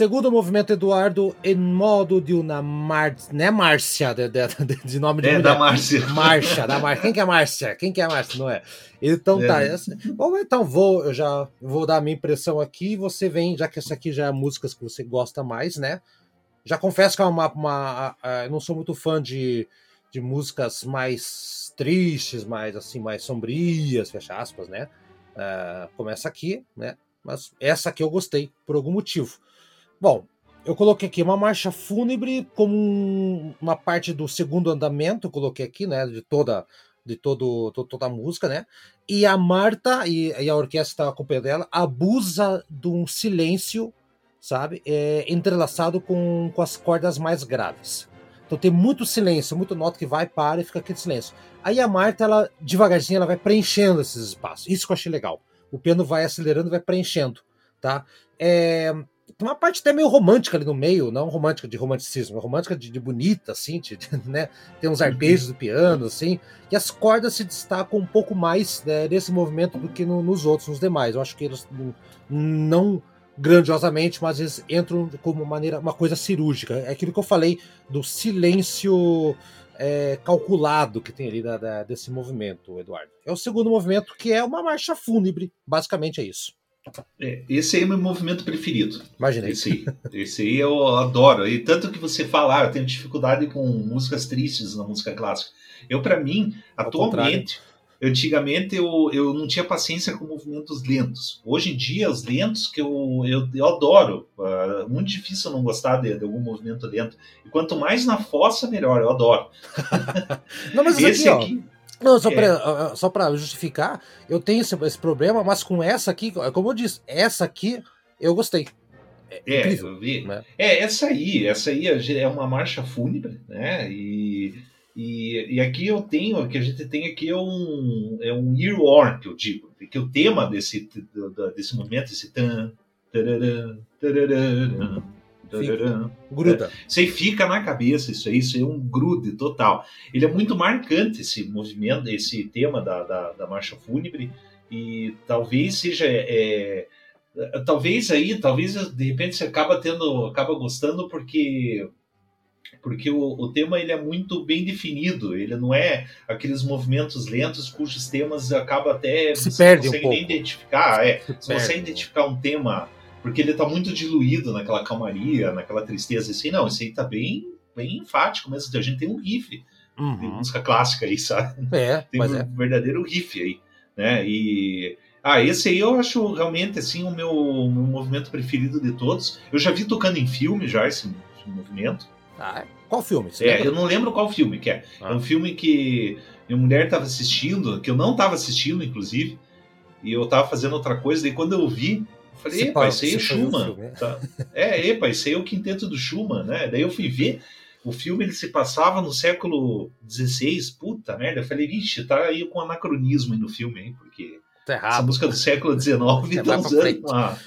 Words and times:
Segundo 0.00 0.32
movimento, 0.32 0.72
Eduardo, 0.72 1.36
em 1.44 1.54
modo 1.54 2.22
de 2.22 2.32
uma 2.32 2.62
mar... 2.62 3.14
né, 3.30 3.50
Márcia, 3.50 4.14
de, 4.14 4.30
de, 4.30 4.46
de, 4.82 4.98
nome 4.98 5.20
de 5.20 5.28
É, 5.28 5.32
mulher. 5.32 5.42
da 5.42 5.58
Márcia. 5.58 6.06
Márcia, 6.08 6.66
da 6.66 6.78
Márcia. 6.78 7.02
Quem 7.02 7.12
que 7.12 7.20
é 7.20 7.24
Márcia? 7.26 7.76
Quem 7.76 7.92
que 7.92 8.00
é 8.00 8.08
Márcia? 8.08 8.38
Não 8.38 8.48
é? 8.48 8.62
Então 9.02 9.42
É. 9.42 9.46
tá. 9.46 9.62
essa- 9.62 9.94
Bom, 10.14 10.38
então 10.38 10.64
vou, 10.64 11.04
eu 11.04 11.12
já 11.12 11.46
vou 11.60 11.84
dar 11.84 11.98
a 11.98 12.00
minha 12.00 12.16
impressão 12.16 12.58
aqui. 12.58 12.96
Você 12.96 13.28
vem, 13.28 13.54
já 13.58 13.68
que 13.68 13.78
essa 13.78 13.92
aqui 13.92 14.10
já 14.10 14.28
é 14.28 14.32
músicas 14.32 14.72
que 14.72 14.82
você 14.82 15.04
gosta 15.04 15.44
mais, 15.44 15.76
né? 15.76 16.00
Já 16.64 16.78
confesso 16.78 17.14
que 17.14 17.20
é 17.20 17.26
uma, 17.26 17.52
uma- 17.52 18.16
eu 18.46 18.50
não 18.50 18.58
sou 18.58 18.74
muito 18.74 18.94
fã 18.94 19.20
de, 19.22 19.68
de 20.10 20.18
músicas 20.18 20.82
mais 20.82 21.74
tristes, 21.76 22.42
mais 22.42 22.74
assim, 22.74 23.00
mais 23.00 23.22
sombrias, 23.22 24.10
fecha 24.10 24.34
aspas, 24.34 24.66
né? 24.66 24.88
Ah, 25.36 25.90
começa 25.94 26.26
aqui, 26.26 26.64
né? 26.74 26.96
Mas 27.22 27.52
essa 27.60 27.90
aqui 27.90 28.02
eu 28.02 28.08
gostei 28.08 28.50
por 28.66 28.76
algum 28.76 28.92
motivo. 28.92 29.36
Bom, 30.00 30.24
eu 30.64 30.74
coloquei 30.74 31.08
aqui 31.08 31.22
uma 31.22 31.36
marcha 31.36 31.70
fúnebre 31.70 32.48
como 32.54 32.74
um- 32.74 33.54
uma 33.60 33.76
parte 33.76 34.12
do 34.12 34.26
segundo 34.28 34.70
andamento, 34.70 35.30
coloquei 35.30 35.66
aqui, 35.66 35.86
né? 35.86 36.06
De 36.06 36.22
toda 36.22 36.66
de 37.04 37.16
todo, 37.16 37.72
to- 37.72 37.84
toda 37.84 38.06
a 38.06 38.08
música, 38.10 38.46
né? 38.46 38.66
E 39.08 39.24
a 39.24 39.36
Marta 39.36 40.06
e, 40.06 40.28
e 40.38 40.50
a 40.50 40.54
orquestra 40.54 41.08
acompanhando 41.08 41.46
ela 41.46 41.68
abusa 41.72 42.62
de 42.68 42.88
um 42.88 43.06
silêncio, 43.06 43.92
sabe? 44.40 44.82
É, 44.86 45.24
entrelaçado 45.26 45.98
com, 46.00 46.52
com 46.54 46.60
as 46.62 46.76
cordas 46.76 47.16
mais 47.18 47.42
graves. 47.42 48.06
Então 48.46 48.58
tem 48.58 48.70
muito 48.70 49.06
silêncio, 49.06 49.56
muito 49.56 49.74
nota 49.74 49.98
que 49.98 50.06
vai, 50.06 50.26
para 50.26 50.60
e 50.60 50.64
fica 50.64 50.78
aquele 50.80 50.98
silêncio. 50.98 51.34
Aí 51.64 51.80
a 51.80 51.88
Marta, 51.88 52.24
ela 52.24 52.50
devagarzinho, 52.60 53.16
ela 53.16 53.26
vai 53.26 53.36
preenchendo 53.36 54.00
esses 54.00 54.22
espaços. 54.28 54.68
Isso 54.68 54.86
que 54.86 54.92
eu 54.92 54.94
achei 54.94 55.10
legal. 55.10 55.40
O 55.72 55.78
piano 55.78 56.04
vai 56.04 56.24
acelerando 56.24 56.68
vai 56.70 56.80
preenchendo, 56.80 57.40
tá? 57.80 58.04
É, 58.38 58.92
uma 59.44 59.54
parte 59.54 59.80
até 59.80 59.92
meio 59.92 60.08
romântica 60.08 60.56
ali 60.56 60.64
no 60.64 60.74
meio, 60.74 61.10
não 61.10 61.28
romântica 61.28 61.68
de 61.68 61.76
romanticismo, 61.76 62.38
romântica 62.38 62.76
de, 62.76 62.90
de 62.90 63.00
bonita, 63.00 63.52
assim, 63.52 63.80
de, 63.80 63.98
né? 64.26 64.48
Tem 64.80 64.90
uns 64.90 65.00
arpejos 65.00 65.48
do 65.48 65.54
piano, 65.54 66.06
assim, 66.06 66.38
e 66.70 66.76
as 66.76 66.90
cordas 66.90 67.34
se 67.34 67.44
destacam 67.44 67.98
um 67.98 68.06
pouco 68.06 68.34
mais 68.34 68.82
né, 68.84 69.08
nesse 69.08 69.32
movimento 69.32 69.78
do 69.78 69.88
que 69.88 70.04
no, 70.04 70.22
nos 70.22 70.46
outros, 70.46 70.68
nos 70.68 70.80
demais. 70.80 71.14
Eu 71.14 71.20
acho 71.20 71.36
que 71.36 71.44
eles 71.44 71.66
não 72.28 73.02
grandiosamente, 73.36 74.22
mas 74.22 74.38
eles 74.38 74.62
entram 74.68 75.08
como 75.22 75.44
maneira, 75.46 75.78
uma 75.78 75.94
coisa 75.94 76.14
cirúrgica. 76.14 76.74
É 76.74 76.90
aquilo 76.90 77.12
que 77.12 77.18
eu 77.18 77.22
falei 77.22 77.58
do 77.88 78.02
silêncio 78.02 79.34
é, 79.78 80.18
calculado 80.22 81.00
que 81.00 81.10
tem 81.10 81.26
ali 81.26 81.42
da, 81.42 81.56
da, 81.56 81.82
desse 81.82 82.10
movimento, 82.10 82.78
Eduardo. 82.78 83.10
É 83.24 83.32
o 83.32 83.36
segundo 83.36 83.70
movimento 83.70 84.14
que 84.18 84.30
é 84.30 84.44
uma 84.44 84.62
marcha 84.62 84.94
fúnebre, 84.94 85.50
basicamente 85.66 86.20
é 86.20 86.24
isso. 86.24 86.52
É, 87.20 87.42
esse 87.48 87.76
aí 87.76 87.82
é 87.82 87.86
meu 87.86 87.98
movimento 87.98 88.44
preferido. 88.44 89.02
Imaginei. 89.18 89.50
Esse 89.50 89.70
aí. 89.70 89.84
Esse 90.12 90.42
aí 90.42 90.56
eu 90.56 90.86
adoro. 90.96 91.46
E 91.46 91.58
tanto 91.58 91.90
que 91.90 91.98
você 91.98 92.26
fala, 92.26 92.60
ah, 92.60 92.64
eu 92.64 92.72
tenho 92.72 92.86
dificuldade 92.86 93.46
com 93.46 93.66
músicas 93.66 94.26
tristes 94.26 94.74
na 94.74 94.84
música 94.84 95.12
clássica. 95.12 95.50
Eu, 95.88 96.02
para 96.02 96.18
mim, 96.18 96.54
Ao 96.76 96.86
atualmente, 96.86 97.58
contrário. 97.58 98.12
antigamente 98.12 98.76
eu, 98.76 99.10
eu 99.12 99.34
não 99.34 99.46
tinha 99.46 99.64
paciência 99.64 100.16
com 100.16 100.24
movimentos 100.24 100.82
lentos. 100.82 101.40
Hoje 101.44 101.72
em 101.72 101.76
dia, 101.76 102.10
os 102.10 102.24
lentos 102.24 102.66
que 102.66 102.80
eu, 102.80 103.22
eu, 103.26 103.48
eu 103.54 103.66
adoro. 103.66 104.26
Uh, 104.38 104.88
muito 104.88 105.08
difícil 105.08 105.50
eu 105.50 105.56
não 105.56 105.62
gostar 105.62 105.98
de, 105.98 106.18
de, 106.18 106.24
algum 106.24 106.40
movimento 106.40 106.86
lento. 106.86 107.16
E 107.44 107.50
quanto 107.50 107.76
mais 107.76 108.06
na 108.06 108.18
fossa, 108.18 108.68
melhor. 108.68 109.02
Eu 109.02 109.10
adoro. 109.10 109.48
não, 110.74 110.82
mas 110.82 110.98
esse 110.98 111.28
aqui, 111.28 111.44
aqui 111.44 111.62
não, 112.00 112.18
só 112.18 112.30
é. 112.30 112.96
só 112.96 113.10
para 113.10 113.30
justificar, 113.36 114.00
eu 114.28 114.40
tenho 114.40 114.62
esse, 114.62 114.74
esse, 114.74 114.98
problema, 114.98 115.44
mas 115.44 115.62
com 115.62 115.82
essa 115.82 116.10
aqui, 116.10 116.32
como 116.52 116.70
eu 116.70 116.74
disse, 116.74 117.00
essa 117.06 117.44
aqui 117.44 117.82
eu 118.20 118.34
gostei. 118.34 118.66
É, 119.30 119.42
é 119.46 119.60
incrível. 119.60 120.00
Né? 120.26 120.44
É, 120.58 120.78
essa 120.78 121.06
aí, 121.06 121.46
essa 121.46 121.70
aí 121.70 121.86
é 121.86 122.26
uma 122.26 122.46
marcha 122.46 122.82
fúnebre, 122.82 123.40
né? 123.48 123.90
E, 123.90 124.54
e, 124.96 125.54
e 125.54 125.60
aqui 125.60 125.86
eu 125.86 126.02
tenho, 126.02 126.48
que 126.48 126.58
a 126.58 126.62
gente 126.62 126.84
tem 126.86 127.06
aqui 127.06 127.28
é 127.28 127.36
um, 127.36 128.18
é 128.20 128.32
um 128.32 128.58
earworm, 128.58 129.20
que 129.20 129.28
eu 129.28 129.36
digo, 129.36 129.70
que 129.90 129.98
o 129.98 130.08
tema 130.08 130.48
desse, 130.48 130.88
desse 131.54 131.76
momento, 131.76 132.12
esse 132.12 132.32
tan, 132.32 132.72
tarará, 133.12 133.76
tarará, 134.00 135.02
Fica. 135.58 136.10
Gruda. 136.30 136.66
É, 136.66 136.70
isso 136.86 137.00
aí 137.00 137.06
fica 137.06 137.46
na 137.46 137.62
cabeça, 137.62 138.10
isso 138.10 138.28
aí, 138.28 138.38
isso 138.38 138.58
é 138.58 138.64
um 138.64 138.78
grude 138.78 139.32
total. 139.32 139.84
Ele 140.12 140.24
é 140.24 140.28
muito 140.32 140.56
marcante, 140.56 141.20
esse 141.20 141.44
movimento, 141.44 142.08
esse 142.08 142.44
tema 142.44 142.80
da, 142.80 143.02
da, 143.02 143.32
da 143.32 143.46
marcha 143.46 143.76
fúnebre, 143.76 144.30
e 144.70 145.14
talvez 145.26 145.76
seja. 145.78 146.06
É, 146.06 146.86
é, 147.36 147.60
talvez 147.64 148.10
aí, 148.10 148.38
talvez 148.38 148.74
de 148.94 149.04
repente 149.04 149.36
você 149.36 149.44
acaba 149.44 149.80
tendo, 149.80 150.26
acaba 150.26 150.54
gostando 150.54 151.08
porque 151.08 151.88
porque 152.82 153.10
o, 153.10 153.20
o, 153.20 153.52
tema 153.52 153.78
ele 153.78 153.92
é 153.92 154.00
muito 154.00 154.44
bem 154.44 154.64
definido, 154.64 155.36
ele 155.36 155.56
não 155.56 155.74
é 155.74 156.06
aqueles 156.26 156.62
movimentos 156.62 157.26
lentos 157.26 157.68
cujos 157.68 158.08
temas 158.08 158.52
acaba 158.52 158.92
até 158.92 159.34
se 159.34 159.56
perde 159.56 159.88
consegue 159.88 160.06
um 160.06 160.10
nem 160.10 160.18
pouco. 160.18 160.32
identificar, 160.32 161.06
é, 161.06 161.18
se 161.18 161.26
você 161.26 161.54
consegue 161.54 161.78
identificar 161.80 162.26
um 162.26 162.36
tema 162.36 162.88
porque 163.22 163.40
ele 163.40 163.54
tá 163.54 163.68
muito 163.68 163.92
diluído 163.92 164.52
naquela 164.52 164.84
calmaria, 164.84 165.52
naquela 165.52 165.82
tristeza. 165.82 166.30
Assim, 166.30 166.50
não, 166.50 166.66
esse 166.66 166.84
aí 166.84 166.92
tá 166.92 167.04
bem, 167.04 167.46
bem 167.74 167.98
enfático 167.98 168.50
mesmo. 168.50 168.76
A 168.76 168.82
gente 168.82 168.98
tem 168.98 169.08
um 169.08 169.20
riff 169.20 169.62
uhum. 169.98 170.18
de 170.18 170.26
música 170.26 170.60
clássica 170.60 171.06
aí, 171.06 171.18
sabe? 171.18 171.68
É, 171.72 171.98
tem 172.02 172.20
um 172.20 172.36
é. 172.36 172.44
verdadeiro 172.44 173.02
riff 173.02 173.40
aí, 173.40 173.60
né? 173.96 174.26
E. 174.26 174.98
Ah, 175.22 175.42
esse 175.42 175.68
aí 175.68 175.78
eu 175.78 176.00
acho 176.00 176.32
realmente 176.32 176.78
assim 176.78 177.04
o 177.04 177.10
meu, 177.10 177.34
meu 177.34 177.84
movimento 177.84 178.30
preferido 178.30 178.80
de 178.80 178.92
todos. 178.92 179.38
Eu 179.52 179.58
já 179.58 179.70
vi 179.70 179.84
tocando 179.84 180.16
em 180.16 180.26
filme 180.26 180.66
já 180.66 180.88
esse, 180.88 181.14
esse 181.36 181.48
movimento. 181.48 182.08
Ah, 182.38 182.64
qual 182.88 183.02
filme? 183.02 183.30
Você 183.30 183.44
é, 183.44 183.56
lembra? 183.56 183.68
eu 183.68 183.74
não 183.74 183.84
lembro 183.84 184.12
qual 184.12 184.32
filme 184.32 184.58
que 184.58 184.70
é. 184.70 184.84
Ah. 185.00 185.10
É 185.10 185.14
um 185.14 185.20
filme 185.20 185.54
que 185.54 186.18
minha 186.48 186.60
mulher 186.60 186.86
estava 186.86 187.04
assistindo, 187.04 187.80
que 187.80 187.90
eu 187.90 187.96
não 187.96 188.12
estava 188.12 188.34
assistindo, 188.34 188.82
inclusive, 188.82 189.38
e 190.02 190.12
eu 190.12 190.24
estava 190.24 190.48
fazendo 190.48 190.72
outra 190.72 190.96
coisa, 190.96 191.28
e 191.28 191.32
quando 191.32 191.52
eu 191.52 191.68
vi, 191.68 192.06
Falei, 192.36 192.62
epa, 192.62 192.88
esse 192.88 193.06
aí 193.06 193.12
é 193.14 193.16
o 193.16 193.20
Schumann. 193.20 193.76
Tá? 193.98 194.20
É, 194.54 194.86
epa, 194.88 195.08
esse 195.08 195.28
aí 195.28 195.34
é 195.34 195.38
o 195.38 195.44
quinteto 195.44 195.86
do 195.86 195.96
Schumann, 195.96 196.44
né? 196.44 196.68
Daí 196.68 196.80
eu 196.80 196.90
fui 196.90 197.08
ver, 197.08 197.42
o 197.84 197.92
filme 197.92 198.24
ele 198.24 198.32
se 198.32 198.48
passava 198.48 199.00
no 199.00 199.12
século 199.12 199.90
XVI, 200.08 200.58
puta 200.78 201.16
merda. 201.16 201.40
Eu 201.40 201.44
falei, 201.44 201.66
vixe, 201.66 202.04
tá 202.04 202.18
aí 202.24 202.46
com 202.46 202.60
anacronismo 202.60 203.34
aí 203.34 203.40
no 203.40 203.48
filme, 203.48 203.80
hein? 203.80 203.96
Porque 203.98 204.40
tá 204.66 204.74
errado. 204.74 204.92
essa 204.92 205.02
música 205.02 205.28
do 205.28 205.36
século 205.36 205.80
XIX 205.80 205.98
tá 206.44 206.58
usando 206.58 207.06
uma, 207.06 207.38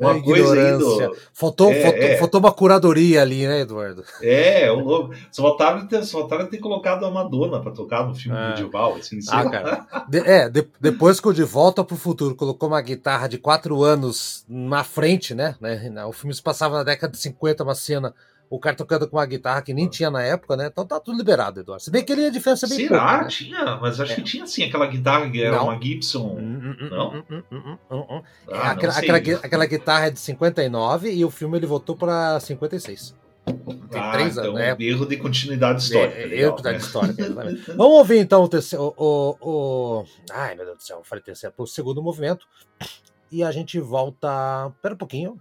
uma 0.00 0.16
é 0.16 0.20
coisa 0.20 0.52
aí 0.54 0.78
do... 0.78 1.16
Faltou, 1.32 1.70
é, 1.70 1.82
faltou, 1.82 2.02
é. 2.02 2.16
faltou, 2.16 2.40
uma 2.40 2.52
curadoria 2.52 3.20
ali, 3.20 3.46
né, 3.46 3.60
Eduardo? 3.60 4.02
É, 4.22 4.70
o 4.72 5.10
Só 5.30 5.42
faltaram 5.42 5.86
ter, 5.86 6.02
só 6.04 6.20
faltaram 6.20 6.46
ter 6.46 6.58
colocado 6.58 7.04
a 7.04 7.10
Madonna 7.10 7.60
pra 7.60 7.70
tocar 7.70 8.06
no 8.06 8.14
filme 8.14 8.38
é. 8.38 8.48
medieval, 8.48 8.96
assim. 8.96 9.18
Ah, 9.30 9.48
cara. 9.48 9.86
De, 10.08 10.18
é, 10.20 10.48
de, 10.48 10.66
depois 10.80 11.20
que 11.20 11.28
o 11.28 11.34
De 11.34 11.44
Volta 11.44 11.84
pro 11.84 11.96
Futuro 11.96 12.34
colocou 12.34 12.68
uma 12.68 12.80
guitarra 12.80 13.28
de 13.28 13.36
quatro 13.38 13.82
anos 13.82 14.44
na 14.48 14.82
frente, 14.82 15.34
né? 15.34 15.54
né 15.60 16.04
o 16.06 16.12
filme 16.12 16.34
se 16.34 16.42
passava 16.42 16.78
na 16.78 16.82
década 16.82 17.12
de 17.12 17.18
50, 17.18 17.62
uma 17.62 17.74
cena 17.74 18.14
o 18.50 18.58
cara 18.58 18.74
tocando 18.74 19.08
com 19.08 19.16
uma 19.16 19.24
guitarra 19.24 19.62
que 19.62 19.72
nem 19.72 19.88
tinha 19.88 20.10
na 20.10 20.24
época, 20.24 20.56
né? 20.56 20.66
Então 20.66 20.84
tá 20.84 20.98
tudo 20.98 21.16
liberado, 21.16 21.60
Eduardo. 21.60 21.84
Se 21.84 21.90
bem 21.90 22.04
que 22.04 22.10
ele 22.10 22.22
ia 22.22 22.32
diferença 22.32 22.66
bem 22.66 22.78
Será? 22.78 22.98
pouco, 22.98 23.22
né? 23.22 23.28
Tinha, 23.28 23.76
mas 23.76 24.00
acho 24.00 24.12
é. 24.12 24.14
que 24.16 24.22
tinha 24.22 24.44
sim 24.44 24.64
aquela 24.64 24.86
guitarra 24.88 25.30
que 25.30 25.40
era 25.40 25.56
não. 25.56 25.66
uma 25.66 25.80
Gibson. 25.80 26.36
Não? 26.90 27.24
Aquela, 29.44 29.66
guitarra 29.66 30.06
é 30.06 30.10
de 30.10 30.18
59 30.18 31.12
e 31.12 31.24
o 31.24 31.30
filme 31.30 31.58
ele 31.58 31.66
voltou 31.66 31.94
para 31.94 32.40
56. 32.40 33.14
Tem 33.46 34.00
ah, 34.00 34.12
três 34.12 34.36
então, 34.36 34.56
anos. 34.56 34.60
É, 34.60 34.76
erro 34.82 35.06
de 35.06 35.16
continuidade 35.16 35.82
histórica. 35.82 36.18
É, 36.18 36.22
erro 36.22 36.56
de 36.56 36.62
continuidade 36.62 36.82
histórica, 36.82 37.28
Vamos 37.76 37.98
ouvir 37.98 38.18
então 38.18 38.42
o 38.42 38.48
terceiro. 38.48 38.92
O, 38.96 39.36
o, 39.40 40.04
Ai, 40.32 40.56
meu 40.56 40.64
Deus 40.64 40.78
do 40.78 40.82
céu, 40.82 40.98
eu 40.98 41.04
falei 41.04 41.22
terceiro. 41.22 41.54
O 41.56 41.66
segundo 41.66 42.02
movimento. 42.02 42.46
E 43.30 43.44
a 43.44 43.52
gente 43.52 43.78
volta. 43.78 44.72
Pera 44.82 44.94
um 44.94 44.98
pouquinho. 44.98 45.40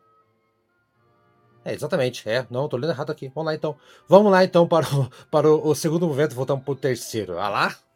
É, 1.63 1.73
exatamente. 1.73 2.27
É, 2.29 2.45
não, 2.49 2.67
tô 2.67 2.77
lendo 2.77 2.91
errado 2.91 3.11
aqui. 3.11 3.31
Vamos 3.33 3.45
lá 3.45 3.55
então. 3.55 3.75
Vamos 4.07 4.31
lá 4.31 4.43
então 4.43 4.67
para 4.67 4.87
o, 4.95 5.09
para 5.29 5.49
o, 5.49 5.69
o 5.69 5.75
segundo 5.75 6.07
movimento, 6.07 6.35
voltamos 6.35 6.63
para 6.63 6.71
o 6.71 6.75
terceiro. 6.75 7.37
Ah 7.39 7.49
lá. 7.49 7.88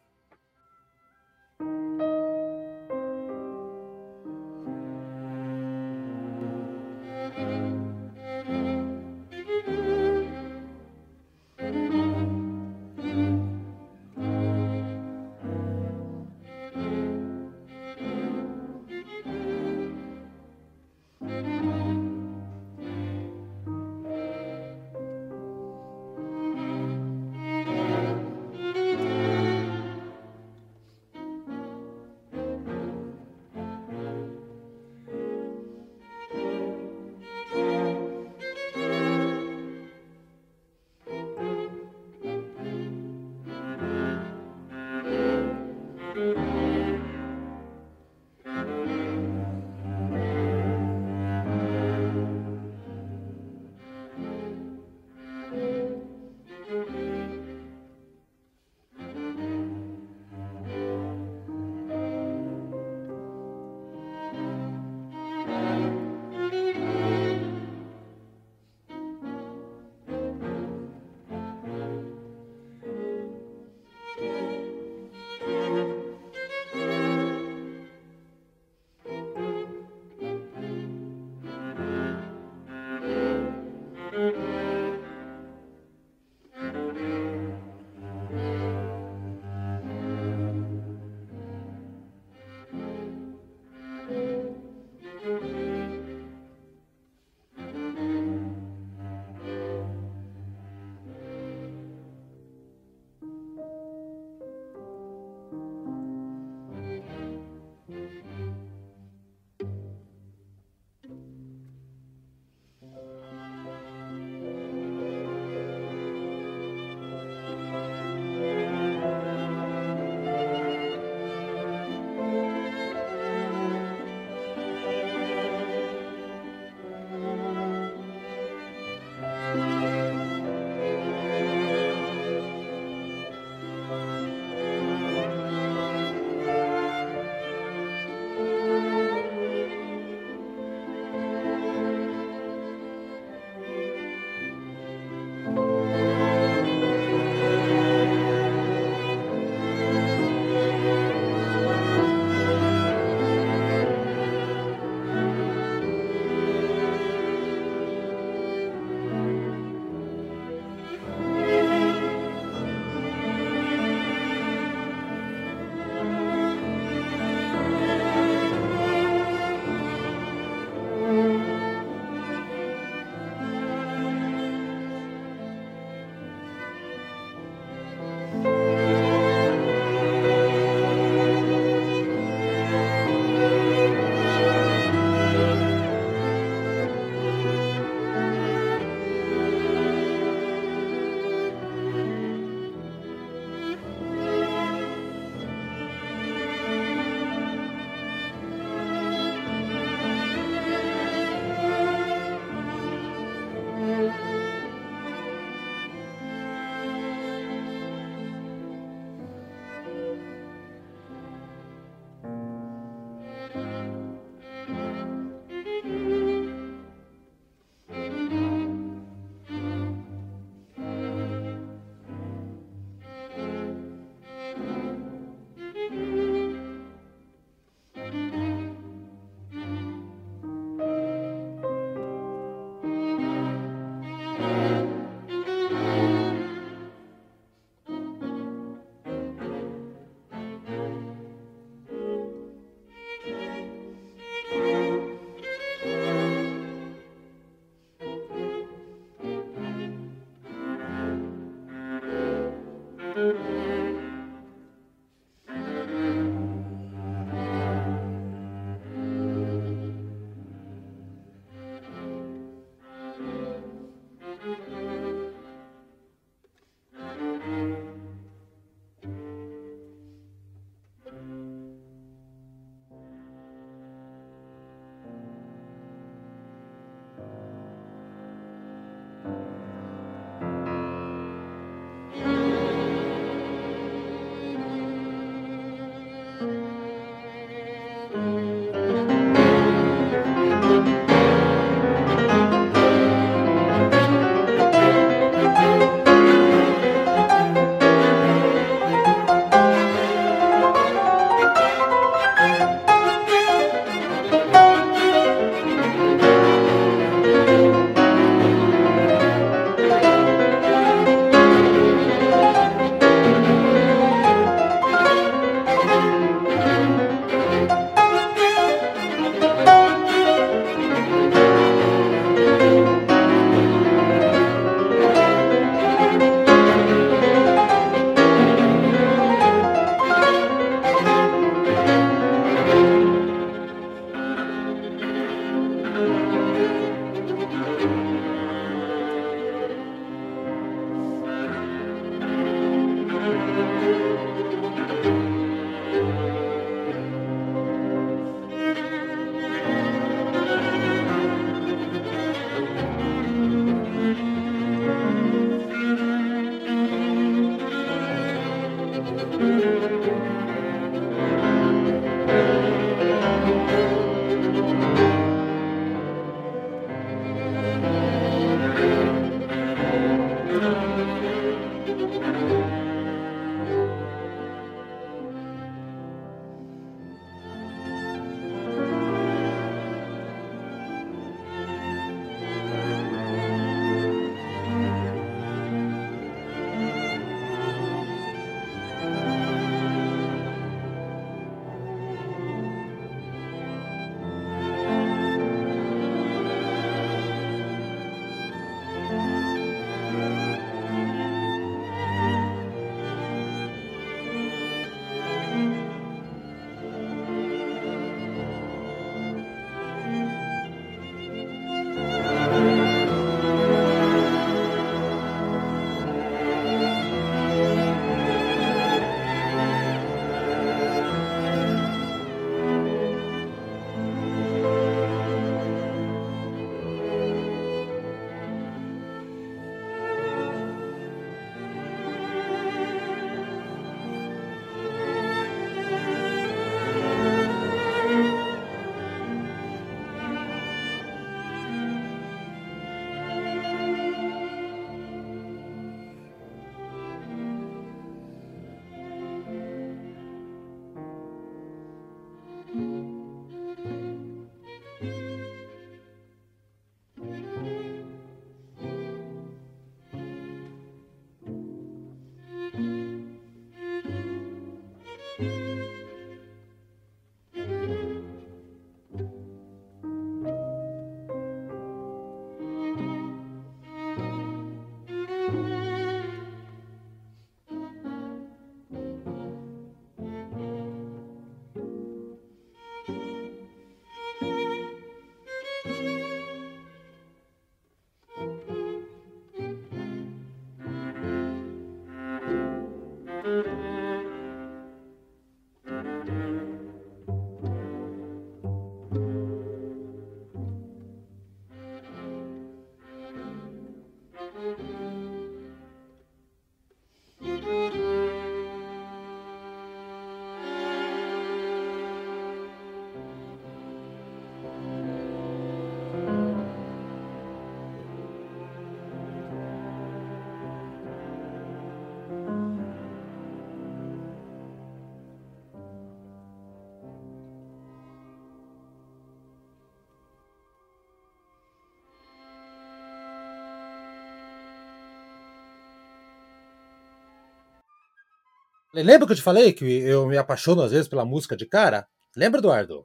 Lembra 538.94 539.26
que 539.26 539.32
eu 539.32 539.36
te 539.36 539.42
falei 539.42 539.72
que 539.72 539.84
eu 539.84 540.26
me 540.26 540.36
apaixono 540.38 540.82
às 540.82 540.92
vezes 540.92 541.08
pela 541.08 541.24
música 541.24 541.56
de 541.56 541.66
cara? 541.66 542.06
Lembra, 542.36 542.60
Eduardo? 542.60 543.04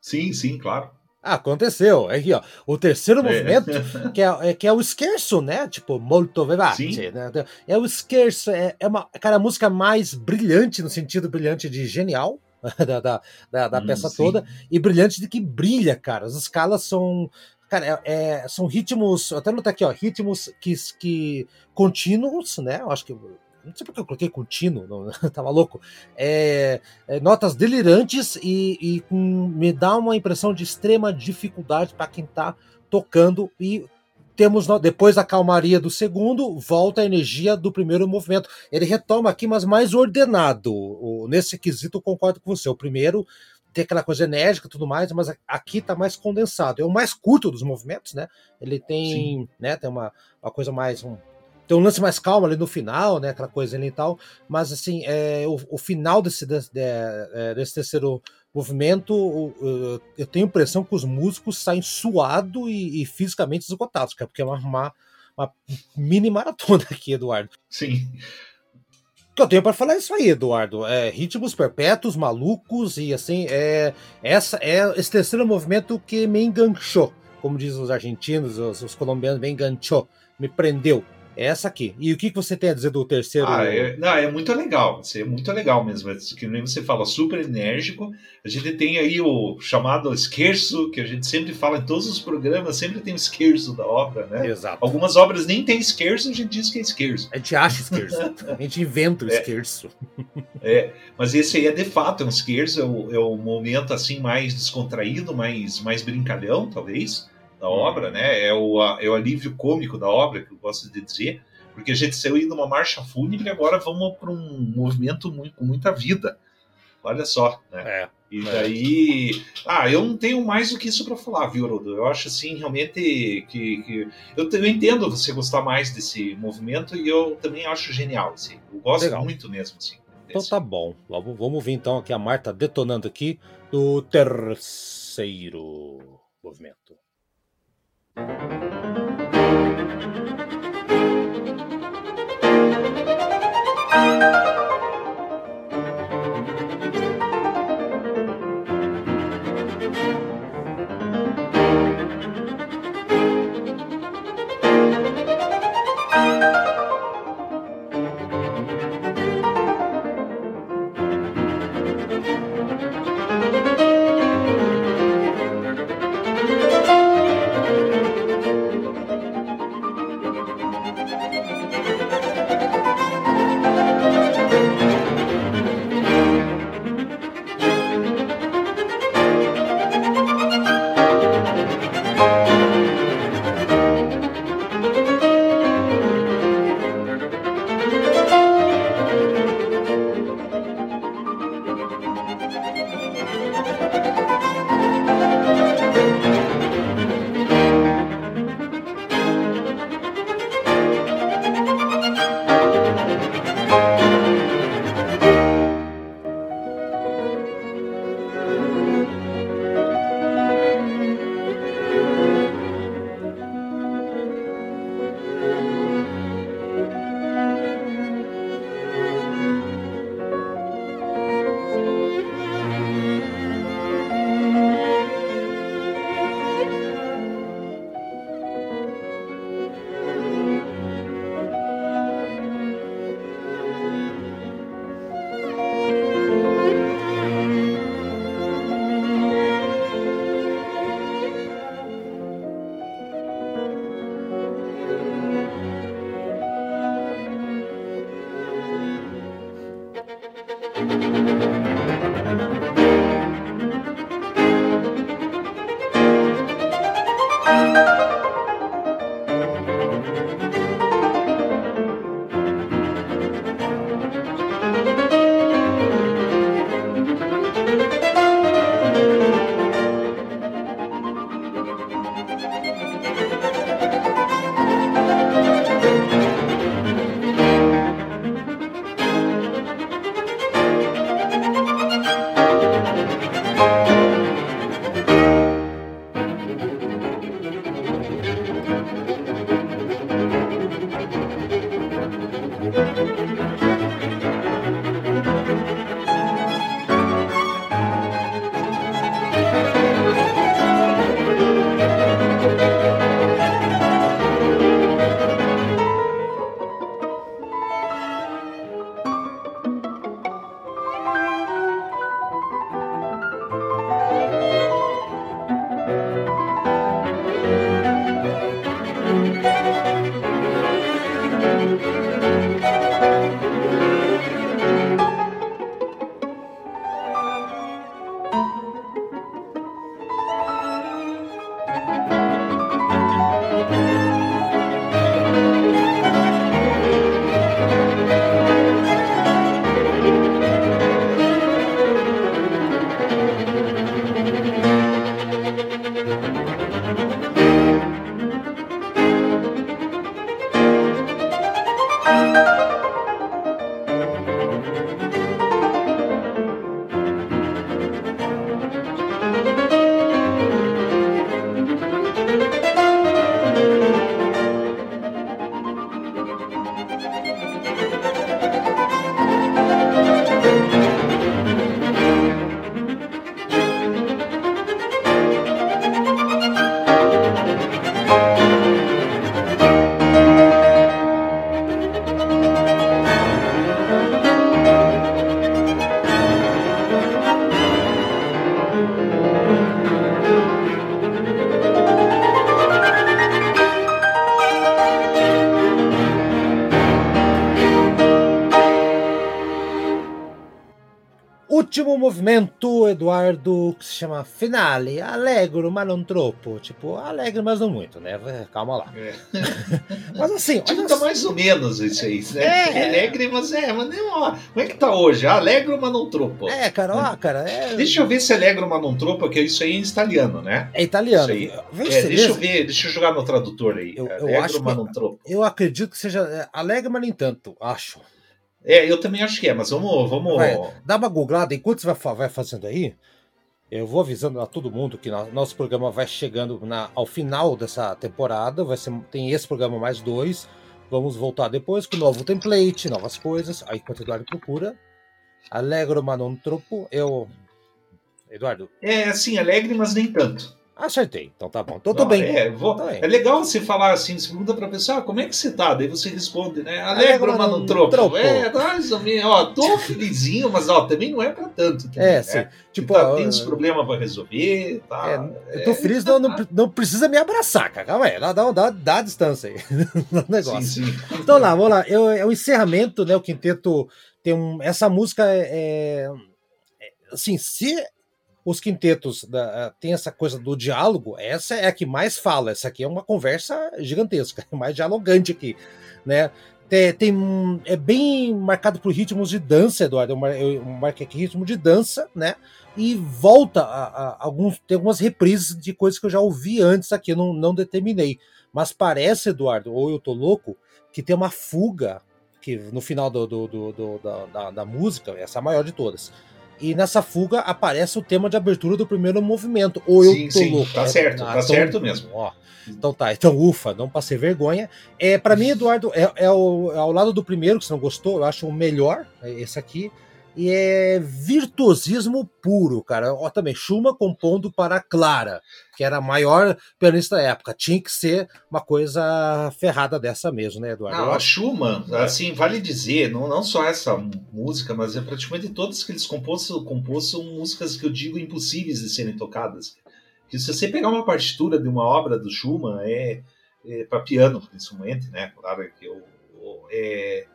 Sim, 0.00 0.32
sim, 0.32 0.58
claro. 0.58 0.90
Ah, 1.26 1.34
aconteceu. 1.34 2.08
Aqui, 2.08 2.32
ó. 2.32 2.40
O 2.64 2.78
terceiro 2.78 3.20
é. 3.20 3.22
movimento, 3.24 4.12
que 4.14 4.22
é, 4.22 4.50
é, 4.50 4.54
que 4.54 4.66
é 4.66 4.72
o 4.72 4.80
scherzo, 4.80 5.42
né? 5.42 5.66
Tipo, 5.66 5.98
molto 5.98 6.46
vivace. 6.46 7.10
Né? 7.10 7.32
É 7.66 7.76
o 7.76 7.88
scherzo. 7.88 8.52
É, 8.52 8.76
é 8.78 8.86
uma, 8.86 9.08
cara, 9.20 9.34
a 9.34 9.40
música 9.40 9.68
mais 9.68 10.14
brilhante, 10.14 10.82
no 10.82 10.88
sentido 10.88 11.28
brilhante 11.28 11.68
de 11.68 11.84
genial, 11.88 12.38
da, 12.78 13.00
da, 13.00 13.20
da, 13.50 13.68
da 13.68 13.78
hum, 13.80 13.86
peça 13.86 14.08
sim. 14.08 14.16
toda, 14.16 14.46
e 14.70 14.78
brilhante 14.78 15.20
de 15.20 15.28
que 15.28 15.40
brilha, 15.40 15.96
cara. 15.96 16.26
As 16.26 16.34
escalas 16.34 16.84
são. 16.84 17.28
Cara, 17.68 18.00
é, 18.04 18.42
é, 18.44 18.48
são 18.48 18.66
ritmos. 18.66 19.32
Até 19.32 19.50
notar 19.50 19.72
aqui, 19.72 19.84
ó. 19.84 19.90
Ritmos 19.90 20.48
que, 20.60 20.74
que 21.00 21.48
contínuos, 21.74 22.58
né? 22.58 22.78
Eu 22.80 22.92
acho 22.92 23.04
que 23.04 23.16
não 23.66 23.74
sei 23.74 23.84
porque 23.84 24.00
eu 24.00 24.06
coloquei 24.06 24.28
contínuo, 24.28 24.86
não, 24.86 25.10
tava 25.30 25.50
louco. 25.50 25.80
É, 26.16 26.80
é, 27.08 27.20
notas 27.20 27.54
delirantes 27.54 28.36
e, 28.36 28.78
e 28.80 29.00
com, 29.00 29.48
me 29.48 29.72
dá 29.72 29.96
uma 29.96 30.16
impressão 30.16 30.54
de 30.54 30.62
extrema 30.62 31.12
dificuldade 31.12 31.94
para 31.94 32.06
quem 32.06 32.24
tá 32.24 32.54
tocando 32.88 33.50
e 33.58 33.84
temos 34.36 34.66
depois 34.80 35.16
da 35.16 35.24
calmaria 35.24 35.80
do 35.80 35.88
segundo, 35.88 36.60
volta 36.60 37.00
a 37.00 37.04
energia 37.04 37.56
do 37.56 37.72
primeiro 37.72 38.06
movimento. 38.06 38.48
Ele 38.70 38.84
retoma 38.84 39.30
aqui, 39.30 39.46
mas 39.46 39.64
mais 39.64 39.94
ordenado. 39.94 41.26
nesse 41.28 41.58
quesito, 41.58 41.98
eu 41.98 42.02
concordo 42.02 42.38
com 42.38 42.54
você. 42.54 42.68
O 42.68 42.76
primeiro 42.76 43.26
tem 43.72 43.84
aquela 43.84 44.02
coisa 44.02 44.24
enérgica 44.24 44.66
e 44.66 44.70
tudo 44.70 44.86
mais, 44.86 45.10
mas 45.12 45.34
aqui 45.48 45.80
tá 45.80 45.94
mais 45.94 46.16
condensado. 46.16 46.82
É 46.82 46.84
o 46.84 46.90
mais 46.90 47.14
curto 47.14 47.50
dos 47.50 47.62
movimentos, 47.62 48.12
né? 48.12 48.28
Ele 48.60 48.78
tem, 48.78 49.48
né, 49.58 49.76
tem 49.76 49.88
uma, 49.88 50.12
uma 50.42 50.50
coisa 50.50 50.70
mais. 50.70 51.02
Um, 51.02 51.16
tem 51.66 51.76
um 51.76 51.80
lance 51.80 52.00
mais 52.00 52.18
calmo 52.18 52.46
ali 52.46 52.56
no 52.56 52.66
final, 52.66 53.18
né? 53.18 53.30
Aquela 53.30 53.48
coisa 53.48 53.76
ali 53.76 53.88
e 53.88 53.92
tal. 53.92 54.18
Mas 54.48 54.72
assim, 54.72 55.02
é, 55.04 55.44
o, 55.46 55.58
o 55.70 55.78
final 55.78 56.22
desse, 56.22 56.46
desse, 56.46 56.70
é, 56.74 57.54
desse 57.54 57.74
terceiro 57.74 58.22
movimento, 58.54 59.52
eu 60.16 60.26
tenho 60.26 60.46
a 60.46 60.48
impressão 60.48 60.82
que 60.82 60.94
os 60.94 61.04
músicos 61.04 61.58
saem 61.58 61.82
suados 61.82 62.68
e, 62.68 63.02
e, 63.02 63.04
fisicamente 63.04 63.68
esgotados, 63.68 64.14
é 64.18 64.24
porque 64.24 64.40
é 64.40 64.44
uma, 64.46 64.56
uma, 64.56 64.92
uma, 65.36 65.52
mini 65.94 66.30
maratona 66.30 66.84
aqui, 66.90 67.12
Eduardo. 67.12 67.50
Sim. 67.68 68.08
O 69.30 69.34
que 69.36 69.42
eu 69.42 69.46
tenho 69.46 69.62
para 69.62 69.74
falar 69.74 69.92
é 69.92 69.98
isso 69.98 70.14
aí, 70.14 70.30
Eduardo. 70.30 70.86
É, 70.86 71.10
ritmos 71.10 71.54
perpétuos, 71.54 72.16
malucos, 72.16 72.96
e 72.96 73.12
assim, 73.12 73.46
é, 73.50 73.92
essa 74.22 74.58
é 74.62 74.98
esse 74.98 75.10
terceiro 75.10 75.46
movimento 75.46 76.00
que 76.06 76.26
me 76.26 76.42
enganchou. 76.42 77.12
Como 77.42 77.58
dizem 77.58 77.82
os 77.82 77.90
argentinos, 77.90 78.56
os, 78.56 78.80
os 78.80 78.94
colombianos, 78.94 79.38
me 79.38 79.50
enganchou, 79.50 80.08
me 80.40 80.48
prendeu. 80.48 81.04
É 81.36 81.46
essa 81.46 81.68
aqui. 81.68 81.94
E 81.98 82.12
o 82.12 82.16
que 82.16 82.30
você 82.30 82.56
tem 82.56 82.70
a 82.70 82.74
dizer 82.74 82.90
do 82.90 83.04
terceiro? 83.04 83.46
Ah, 83.46 83.64
é, 83.64 83.96
não, 83.96 84.08
é 84.08 84.30
muito 84.30 84.52
legal. 84.54 85.02
É 85.14 85.24
muito 85.24 85.52
legal 85.52 85.84
mesmo. 85.84 86.10
É 86.10 86.16
que 86.36 86.46
nem 86.46 86.62
você 86.62 86.82
fala, 86.82 87.04
super 87.04 87.40
enérgico. 87.40 88.10
A 88.44 88.48
gente 88.48 88.72
tem 88.72 88.98
aí 88.98 89.20
o 89.20 89.58
chamado 89.60 90.12
esquerço, 90.12 90.90
que 90.90 91.00
a 91.00 91.06
gente 91.06 91.26
sempre 91.26 91.52
fala 91.52 91.78
em 91.78 91.86
todos 91.86 92.08
os 92.08 92.18
programas, 92.18 92.76
sempre 92.76 93.00
tem 93.00 93.12
o 93.12 93.16
esquerço 93.16 93.76
da 93.76 93.84
obra, 93.84 94.26
né? 94.26 94.46
Exato. 94.48 94.78
Algumas 94.80 95.16
obras 95.16 95.46
nem 95.46 95.64
tem 95.64 95.78
esquerço, 95.78 96.30
a 96.30 96.32
gente 96.32 96.48
diz 96.48 96.70
que 96.70 96.78
é 96.78 96.82
esquerço. 96.82 97.28
A 97.32 97.36
gente 97.36 97.54
acha 97.54 97.82
esquerço. 97.82 98.16
a 98.48 98.62
gente 98.62 98.80
inventa 98.80 99.24
o 99.24 99.30
é. 99.30 99.34
esquerço. 99.34 99.88
É, 100.62 100.92
mas 101.18 101.34
esse 101.34 101.56
aí 101.58 101.66
é 101.66 101.72
de 101.72 101.84
fato 101.84 102.22
é 102.22 102.26
um 102.26 102.28
esquerço, 102.30 102.80
é 102.80 102.84
o, 102.84 103.14
é 103.14 103.18
o 103.18 103.36
momento 103.36 103.92
assim 103.92 104.20
mais 104.20 104.54
descontraído, 104.54 105.34
mais, 105.34 105.80
mais 105.80 106.02
brincalhão, 106.02 106.70
talvez 106.70 107.28
da 107.60 107.68
obra, 107.68 108.10
né? 108.10 108.46
É 108.46 108.52
o, 108.52 108.82
é 108.98 109.08
o 109.08 109.14
alívio 109.14 109.54
cômico 109.56 109.98
da 109.98 110.08
obra, 110.08 110.42
que 110.42 110.52
eu 110.52 110.58
gosto 110.58 110.90
de 110.92 111.00
dizer, 111.00 111.42
porque 111.74 111.92
a 111.92 111.94
gente 111.94 112.16
saiu 112.16 112.36
indo 112.36 112.54
uma 112.54 112.66
marcha 112.66 113.02
fúnebre 113.02 113.46
e 113.46 113.50
agora 113.50 113.78
vamos 113.78 114.16
para 114.18 114.30
um 114.30 114.72
movimento 114.74 115.32
muito, 115.32 115.56
com 115.56 115.64
muita 115.64 115.92
vida. 115.92 116.38
Olha 117.02 117.24
só, 117.24 117.60
né? 117.70 117.82
É, 117.86 118.08
e 118.30 118.42
daí. 118.42 119.30
É. 119.30 119.42
Ah, 119.64 119.88
eu 119.90 120.04
não 120.04 120.16
tenho 120.16 120.44
mais 120.44 120.70
do 120.70 120.78
que 120.78 120.88
isso 120.88 121.04
para 121.04 121.16
falar, 121.16 121.46
viu, 121.46 121.68
Rodo? 121.68 121.94
Eu 121.94 122.06
acho 122.06 122.26
assim, 122.28 122.56
realmente 122.56 123.46
que. 123.48 123.82
que... 123.82 124.08
Eu, 124.36 124.50
eu, 124.50 124.66
entendo 124.66 125.08
você 125.08 125.32
gostar 125.32 125.62
mais 125.62 125.92
desse 125.94 126.34
movimento 126.34 126.96
e 126.96 127.08
eu 127.08 127.36
também 127.36 127.64
acho 127.66 127.92
genial. 127.92 128.32
Assim. 128.32 128.58
Eu 128.72 128.80
gosto 128.80 129.04
Legal. 129.04 129.22
muito 129.22 129.48
mesmo, 129.48 129.78
assim. 129.78 129.98
Então 130.28 130.42
tá 130.42 130.58
bom. 130.58 130.96
Vamos, 131.08 131.38
vamos 131.38 131.64
ver 131.64 131.70
então 131.72 131.98
aqui 131.98 132.12
a 132.12 132.18
Marta 132.18 132.52
detonando 132.52 133.06
aqui 133.06 133.38
do 133.70 134.02
terceiro 134.02 135.38
movimento. 136.42 136.96
Thank 138.16 138.30
you. 144.46 144.55
Movimento, 402.06 402.88
Eduardo, 402.88 403.74
que 403.76 403.84
se 403.84 403.94
chama 403.94 404.22
Finale. 404.22 405.00
Alegro, 405.00 405.72
mas 405.72 405.88
não 405.88 406.04
tropo. 406.04 406.60
Tipo, 406.60 406.94
alegre, 406.96 407.42
mas 407.42 407.58
não 407.58 407.68
muito, 407.68 407.98
né? 407.98 408.18
Calma 408.52 408.76
lá. 408.76 408.92
É. 408.96 409.12
mas 410.16 410.30
assim. 410.30 410.60
Tipo, 410.60 410.86
tá 410.86 410.96
mais 410.98 411.24
ou 411.24 411.34
menos 411.34 411.80
isso 411.80 412.04
aí, 412.04 412.24
né? 412.32 412.44
É. 412.44 412.88
Alegre, 412.88 413.28
mas 413.28 413.52
é, 413.52 413.72
mas 413.72 413.88
não, 413.88 414.08
ó. 414.08 414.30
Como 414.30 414.64
é 414.64 414.66
que 414.66 414.76
tá 414.76 414.94
hoje? 414.94 415.26
Alegro, 415.26 415.78
mas 415.80 415.92
não 415.92 416.08
tropo. 416.08 416.48
É, 416.48 416.70
cara, 416.70 416.94
ó, 416.94 417.16
cara. 417.16 417.40
É... 417.40 417.74
Deixa 417.74 418.00
eu 418.00 418.06
ver 418.06 418.20
se 418.20 418.32
alegro, 418.32 418.68
mas 418.68 418.80
não 418.80 418.96
tropo, 418.96 419.18
porque 419.18 419.40
isso 419.40 419.64
aí 419.64 419.72
é 419.72 419.74
em 419.74 419.80
italiano, 419.80 420.40
né? 420.40 420.70
É 420.72 420.82
italiano. 420.84 421.32
Aí, 421.32 421.50
é, 421.50 422.02
deixa 422.02 422.28
eu 422.28 422.34
ver, 422.34 422.64
deixa 422.64 422.86
eu 422.86 422.92
jogar 422.92 423.12
no 423.12 423.24
tradutor 423.24 423.78
aí. 423.78 423.94
Eu, 423.96 424.06
eu 424.06 424.26
alegro, 424.26 424.62
mas 424.62 424.76
não 424.76 424.86
tropo. 424.86 425.18
Eu 425.26 425.42
acredito 425.42 425.90
que 425.90 425.98
seja 425.98 426.20
é, 426.20 426.48
alegre, 426.52 426.88
mas 426.88 427.02
nem 427.02 427.12
tanto, 427.12 427.56
acho. 427.60 428.00
É, 428.66 428.90
eu 428.90 428.98
também 428.98 429.22
acho 429.22 429.40
que 429.40 429.48
é, 429.48 429.54
mas 429.54 429.70
vamos. 429.70 430.10
vamos... 430.10 430.36
Vai, 430.36 430.58
dá 430.84 430.96
uma 430.96 431.08
googlada, 431.08 431.54
enquanto 431.54 431.80
você 431.80 431.86
vai, 431.86 432.14
vai 432.14 432.28
fazendo 432.28 432.66
aí, 432.66 432.94
eu 433.70 433.86
vou 433.86 434.00
avisando 434.00 434.40
a 434.40 434.46
todo 434.46 434.70
mundo 434.70 434.96
que 434.96 435.10
nosso 435.10 435.56
programa 435.56 435.90
vai 435.90 436.06
chegando 436.06 436.64
na, 436.64 436.90
ao 436.94 437.04
final 437.04 437.56
dessa 437.56 437.94
temporada. 437.96 438.62
Vai 438.62 438.76
ser, 438.76 438.92
tem 439.10 439.32
esse 439.32 439.46
programa 439.46 439.78
mais 439.78 440.00
dois. 440.00 440.48
Vamos 440.88 441.16
voltar 441.16 441.48
depois 441.48 441.84
com 441.84 441.96
novo 441.96 442.22
template, 442.22 442.88
novas 442.88 443.16
coisas. 443.16 443.64
Aí 443.66 443.78
enquanto 443.78 444.00
o 444.00 444.02
Eduardo 444.04 444.24
procura. 444.24 444.76
Alegro, 445.50 446.02
mas 446.02 446.18
não 446.18 446.36
tropo. 446.36 446.86
Eu. 446.92 447.28
Eduardo. 448.30 448.68
É, 448.80 449.04
assim, 449.04 449.36
alegre, 449.36 449.74
mas 449.74 449.94
nem 449.94 450.12
tanto. 450.12 450.56
Acertei, 450.76 451.32
então 451.34 451.48
tá 451.48 451.62
bom. 451.62 451.78
Tô, 451.78 451.94
tô 451.94 452.04
bem. 452.04 452.22
É, 452.22 452.50
vou, 452.50 452.74
bem. 452.74 452.98
é 453.00 453.06
legal 453.06 453.42
você 453.42 453.62
falar 453.62 453.94
assim, 453.94 454.18
você 454.18 454.28
pergunta 454.28 454.52
pra 454.52 454.68
pessoa, 454.68 454.98
ah, 454.98 455.00
como 455.00 455.20
é 455.20 455.24
que 455.24 455.34
você 455.34 455.50
tá? 455.50 455.72
Daí 455.72 455.88
você 455.88 456.10
responde, 456.10 456.62
né? 456.62 456.82
Alegro, 456.82 457.36
mas 457.38 457.50
não 457.50 457.64
troco. 457.64 457.90
troco. 457.90 458.16
É, 458.18 458.52
menos, 459.02 459.24
ó, 459.24 459.46
tô 459.46 459.78
felizinho, 459.78 460.50
mas 460.50 460.68
ó, 460.68 460.82
também 460.84 461.12
não 461.12 461.22
é 461.22 461.32
pra 461.32 461.48
tanto. 461.48 461.88
Também, 461.88 462.06
é, 462.06 462.16
né? 462.16 462.22
sim. 462.22 462.46
Tipo, 462.74 462.92
tá, 462.92 463.14
tem 463.14 463.26
uns 463.26 463.40
problemas 463.40 463.86
pra 463.86 463.96
resolver, 463.96 464.82
tá? 464.86 465.32
É, 465.48 465.60
eu 465.60 465.64
tô 465.64 465.74
feliz, 465.74 466.04
não, 466.04 466.18
não, 466.18 466.46
não, 466.50 466.68
precisa 466.68 467.08
me 467.08 467.16
abraçar, 467.16 467.72
cara. 467.72 467.86
Calma 467.86 468.04
aí, 468.04 468.20
dá, 468.20 468.34
dá, 468.34 468.52
dá, 468.52 468.68
dá 468.68 468.96
a 468.98 469.02
distância 469.02 469.48
aí 469.48 469.56
no 470.12 470.26
negócio. 470.28 470.60
Sim, 470.60 470.84
sim. 470.84 470.98
Então 471.18 471.38
lá, 471.38 471.54
vamos 471.54 471.70
lá. 471.70 471.88
Eu, 471.88 472.10
é 472.10 472.26
o 472.26 472.30
encerramento, 472.30 473.02
né? 473.06 473.16
O 473.16 473.22
quinteto 473.22 473.88
tem 474.22 474.34
um. 474.34 474.62
Essa 474.62 474.90
música 474.90 475.24
é, 475.24 475.40
é 475.50 476.10
assim, 477.10 477.38
se 477.38 477.74
os 478.46 478.60
quintetos 478.60 479.24
da, 479.24 479.74
tem 479.80 479.92
essa 479.92 480.12
coisa 480.12 480.38
do 480.38 480.56
diálogo, 480.56 481.16
essa 481.18 481.56
é 481.56 481.66
a 481.66 481.72
que 481.72 481.84
mais 481.84 482.16
fala, 482.16 482.52
essa 482.52 482.68
aqui 482.68 482.84
é 482.84 482.86
uma 482.86 483.02
conversa 483.02 483.72
gigantesca, 483.80 484.46
mais 484.56 484.72
dialogante 484.72 485.32
aqui, 485.32 485.56
né? 486.06 486.30
Tem, 486.68 486.92
tem 486.92 487.60
é 487.64 487.76
bem 487.76 488.32
marcado 488.34 488.80
por 488.80 488.92
ritmos 488.92 489.30
de 489.30 489.38
dança, 489.38 489.84
Eduardo. 489.84 490.12
Eu, 490.12 490.26
eu 490.26 490.64
marquei 490.64 491.06
aqui 491.06 491.18
ritmo 491.18 491.44
de 491.44 491.56
dança, 491.56 492.08
né? 492.14 492.34
E 492.76 492.94
volta 492.94 493.62
a, 493.62 493.84
a, 493.84 494.16
alguns, 494.20 494.60
tem 494.66 494.74
algumas 494.76 494.98
reprises 494.98 495.56
de 495.56 495.72
coisas 495.72 495.98
que 495.98 496.06
eu 496.06 496.10
já 496.10 496.20
ouvi 496.20 496.60
antes 496.60 496.92
aqui, 496.92 497.14
não, 497.14 497.32
não 497.32 497.54
determinei. 497.54 498.18
Mas 498.52 498.72
parece, 498.72 499.28
Eduardo, 499.28 499.72
ou 499.72 499.90
eu 499.90 499.98
tô 500.00 500.12
louco, 500.12 500.56
que 500.92 501.02
tem 501.02 501.14
uma 501.14 501.30
fuga 501.30 502.00
que 502.40 502.56
no 502.56 502.80
final 502.80 503.10
do, 503.10 503.26
do, 503.26 503.46
do, 503.46 503.72
do 503.72 504.26
da, 504.32 504.50
da 504.50 504.64
música, 504.64 505.12
essa 505.12 505.38
é 505.38 505.40
a 505.40 505.42
maior 505.42 505.64
de 505.64 505.72
todas 505.72 506.12
e 506.60 506.74
nessa 506.74 507.02
fuga 507.02 507.40
aparece 507.40 507.98
o 507.98 508.02
tema 508.02 508.30
de 508.30 508.36
abertura 508.36 508.76
do 508.76 508.86
primeiro 508.86 509.20
movimento. 509.20 509.82
Ou 509.86 510.04
eu 510.04 510.12
sim, 510.12 510.28
tô 510.28 510.38
sim, 510.38 510.50
louco. 510.50 510.72
Tá 510.72 510.82
é, 510.82 510.86
certo, 510.86 511.22
ah, 511.22 511.26
tá 511.26 511.32
então, 511.32 511.42
certo 511.42 511.80
mesmo. 511.80 512.08
Ó, 512.12 512.32
então 512.68 512.92
tá, 512.92 513.12
então 513.12 513.36
ufa, 513.36 513.74
não 513.74 513.88
passei 513.88 514.16
vergonha. 514.16 514.68
É, 514.98 515.18
para 515.18 515.36
mim, 515.36 515.50
Eduardo, 515.50 515.92
é, 515.94 516.10
é, 516.16 516.30
o, 516.30 516.72
é 516.72 516.78
ao 516.78 516.92
lado 516.92 517.12
do 517.12 517.22
primeiro, 517.22 517.58
que 517.58 517.64
você 517.64 517.72
não 517.72 517.80
gostou, 517.80 518.18
eu 518.18 518.24
acho 518.24 518.46
o 518.46 518.52
melhor, 518.52 519.06
é 519.22 519.30
esse 519.30 519.58
aqui. 519.58 519.90
E 520.36 520.50
é 520.50 521.00
virtuosismo 521.00 522.26
puro, 522.42 522.82
cara. 522.84 523.14
Ó, 523.14 523.30
também, 523.30 523.54
Schumann 523.54 523.94
compondo 523.94 524.52
para 524.52 524.78
Clara, 524.80 525.40
que 525.74 525.82
era 525.82 525.96
a 525.96 526.00
maior 526.00 526.58
pianista 526.78 527.16
da 527.16 527.22
época. 527.22 527.54
Tinha 527.54 527.80
que 527.80 527.90
ser 527.90 528.28
uma 528.50 528.60
coisa 528.60 529.50
ferrada 529.58 529.98
dessa 529.98 530.30
mesmo, 530.30 530.60
né, 530.60 530.72
Eduardo? 530.72 530.98
Não, 530.98 531.10
a 531.10 531.18
Schumann, 531.18 531.86
assim, 531.94 532.34
vale 532.34 532.60
dizer, 532.60 533.10
não, 533.10 533.26
não 533.26 533.42
só 533.42 533.64
essa 533.64 533.96
música, 534.30 534.74
mas 534.74 534.94
é 534.94 535.00
praticamente 535.00 535.48
todas 535.48 535.82
que 535.82 535.92
eles 535.92 536.06
compôs, 536.06 536.46
compôs 536.48 537.10
são 537.10 537.22
músicas 537.24 537.74
que 537.74 537.86
eu 537.86 537.90
digo 537.90 538.18
impossíveis 538.18 538.80
de 538.80 538.90
serem 538.90 539.16
tocadas. 539.16 539.78
Que 540.28 540.38
se 540.38 540.52
você 540.52 540.68
pegar 540.68 540.88
uma 540.88 541.06
partitura 541.06 541.58
de 541.58 541.68
uma 541.68 541.84
obra 541.84 542.18
do 542.18 542.30
Schumann, 542.30 542.80
é, 542.82 543.22
é 543.64 543.84
para 543.84 544.00
piano, 544.00 544.40
principalmente, 544.40 545.08
né? 545.10 545.32
Claro 545.34 545.66
que 545.78 545.86
eu, 545.86 546.02
é, 546.70 547.26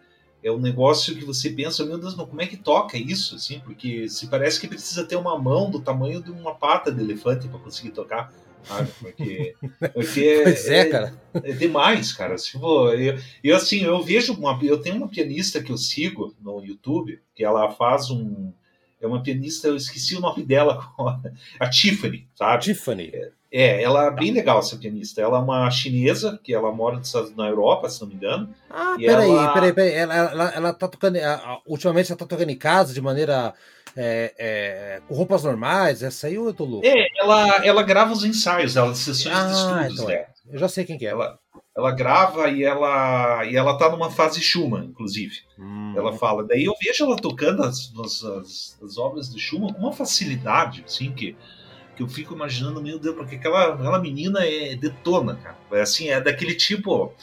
é 0.44 0.52
um 0.52 0.60
negócio 0.60 1.16
que 1.16 1.24
você 1.24 1.50
pensa, 1.50 1.86
meu 1.86 1.98
Deus, 1.98 2.16
mas 2.16 2.28
como 2.28 2.42
é 2.42 2.48
que 2.48 2.58
toca 2.58 2.98
isso, 2.98 3.36
assim? 3.36 3.60
Porque 3.60 4.10
se 4.10 4.28
parece 4.28 4.60
que 4.60 4.68
precisa 4.68 5.04
ter 5.04 5.16
uma 5.16 5.38
mão 5.38 5.70
do 5.70 5.82
tamanho 5.82 6.22
de 6.22 6.32
uma 6.32 6.56
pata 6.56 6.92
de 6.92 7.02
elefante 7.02 7.48
para 7.48 7.60
conseguir 7.60 7.92
tocar, 7.92 8.34
sabe? 8.64 8.89
Porque, 9.00 9.56
porque 9.94 10.42
pois 10.44 10.68
é, 10.68 10.80
é, 10.80 10.86
cara. 10.86 11.22
É, 11.36 11.52
demais, 11.54 12.12
cara. 12.12 12.36
Tipo, 12.36 12.89
eu, 12.89 13.20
eu 13.44 13.56
assim, 13.56 13.84
eu 13.84 14.02
vejo 14.02 14.34
uma, 14.34 14.60
eu 14.64 14.82
tenho 14.82 14.96
uma 14.96 15.08
pianista 15.08 15.62
que 15.62 15.72
eu 15.72 15.78
sigo 15.78 16.36
no 16.42 16.64
YouTube 16.64 17.22
que 17.36 17.44
ela 17.44 17.72
faz 17.72 18.10
um 18.10 18.52
é 19.02 19.08
uma 19.08 19.24
pianista, 19.24 19.68
eu 19.68 19.76
esqueci 19.76 20.16
o 20.16 20.20
nome 20.20 20.44
dela 20.44 20.74
agora, 20.76 21.34
a 21.60 21.68
Tiffany, 21.68 22.28
sabe? 22.36 22.64
Tiffany. 22.66 23.10
É, 23.12 23.32
é, 23.52 23.84
ela 23.84 24.06
é 24.06 24.12
bem 24.12 24.32
legal, 24.32 24.60
essa 24.60 24.78
pianista. 24.78 25.22
Ela 25.22 25.38
é 25.38 25.41
uma 25.41 25.70
chinesa, 25.70 26.39
que 26.41 26.54
ela 26.54 26.72
mora 26.72 27.02
na 27.36 27.49
Europa, 27.49 27.89
se 27.89 27.99
não 28.02 28.08
me 28.08 28.16
engano. 28.16 28.49
Ah, 28.70 28.95
peraí, 28.97 29.30
ela... 29.30 29.54
peraí, 29.54 29.74
peraí. 29.74 29.93
Ela, 29.93 30.16
ela, 30.16 30.49
ela 30.56 30.74
tá 30.74 30.88
tocando. 30.88 31.18
Ultimamente 31.68 32.12
ela 32.12 32.20
tá 32.20 32.26
tocando 32.26 32.49
em 32.49 32.58
casa 32.58 32.93
de 32.93 33.02
maneira. 33.02 33.54
É, 33.93 34.34
é, 34.39 35.02
com 35.06 35.14
roupas 35.14 35.43
normais, 35.43 36.02
essa 36.02 36.28
aí 36.28 36.38
ou 36.38 36.47
eu 36.47 36.54
tô 36.54 36.64
louco? 36.64 36.88
É, 36.88 37.08
ela, 37.20 37.66
ela 37.66 37.84
grava 37.84 38.14
os 38.14 38.24
ensaios, 38.24 38.78
ela 38.78 38.95
sessões 38.95 39.36
ah, 39.36 39.43
de 39.43 39.54
estudos 39.54 39.93
então 39.99 40.10
é. 40.10 40.28
Eu 40.49 40.58
já 40.58 40.70
sei 40.70 40.86
quem 40.86 40.97
que 40.97 41.06
é. 41.06 41.10
Ela, 41.10 41.38
ela 41.76 41.91
grava 41.91 42.47
e 42.47 42.64
ela 42.64 43.45
e 43.45 43.58
ela 43.58 43.78
tá 43.78 43.89
numa 43.89 44.10
fase 44.10 44.39
Schumann, 44.39 44.86
inclusive. 44.86 45.39
Hum. 45.60 45.93
Ela 45.97 46.14
fala. 46.14 46.45
Daí 46.45 46.64
eu 46.64 46.74
vejo 46.82 47.04
ela 47.04 47.18
tocando 47.18 47.64
as, 47.64 47.91
as, 47.99 48.80
as 48.82 48.97
obras 48.97 49.30
de 49.30 49.41
Schumann 49.41 49.74
com 49.74 49.82
uma 49.82 49.91
facilidade, 49.91 50.86
assim, 50.86 51.12
que 51.12 51.36
que 51.96 52.04
eu 52.04 52.08
fico 52.08 52.34
imaginando, 52.34 52.82
meu 52.82 52.98
Deus, 52.98 53.16
porque 53.16 53.36
aquela, 53.36 53.74
aquela 53.74 54.00
menina 54.00 54.46
é 54.46 54.76
detona, 54.76 55.36
cara. 55.36 55.58
É 55.72 55.82
assim, 55.82 56.10
é 56.10 56.20
daquele 56.20 56.56
tipo. 56.56 57.14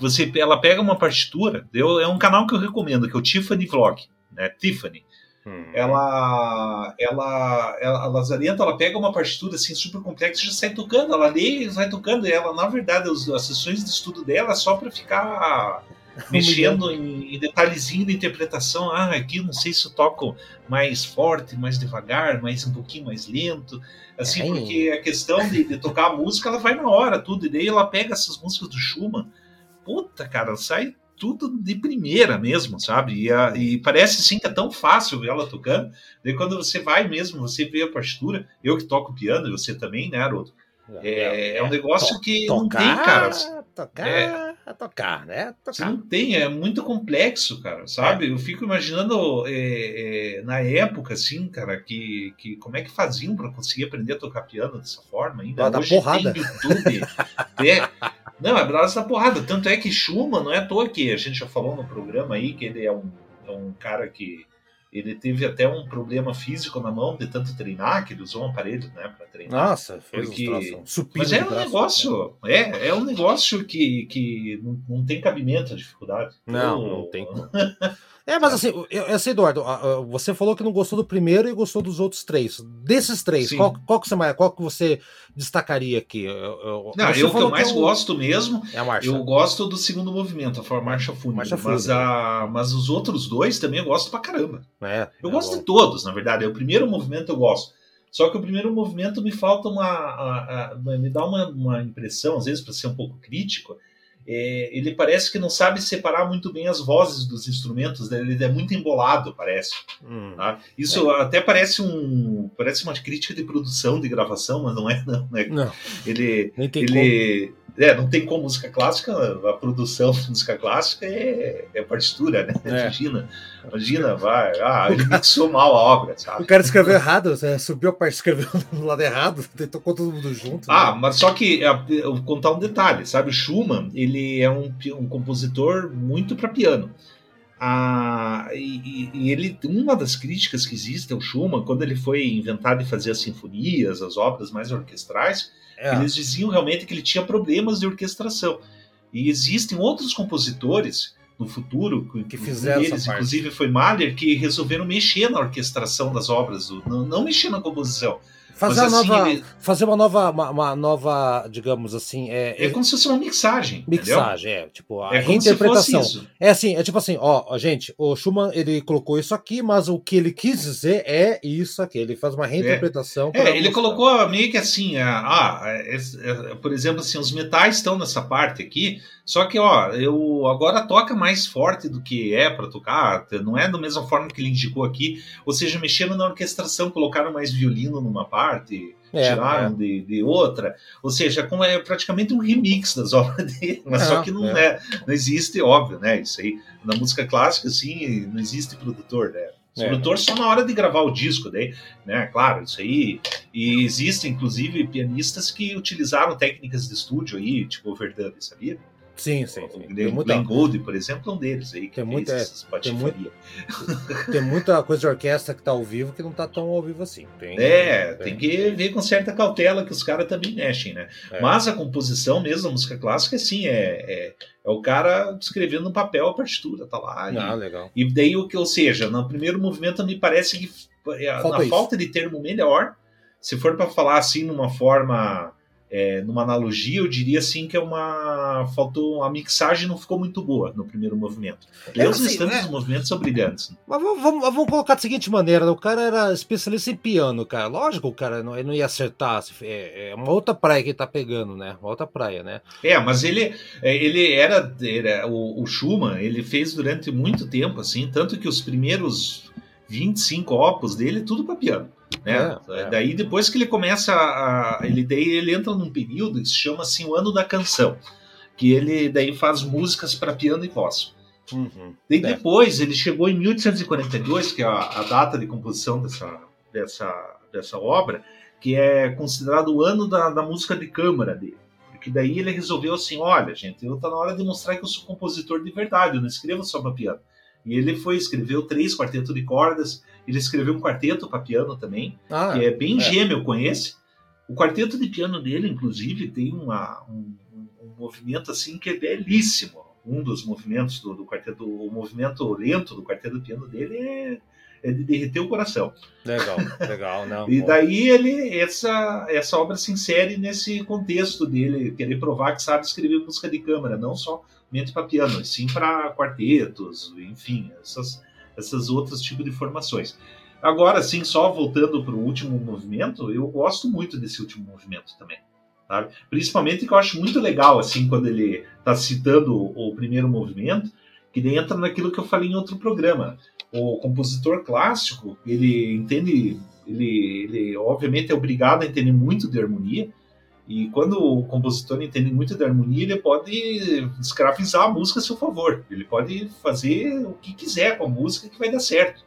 Você, 0.00 0.30
ela 0.36 0.60
pega 0.60 0.80
uma 0.80 0.96
partitura, 0.96 1.68
eu, 1.74 1.98
é 1.98 2.06
um 2.06 2.18
canal 2.18 2.46
que 2.46 2.54
eu 2.54 2.58
recomendo, 2.58 3.08
que 3.08 3.16
é 3.16 3.18
o 3.18 3.22
Tiffany 3.22 3.66
Vlog, 3.66 4.02
né? 4.30 4.48
Tiffany. 4.48 5.04
Hum. 5.44 5.64
Ela, 5.72 6.94
ela, 7.00 7.76
ela, 7.80 8.02
a 8.02 8.06
Lazarenta, 8.06 8.62
ela 8.62 8.76
pega 8.76 8.98
uma 8.98 9.12
partitura 9.12 9.56
assim 9.56 9.74
super 9.74 10.00
complexa 10.00 10.42
e 10.42 10.46
já 10.46 10.52
sai 10.52 10.70
tocando, 10.70 11.14
ela 11.14 11.28
lê 11.28 11.62
e 11.62 11.68
vai 11.68 11.88
tocando. 11.88 12.28
E 12.28 12.32
ela, 12.32 12.54
na 12.54 12.68
verdade, 12.68 13.10
as, 13.10 13.28
as 13.28 13.46
sessões 13.46 13.82
de 13.82 13.90
estudo 13.90 14.24
dela 14.24 14.52
é 14.52 14.54
só 14.54 14.76
para 14.76 14.90
ficar 14.90 15.82
mexendo 16.30 16.90
em, 16.90 17.34
em, 17.34 17.38
detalhezinho 17.38 18.06
de 18.06 18.14
interpretação. 18.14 18.90
Ah, 18.90 19.14
aqui 19.14 19.40
não 19.40 19.52
sei 19.52 19.72
se 19.72 19.86
eu 19.86 19.92
toco 19.92 20.36
mais 20.68 21.04
forte, 21.04 21.56
mais 21.56 21.78
devagar, 21.78 22.42
mais 22.42 22.66
um 22.66 22.72
pouquinho 22.72 23.06
mais 23.06 23.26
lento. 23.26 23.80
Assim, 24.16 24.42
é. 24.42 24.46
porque 24.46 24.90
a 24.98 25.02
questão 25.02 25.48
de, 25.48 25.64
de, 25.64 25.78
tocar 25.78 26.06
a 26.06 26.16
música, 26.16 26.48
ela 26.48 26.58
vai 26.58 26.74
na 26.74 26.88
hora, 26.88 27.18
tudo. 27.18 27.46
E 27.46 27.48
daí 27.48 27.68
ela 27.68 27.86
pega 27.86 28.14
essas 28.14 28.38
músicas 28.38 28.68
do 28.68 28.78
Schumann. 28.78 29.26
Puta, 29.84 30.28
cara, 30.28 30.56
sai 30.56 30.94
tudo 31.18 31.50
de 31.60 31.74
primeira 31.74 32.38
mesmo, 32.38 32.80
sabe? 32.80 33.14
E, 33.14 33.32
a, 33.32 33.52
e, 33.56 33.78
parece 33.78 34.22
sim 34.22 34.38
que 34.38 34.46
é 34.46 34.50
tão 34.50 34.70
fácil 34.70 35.20
ver 35.20 35.28
ela 35.28 35.48
tocando. 35.48 35.90
Daí 36.24 36.34
quando 36.34 36.56
você 36.56 36.80
vai 36.80 37.08
mesmo, 37.08 37.40
você 37.40 37.64
vê 37.64 37.82
a 37.82 37.90
partitura, 37.90 38.48
eu 38.62 38.76
que 38.76 38.84
toco 38.84 39.14
piano, 39.14 39.48
e 39.48 39.50
você 39.50 39.74
também, 39.74 40.10
né, 40.10 40.18
Haroldo? 40.18 40.52
É, 41.02 41.10
é, 41.10 41.56
é 41.58 41.62
um 41.62 41.68
negócio 41.68 42.16
to, 42.16 42.20
que 42.20 42.46
tocar, 42.46 42.80
não 42.80 42.96
tem, 42.96 43.04
cara. 43.04 43.30
Tocar. 43.74 44.08
É, 44.08 44.47
a 44.70 44.74
tocar, 44.74 45.26
né? 45.26 45.54
Tocar. 45.64 45.72
Você 45.72 45.84
não 45.84 45.98
tem, 45.98 46.36
é 46.36 46.48
muito 46.48 46.82
complexo, 46.82 47.62
cara, 47.62 47.86
sabe? 47.86 48.26
É. 48.26 48.30
Eu 48.30 48.38
fico 48.38 48.64
imaginando 48.64 49.46
é, 49.46 50.38
é, 50.38 50.42
na 50.42 50.60
época, 50.60 51.14
assim, 51.14 51.48
cara, 51.48 51.78
que, 51.78 52.34
que 52.38 52.56
como 52.56 52.76
é 52.76 52.82
que 52.82 52.90
faziam 52.90 53.36
para 53.36 53.50
conseguir 53.50 53.84
aprender 53.84 54.14
a 54.14 54.18
tocar 54.18 54.42
piano 54.42 54.78
dessa 54.78 55.02
forma 55.02 55.42
ainda. 55.42 55.70
Da 55.70 55.78
Hoje 55.78 55.94
porrada. 55.94 56.32
tem 56.32 56.42
YouTube. 56.42 57.00
é, 57.66 57.88
não, 58.40 58.56
é 58.56 58.64
base 58.64 58.94
da 58.94 59.04
porrada. 59.04 59.42
Tanto 59.42 59.68
é 59.68 59.76
que 59.76 59.90
Schumann 59.90 60.44
não 60.44 60.52
é 60.52 60.58
à 60.58 60.66
toa 60.66 60.88
que 60.88 61.12
a 61.12 61.16
gente 61.16 61.38
já 61.38 61.46
falou 61.46 61.76
no 61.76 61.84
programa 61.84 62.36
aí 62.36 62.52
que 62.52 62.64
ele 62.64 62.84
é 62.84 62.92
um, 62.92 63.10
é 63.46 63.50
um 63.50 63.72
cara 63.72 64.08
que 64.08 64.46
ele 64.92 65.14
teve 65.14 65.44
até 65.44 65.68
um 65.68 65.86
problema 65.86 66.34
físico 66.34 66.80
na 66.80 66.90
mão 66.90 67.16
de 67.16 67.26
tanto 67.26 67.56
treinar, 67.56 68.06
que 68.06 68.14
ele 68.14 68.22
usou 68.22 68.42
um 68.42 68.46
aparelho 68.46 68.90
né, 68.94 69.12
para 69.16 69.26
treinar. 69.26 69.70
Nossa, 69.70 70.00
fez 70.00 70.28
porque... 70.28 70.74
um 70.74 70.84
Mas 71.16 71.32
é 71.32 71.44
um 71.44 71.50
negócio, 71.50 72.36
né? 72.42 72.52
é, 72.52 72.88
é 72.88 72.94
um 72.94 73.04
negócio 73.04 73.64
que, 73.64 74.06
que 74.06 74.58
não, 74.62 74.80
não 74.88 75.04
tem 75.04 75.20
cabimento 75.20 75.74
a 75.74 75.76
dificuldade. 75.76 76.34
Não, 76.46 76.80
então, 76.80 76.98
não 76.98 77.10
tem. 77.10 77.26
É, 78.28 78.38
mas 78.38 78.52
assim, 78.52 78.68
eu, 78.90 79.04
eu 79.04 79.18
sei, 79.18 79.30
Eduardo, 79.30 79.64
você 80.06 80.34
falou 80.34 80.54
que 80.54 80.62
não 80.62 80.70
gostou 80.70 80.98
do 80.98 81.04
primeiro 81.04 81.48
e 81.48 81.52
gostou 81.54 81.80
dos 81.80 81.98
outros 81.98 82.22
três. 82.22 82.60
Desses 82.84 83.22
três, 83.22 83.50
qual, 83.54 83.74
qual, 83.86 83.98
que 83.98 84.06
você, 84.06 84.34
qual 84.34 84.52
que 84.52 84.60
você 84.60 85.00
destacaria 85.34 85.98
aqui? 85.98 86.24
Eu, 86.24 86.92
não, 86.94 87.10
eu 87.10 87.30
que 87.30 87.36
eu 87.38 87.48
mais 87.48 87.72
que 87.72 87.78
eu... 87.78 87.80
gosto 87.80 88.14
mesmo, 88.14 88.62
é 88.74 88.78
a 88.78 88.84
marcha. 88.84 89.08
eu 89.08 89.24
gosto 89.24 89.66
do 89.66 89.78
segundo 89.78 90.12
movimento, 90.12 90.60
a 90.60 90.80
marcha 90.82 91.14
fúnebre. 91.14 91.48
Marcha 91.48 91.56
mas, 91.56 91.88
a, 91.88 92.46
mas 92.52 92.74
os 92.74 92.90
outros 92.90 93.26
dois 93.26 93.58
também 93.58 93.80
eu 93.80 93.86
gosto 93.86 94.10
pra 94.10 94.20
caramba. 94.20 94.60
É, 94.82 95.08
eu 95.22 95.30
é 95.30 95.32
gosto 95.32 95.52
bom. 95.52 95.58
de 95.58 95.64
todos, 95.64 96.04
na 96.04 96.12
verdade. 96.12 96.44
O 96.44 96.52
primeiro 96.52 96.86
movimento 96.86 97.32
eu 97.32 97.36
gosto. 97.36 97.72
Só 98.10 98.28
que 98.28 98.36
o 98.36 98.42
primeiro 98.42 98.70
movimento 98.70 99.22
me 99.22 99.32
falta 99.32 99.68
uma. 99.68 99.86
A, 99.86 100.72
a, 100.72 100.74
me 100.76 101.08
dá 101.08 101.24
uma, 101.24 101.48
uma 101.48 101.82
impressão, 101.82 102.36
às 102.36 102.44
vezes, 102.44 102.62
para 102.62 102.74
ser 102.74 102.88
um 102.88 102.94
pouco 102.94 103.16
crítico, 103.22 103.74
é, 104.30 104.68
ele 104.76 104.94
parece 104.94 105.32
que 105.32 105.38
não 105.38 105.48
sabe 105.48 105.80
separar 105.80 106.28
muito 106.28 106.52
bem 106.52 106.68
as 106.68 106.80
vozes 106.80 107.24
dos 107.24 107.48
instrumentos, 107.48 108.10
né? 108.10 108.20
ele 108.20 108.44
é 108.44 108.48
muito 108.48 108.74
embolado, 108.74 109.34
parece. 109.34 109.72
Hum, 110.06 110.34
tá? 110.36 110.58
Isso 110.76 111.10
é. 111.10 111.22
até 111.22 111.40
parece 111.40 111.80
um 111.80 112.50
parece 112.56 112.84
uma 112.84 112.92
crítica 112.92 113.32
de 113.32 113.42
produção 113.42 113.98
de 113.98 114.06
gravação, 114.06 114.64
mas 114.64 114.74
não 114.74 114.90
é 114.90 115.02
não. 115.06 115.26
Né? 115.30 115.46
não. 115.48 115.72
Ele, 116.04 116.52
ele 116.58 117.54
é, 117.78 117.94
não 117.94 118.08
tem 118.08 118.26
como 118.26 118.42
música 118.42 118.68
clássica, 118.68 119.12
a 119.48 119.52
produção 119.52 120.10
de 120.10 120.30
música 120.30 120.56
clássica 120.56 121.06
é, 121.06 121.66
é 121.72 121.82
partitura, 121.82 122.44
né? 122.44 122.54
É. 122.64 122.80
Imagina, 122.80 123.28
imagina, 123.66 124.16
vai, 124.16 124.52
ah, 124.60 124.88
ele 124.90 125.04
mixou 125.06 125.50
mal 125.50 125.74
a 125.74 125.80
obra, 125.80 126.14
sabe? 126.16 126.42
O 126.42 126.46
cara 126.46 126.62
escreveu 126.62 126.94
errado, 126.94 127.34
subiu 127.58 127.90
a 127.90 127.92
parte, 127.92 128.14
escreveu 128.14 128.48
do 128.72 128.84
lado 128.84 129.00
errado, 129.00 129.44
tocou 129.70 129.94
todo 129.94 130.12
mundo 130.12 130.34
junto. 130.34 130.70
Ah, 130.70 130.92
né? 130.92 130.98
mas 131.00 131.16
só 131.16 131.32
que 131.32 131.60
eu 131.60 132.14
vou 132.14 132.22
contar 132.24 132.52
um 132.52 132.58
detalhe, 132.58 133.06
sabe? 133.06 133.30
O 133.30 133.32
Schumann, 133.32 133.90
ele 133.94 134.40
é 134.40 134.50
um, 134.50 134.72
um 134.96 135.08
compositor 135.08 135.90
muito 135.92 136.34
para 136.34 136.48
piano. 136.48 136.90
Ah, 137.60 138.48
e, 138.54 139.10
e, 139.12 139.30
ele, 139.32 139.58
uma 139.64 139.96
das 139.96 140.14
críticas 140.14 140.64
que 140.64 140.74
existe 140.74 141.12
ao 141.12 141.20
Schumann, 141.20 141.64
quando 141.64 141.82
ele 141.82 141.96
foi 141.96 142.26
inventado 142.26 142.82
de 142.82 142.88
fazer 142.88 143.10
as 143.10 143.20
sinfonias, 143.20 144.00
as 144.00 144.16
obras 144.16 144.50
mais 144.50 144.70
orquestrais, 144.70 145.50
é. 145.78 145.94
Eles 145.94 146.14
diziam 146.14 146.50
realmente 146.50 146.84
que 146.84 146.92
ele 146.92 147.02
tinha 147.02 147.24
problemas 147.24 147.78
de 147.78 147.86
orquestração. 147.86 148.58
E 149.12 149.30
existem 149.30 149.78
outros 149.78 150.12
compositores 150.12 151.14
no 151.38 151.46
futuro, 151.46 152.04
que 152.28 152.36
fizeram 152.36 152.82
deles, 152.82 153.06
inclusive 153.06 153.52
foi 153.52 153.68
Mahler, 153.68 154.16
que 154.16 154.34
resolveram 154.34 154.84
mexer 154.84 155.30
na 155.30 155.38
orquestração 155.38 156.12
das 156.12 156.28
obras, 156.28 156.68
não, 156.84 157.06
não 157.06 157.22
mexer 157.22 157.48
na 157.48 157.60
composição, 157.60 158.18
Fazer, 158.58 158.80
Mas, 158.80 158.92
assim, 158.92 159.08
nova, 159.08 159.30
ele... 159.30 159.44
fazer 159.60 159.84
uma 159.84 159.96
nova, 159.96 160.30
uma, 160.30 160.50
uma, 160.50 160.74
nova, 160.74 161.46
digamos 161.48 161.94
assim. 161.94 162.28
É, 162.28 162.66
é 162.66 162.70
como 162.70 162.84
se 162.84 162.90
fosse 162.90 163.06
uma 163.06 163.16
mixagem. 163.16 163.84
Mixagem, 163.86 164.50
entendeu? 164.50 164.66
é. 164.66 164.70
Tipo, 164.70 165.00
a 165.00 165.14
é 165.14 165.20
reinterpretação. 165.20 166.26
É 166.40 166.50
assim, 166.50 166.74
é 166.74 166.82
tipo 166.82 166.98
assim, 166.98 167.16
ó, 167.20 167.56
gente, 167.56 167.94
o 167.96 168.16
Schumann 168.16 168.50
ele 168.52 168.80
colocou 168.80 169.16
isso 169.16 169.32
aqui, 169.32 169.62
mas 169.62 169.88
o 169.88 169.96
que 170.00 170.16
ele 170.16 170.32
quis 170.32 170.62
dizer 170.62 171.04
é 171.06 171.38
isso 171.40 171.80
aqui. 171.80 171.98
Ele 171.98 172.16
faz 172.16 172.34
uma 172.34 172.48
reinterpretação. 172.48 173.30
É, 173.32 173.42
é 173.42 173.56
ele 173.56 173.70
colocou 173.70 174.28
meio 174.28 174.50
que 174.50 174.58
assim, 174.58 174.96
ah, 174.96 175.60
é, 175.64 175.94
é, 175.94 176.54
por 176.56 176.72
exemplo, 176.72 176.98
assim, 176.98 177.16
os 177.16 177.30
metais 177.30 177.76
estão 177.76 177.96
nessa 177.96 178.22
parte 178.22 178.60
aqui. 178.60 179.00
Só 179.28 179.44
que, 179.44 179.58
ó, 179.58 179.90
eu 179.90 180.46
agora 180.46 180.86
toca 180.86 181.14
mais 181.14 181.44
forte 181.44 181.86
do 181.86 182.00
que 182.00 182.34
é 182.34 182.48
para 182.48 182.66
tocar, 182.66 183.26
não 183.42 183.58
é 183.58 183.70
da 183.70 183.76
mesma 183.76 184.08
forma 184.08 184.26
que 184.28 184.40
ele 184.40 184.48
indicou 184.48 184.82
aqui, 184.82 185.22
ou 185.44 185.52
seja, 185.52 185.78
mexeram 185.78 186.16
na 186.16 186.24
orquestração, 186.24 186.90
colocaram 186.90 187.30
mais 187.30 187.52
violino 187.52 188.00
numa 188.00 188.24
parte, 188.24 188.96
é, 189.12 189.28
tiraram 189.28 189.74
é. 189.74 189.76
De, 189.76 190.00
de, 190.00 190.22
outra, 190.22 190.74
ou 191.02 191.10
seja, 191.10 191.42
como 191.42 191.62
é 191.62 191.78
praticamente 191.78 192.32
um 192.32 192.38
remix 192.38 192.94
das 192.94 193.12
obras 193.12 193.52
dele, 193.52 193.82
mas 193.84 194.00
é, 194.00 194.04
só 194.06 194.22
que 194.22 194.30
não 194.30 194.46
é. 194.46 194.64
é. 194.64 194.80
não 195.06 195.12
existe, 195.12 195.60
óbvio, 195.60 195.98
né? 195.98 196.22
Isso 196.22 196.40
aí 196.40 196.58
na 196.82 196.96
música 196.96 197.26
clássica, 197.26 197.68
assim, 197.68 198.24
não 198.32 198.40
existe 198.40 198.76
produtor, 198.76 199.32
né? 199.34 199.46
É. 199.76 199.88
Produtor 199.88 200.18
só 200.18 200.34
na 200.36 200.48
hora 200.48 200.64
de 200.64 200.72
gravar 200.72 201.02
o 201.02 201.10
disco, 201.10 201.50
daí, 201.50 201.74
né? 202.06 202.28
Claro, 202.28 202.64
isso 202.64 202.80
aí. 202.80 203.20
E 203.52 203.84
existem, 203.84 204.32
inclusive, 204.32 204.86
pianistas 204.86 205.50
que 205.50 205.76
utilizaram 205.76 206.34
técnicas 206.34 206.88
de 206.88 206.94
estúdio 206.94 207.36
aí, 207.36 207.66
tipo 207.66 207.90
overdub, 207.90 208.34
sabia? 208.40 208.78
Sim, 209.18 209.46
sim. 209.46 209.68
sim. 209.68 209.84
O 209.84 209.94
Glenn, 209.94 210.12
muita... 210.12 210.36
Gould, 210.36 210.78
por 210.78 210.94
exemplo, 210.94 211.30
é 211.30 211.34
um 211.34 211.36
deles 211.36 211.74
aí. 211.74 211.88
Que 211.88 211.96
tem, 211.96 212.04
muita, 212.04 212.36
tem, 212.80 212.92
muito, 212.92 213.32
tem 214.30 214.40
muita 214.40 214.80
coisa 214.84 215.00
de 215.00 215.06
orquestra 215.08 215.54
que 215.54 215.62
tá 215.62 215.72
ao 215.72 215.82
vivo 215.82 216.12
que 216.12 216.22
não 216.22 216.30
tá 216.32 216.46
tão 216.46 216.68
ao 216.68 216.80
vivo 216.80 217.02
assim. 217.02 217.26
Tem, 217.38 217.58
é, 217.58 218.14
tem, 218.14 218.24
tem 218.24 218.36
que 218.36 218.70
ver 218.70 218.90
com 218.90 219.02
certa 219.02 219.32
cautela 219.32 219.84
que 219.84 219.90
os 219.90 220.04
caras 220.04 220.28
também 220.28 220.54
mexem, 220.54 220.94
né? 220.94 221.08
É. 221.32 221.40
Mas 221.40 221.66
a 221.66 221.72
composição 221.72 222.40
mesmo, 222.40 222.68
a 222.68 222.72
música 222.72 222.96
clássica, 222.96 223.36
sim, 223.38 223.66
é, 223.66 223.72
é, 223.72 224.34
é, 224.64 224.70
o 224.70 224.80
cara 224.80 225.36
escrevendo 225.40 225.84
no 225.84 225.92
papel 225.92 226.28
a 226.28 226.34
partitura, 226.34 226.86
tá 226.86 226.98
lá. 226.98 227.26
Ah, 227.26 227.54
e, 227.54 227.56
legal. 227.56 227.90
E 227.96 228.14
daí, 228.14 228.36
o 228.36 228.46
que, 228.46 228.56
ou 228.56 228.66
seja, 228.66 229.10
no 229.10 229.26
primeiro 229.26 229.58
movimento 229.58 230.06
me 230.06 230.14
parece 230.14 230.58
que 230.58 230.70
falta 231.42 231.58
na 231.58 231.60
isso. 231.64 231.70
falta 231.70 231.96
de 231.96 232.06
termo 232.06 232.40
melhor, 232.40 232.94
se 233.40 233.56
for 233.56 233.76
para 233.76 233.86
falar 233.86 234.18
assim 234.18 234.44
numa 234.44 234.70
forma 234.70 235.52
é, 235.90 236.20
numa 236.22 236.42
analogia, 236.42 236.98
eu 236.98 237.08
diria 237.08 237.38
assim 237.38 237.66
que 237.66 237.76
é 237.76 237.80
uma. 237.80 238.66
Faltou. 238.74 239.22
A 239.22 239.30
mixagem 239.30 239.88
não 239.88 239.96
ficou 239.96 240.18
muito 240.18 240.42
boa 240.42 240.72
no 240.76 240.84
primeiro 240.84 241.16
movimento. 241.16 241.66
É, 241.96 242.06
os 242.06 242.16
assim, 242.16 242.24
restantes 242.24 242.66
é... 242.66 242.70
movimentos 242.70 243.08
são 243.08 243.18
brilhantes. 243.18 243.72
Mas 243.86 244.02
vamos, 244.02 244.22
vamos, 244.22 244.40
vamos, 244.42 244.68
colocar 244.68 244.94
da 244.94 245.00
seguinte 245.00 245.30
maneira: 245.30 245.64
né? 245.64 245.70
o 245.70 245.76
cara 245.76 246.02
era 246.02 246.32
especialista 246.32 246.90
em 246.90 246.96
piano, 246.96 247.46
cara. 247.46 247.68
Lógico, 247.68 248.08
o 248.08 248.14
cara 248.14 248.42
não, 248.42 248.54
ele 248.54 248.68
não 248.68 248.74
ia 248.74 248.84
acertar. 248.84 249.42
É, 249.62 250.10
é 250.10 250.14
uma 250.14 250.30
outra 250.30 250.54
praia 250.54 250.82
que 250.82 250.90
ele 250.90 250.94
tá 250.94 251.06
pegando, 251.06 251.56
né? 251.56 251.76
Uma 251.80 251.90
outra 251.90 252.06
praia, 252.06 252.42
né? 252.42 252.60
É, 252.84 252.98
mas 252.98 253.24
ele, 253.24 253.54
é, 253.82 253.96
ele 253.96 254.32
era. 254.32 254.74
era 254.82 255.26
o, 255.26 255.62
o 255.62 255.66
Schumann, 255.66 256.18
ele 256.18 256.42
fez 256.42 256.74
durante 256.74 257.10
muito 257.10 257.48
tempo, 257.48 257.80
assim, 257.80 258.10
tanto 258.12 258.38
que 258.38 258.48
os 258.48 258.60
primeiros 258.60 259.48
25 259.88 260.54
opus 260.54 260.94
dele, 260.94 261.22
tudo 261.22 261.44
para 261.44 261.56
piano. 261.56 261.90
Né? 262.24 262.58
É, 262.68 262.80
é. 262.80 262.90
Daí 262.90 263.14
depois 263.14 263.48
que 263.48 263.58
ele 263.58 263.66
começa 263.66 264.12
a, 264.14 264.80
ele 264.82 265.04
daí 265.04 265.28
ele 265.28 265.54
entra 265.54 265.74
num 265.74 265.90
período 265.90 266.40
que 266.40 266.48
se 266.48 266.54
chama 266.54 266.82
assim 266.82 267.04
o 267.06 267.14
ano 267.14 267.32
da 267.32 267.44
canção, 267.44 267.96
que 268.56 268.72
ele 268.72 269.08
daí 269.08 269.34
faz 269.34 269.62
músicas 269.62 270.14
para 270.14 270.34
piano 270.34 270.64
e 270.64 270.68
voz. 270.68 271.14
Uhum. 271.52 271.94
Daí 272.08 272.18
é. 272.18 272.34
depois 272.34 272.80
ele 272.80 272.94
chegou 272.94 273.28
em 273.28 273.38
1842, 273.38 274.52
que 274.52 274.62
é 274.62 274.66
a, 274.66 274.78
a, 274.78 275.02
data 275.04 275.38
de 275.38 275.46
composição 275.46 276.02
dessa, 276.02 276.40
dessa, 276.72 277.38
dessa 277.52 277.78
obra, 277.78 278.22
que 278.60 278.74
é 278.74 279.10
considerado 279.10 279.74
o 279.74 279.82
ano 279.82 280.06
da, 280.06 280.30
da 280.30 280.42
música 280.42 280.76
de 280.76 280.86
câmara 280.88 281.34
dele. 281.34 281.56
Porque 281.90 282.10
daí 282.10 282.38
ele 282.38 282.50
resolveu 282.50 282.94
assim, 282.94 283.18
olha 283.18 283.54
gente, 283.54 283.84
eu 283.84 283.96
tá 283.96 284.08
na 284.08 284.16
hora 284.16 284.36
de 284.36 284.44
mostrar 284.44 284.76
que 284.76 284.82
eu 284.82 284.88
sou 284.88 285.04
compositor 285.04 285.62
de 285.62 285.70
verdade, 285.70 286.16
eu 286.16 286.20
não 286.20 286.28
escrevo 286.28 286.62
só 286.62 286.80
para 286.80 286.92
piano. 286.92 287.18
E 287.64 287.74
ele 287.76 287.96
foi, 287.96 288.16
escreveu 288.16 288.62
três 288.62 288.96
quartetos 288.96 289.34
de 289.34 289.42
cordas, 289.42 290.02
ele 290.26 290.38
escreveu 290.38 290.74
um 290.74 290.80
quarteto 290.80 291.28
para 291.28 291.40
piano 291.40 291.76
também, 291.76 292.18
ah, 292.30 292.52
que 292.52 292.64
é 292.64 292.70
bem 292.70 292.98
é. 292.98 293.00
gêmeo 293.00 293.44
com 293.44 293.54
esse. 293.54 293.96
O 294.48 294.54
quarteto 294.54 294.98
de 294.98 295.08
piano 295.08 295.42
dele, 295.42 295.68
inclusive, 295.68 296.28
tem 296.28 296.52
uma, 296.54 297.04
um, 297.08 297.34
um, 297.82 297.88
movimento 297.98 298.50
assim 298.50 298.78
que 298.78 298.88
é 298.88 298.96
belíssimo. 298.96 299.86
Um 300.04 300.22
dos 300.22 300.44
movimentos 300.44 301.00
do, 301.00 301.14
do 301.14 301.26
quarteto, 301.26 301.64
o 301.64 301.90
movimento 301.92 302.50
lento 302.54 302.94
do 302.94 303.02
quarteto 303.02 303.38
de 303.38 303.46
piano 303.46 303.68
dele 303.68 303.98
é, 303.98 304.40
é 304.82 304.90
de 304.90 305.04
derreter 305.04 305.40
o 305.40 305.48
coração. 305.48 305.92
Legal, 306.24 306.56
legal, 306.80 307.26
não. 307.26 307.48
e 307.50 307.60
daí 307.60 308.08
ele 308.08 308.58
essa 308.58 309.26
essa 309.28 309.58
obra 309.58 309.76
se 309.76 309.92
insere 309.92 310.38
nesse 310.38 310.82
contexto 310.84 311.44
dele 311.44 311.90
querer 311.90 312.18
provar 312.18 312.54
que 312.54 312.62
sabe 312.62 312.86
escrever 312.86 313.18
música 313.18 313.50
de 313.50 313.58
câmara, 313.58 313.98
não 313.98 314.16
só 314.16 314.42
mente 314.70 314.92
para 314.92 315.04
piano, 315.04 315.44
sim 315.44 315.66
para 315.66 316.10
quartetos, 316.12 317.14
enfim, 317.18 317.70
essas, 317.80 318.22
essas 318.56 318.90
outros 318.90 319.20
tipos 319.20 319.44
de 319.44 319.52
formações. 319.52 320.18
Agora, 320.60 321.02
sim, 321.02 321.22
só 321.24 321.52
voltando 321.52 322.04
para 322.04 322.14
o 322.14 322.24
último 322.24 322.58
movimento, 322.58 323.30
eu 323.30 323.46
gosto 323.46 323.88
muito 323.88 324.18
desse 324.18 324.40
último 324.40 324.64
movimento 324.64 325.16
também. 325.18 325.38
Sabe? 325.86 326.08
Principalmente 326.28 326.86
que 326.86 326.92
eu 326.92 326.98
acho 326.98 327.18
muito 327.18 327.40
legal, 327.40 327.78
assim, 327.78 328.08
quando 328.08 328.26
ele 328.26 328.64
está 328.78 328.94
citando 328.94 329.56
o, 329.56 329.88
o 329.88 329.94
primeiro 329.94 330.28
movimento, 330.28 330.90
que 331.32 331.40
ele 331.40 331.56
entra 331.56 331.76
naquilo 331.76 332.10
que 332.10 332.18
eu 332.18 332.24
falei 332.24 332.50
em 332.50 332.54
outro 332.54 332.76
programa. 332.76 333.38
O 333.72 333.98
compositor 333.98 334.64
clássico, 334.64 335.38
ele 335.46 335.94
entende, 335.94 336.58
ele, 336.86 337.44
ele 337.44 337.76
obviamente 337.76 338.32
é 338.32 338.34
obrigado 338.34 338.82
a 338.82 338.86
entender 338.86 339.12
muito 339.12 339.48
de 339.48 339.60
harmonia, 339.60 340.10
E 340.68 340.88
quando 340.88 341.14
o 341.14 341.44
compositor 341.44 342.02
entende 342.02 342.30
muito 342.30 342.54
da 342.54 342.66
harmonia, 342.66 343.04
ele 343.04 343.16
pode 343.16 344.06
escravizar 344.20 344.82
a 344.82 344.88
música 344.88 345.18
a 345.18 345.22
seu 345.22 345.34
favor. 345.34 345.82
Ele 345.90 346.04
pode 346.04 346.50
fazer 346.62 347.24
o 347.24 347.32
que 347.32 347.54
quiser 347.54 347.96
com 347.96 348.04
a 348.04 348.08
música 348.08 348.50
que 348.50 348.58
vai 348.58 348.70
dar 348.70 348.80
certo. 348.80 349.24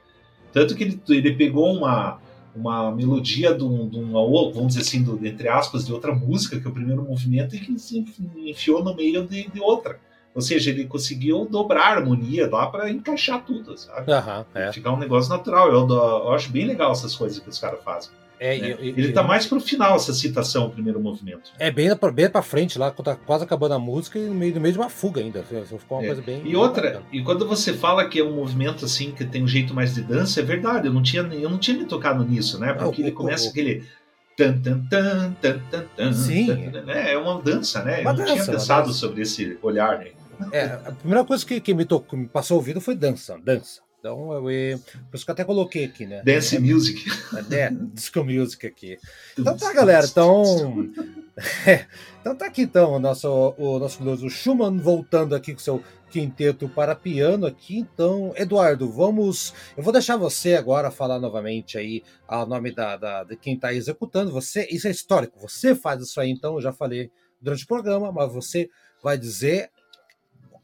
Tanto 0.53 0.75
que 0.75 0.83
ele, 0.83 1.01
ele 1.09 1.33
pegou 1.33 1.73
uma, 1.73 2.19
uma 2.55 2.91
melodia 2.91 3.55
de, 3.55 3.63
um, 3.63 3.89
de 3.89 3.97
uma, 3.97 4.21
vamos 4.51 4.75
dizer 4.75 4.81
assim, 4.81 5.01
do, 5.01 5.25
entre 5.25 5.47
aspas, 5.47 5.83
de 5.83 5.91
outra 5.91 6.13
música, 6.13 6.59
que 6.59 6.67
é 6.67 6.69
o 6.69 6.73
primeiro 6.73 7.03
movimento, 7.03 7.55
e 7.55 7.59
que 7.59 7.79
se 7.79 8.05
enfiou 8.35 8.83
no 8.83 8.95
meio 8.95 9.25
de, 9.25 9.49
de 9.49 9.59
outra. 9.59 9.99
Ou 10.33 10.41
seja, 10.41 10.69
ele 10.69 10.85
conseguiu 10.85 11.45
dobrar 11.45 11.87
a 11.87 11.97
harmonia 11.97 12.49
lá 12.49 12.67
para 12.67 12.89
encaixar 12.89 13.43
tudo, 13.43 13.77
sabe? 13.77 14.11
Uhum, 14.11 14.45
é. 14.53 14.71
Ficar 14.71 14.93
um 14.93 14.99
negócio 14.99 15.29
natural. 15.29 15.71
Eu, 15.71 15.87
eu, 15.89 16.33
acho 16.33 16.51
bem 16.51 16.65
legal 16.65 16.91
essas 16.91 17.15
coisas 17.15 17.39
que 17.39 17.49
os 17.49 17.59
caras 17.59 17.83
fazem. 17.83 18.11
É, 18.43 18.57
né? 18.57 18.75
e, 18.81 18.89
ele 18.89 19.09
está 19.09 19.21
mais 19.21 19.45
pro 19.45 19.61
final, 19.61 19.97
essa 19.97 20.15
citação, 20.15 20.65
o 20.65 20.71
primeiro 20.71 20.99
movimento. 20.99 21.51
É 21.59 21.69
bem, 21.69 21.87
bem 22.11 22.27
pra 22.27 22.41
frente, 22.41 22.79
lá, 22.79 22.89
quando 22.89 23.05
tá 23.05 23.15
quase 23.15 23.43
acabando 23.43 23.75
a 23.75 23.79
música 23.79 24.17
e 24.17 24.23
no 24.23 24.33
meio, 24.33 24.55
no 24.55 24.59
meio 24.59 24.73
de 24.73 24.79
uma 24.79 24.89
fuga 24.89 25.21
ainda. 25.21 25.43
Ficou 25.43 25.99
uma 25.99 26.03
é. 26.03 26.07
coisa 26.07 26.23
bem. 26.23 26.41
E 26.43 26.55
outra, 26.55 26.87
bacana. 26.87 27.05
e 27.11 27.21
quando 27.21 27.47
você 27.47 27.71
fala 27.71 28.09
que 28.09 28.19
é 28.19 28.23
um 28.23 28.33
movimento 28.33 28.83
assim, 28.83 29.11
que 29.11 29.23
tem 29.25 29.43
um 29.43 29.47
jeito 29.47 29.75
mais 29.75 29.93
de 29.93 30.01
dança, 30.01 30.39
é 30.39 30.43
verdade, 30.43 30.87
eu 30.87 30.93
não 30.93 31.03
tinha, 31.03 31.21
eu 31.21 31.51
não 31.51 31.59
tinha 31.59 31.77
me 31.77 31.85
tocado 31.85 32.25
nisso, 32.25 32.59
né? 32.59 32.73
Porque 32.73 33.03
ele 33.03 33.11
começa 33.11 33.47
aquele. 33.47 33.83
Tan, 34.35 34.59
tan, 34.59 34.87
tan, 34.89 35.35
tan, 35.39 35.59
tan, 35.69 35.85
tan, 35.95 36.13
Sim. 36.13 36.47
Tan, 36.47 36.81
né? 36.81 37.13
É 37.13 37.17
uma 37.19 37.39
dança, 37.39 37.83
né? 37.83 38.01
Uma 38.01 38.09
eu 38.09 38.17
não 38.17 38.25
dança, 38.25 38.33
tinha 38.33 38.45
pensado 38.45 38.91
sobre 38.91 39.21
esse 39.21 39.59
olhar, 39.61 39.99
né? 39.99 40.07
É, 40.51 40.63
a 40.63 40.91
primeira 40.93 41.23
coisa 41.23 41.45
que, 41.45 41.61
que 41.61 41.75
me 41.75 41.85
tocou, 41.85 42.17
me 42.17 42.27
passou 42.27 42.57
o 42.57 42.59
ouvido 42.59 42.81
foi 42.81 42.95
dança, 42.95 43.37
dança. 43.43 43.81
Então, 44.01 44.33
eu, 44.33 44.79
por 45.11 45.15
isso 45.15 45.23
que 45.23 45.29
eu 45.29 45.33
até 45.33 45.43
coloquei 45.43 45.85
aqui, 45.85 46.07
né? 46.07 46.23
Dance 46.25 46.55
é, 46.55 46.59
Music. 46.59 47.05
É, 47.51 47.69
Disco 47.93 48.23
Music 48.23 48.65
aqui. 48.65 48.97
Então 49.37 49.55
tá, 49.55 49.71
galera. 49.71 50.07
Então, 50.07 50.89
é, 51.67 51.85
então 52.19 52.35
tá 52.35 52.47
aqui, 52.47 52.63
então, 52.63 52.93
o 52.93 52.99
nosso, 52.99 53.29
o 53.59 53.77
nosso 53.77 53.99
glorioso 53.99 54.27
Schumann 54.27 54.79
voltando 54.79 55.35
aqui 55.35 55.53
com 55.53 55.59
seu 55.59 55.83
quinteto 56.09 56.67
para 56.67 56.95
piano 56.95 57.45
aqui. 57.45 57.77
Então, 57.77 58.33
Eduardo, 58.35 58.91
vamos... 58.91 59.53
Eu 59.77 59.83
vou 59.83 59.93
deixar 59.93 60.17
você 60.17 60.55
agora 60.55 60.89
falar 60.89 61.19
novamente 61.19 61.77
aí 61.77 62.01
o 62.27 62.45
nome 62.47 62.73
da, 62.73 62.97
da, 62.97 63.23
de 63.23 63.37
quem 63.37 63.53
está 63.53 63.71
executando. 63.71 64.31
Você, 64.31 64.67
isso 64.71 64.87
é 64.87 64.91
histórico. 64.91 65.39
Você 65.39 65.75
faz 65.75 66.01
isso 66.01 66.19
aí, 66.19 66.31
então, 66.31 66.55
eu 66.55 66.61
já 66.61 66.73
falei 66.73 67.11
durante 67.39 67.65
o 67.65 67.67
programa, 67.67 68.11
mas 68.11 68.33
você 68.33 68.67
vai 69.03 69.15
dizer 69.15 69.69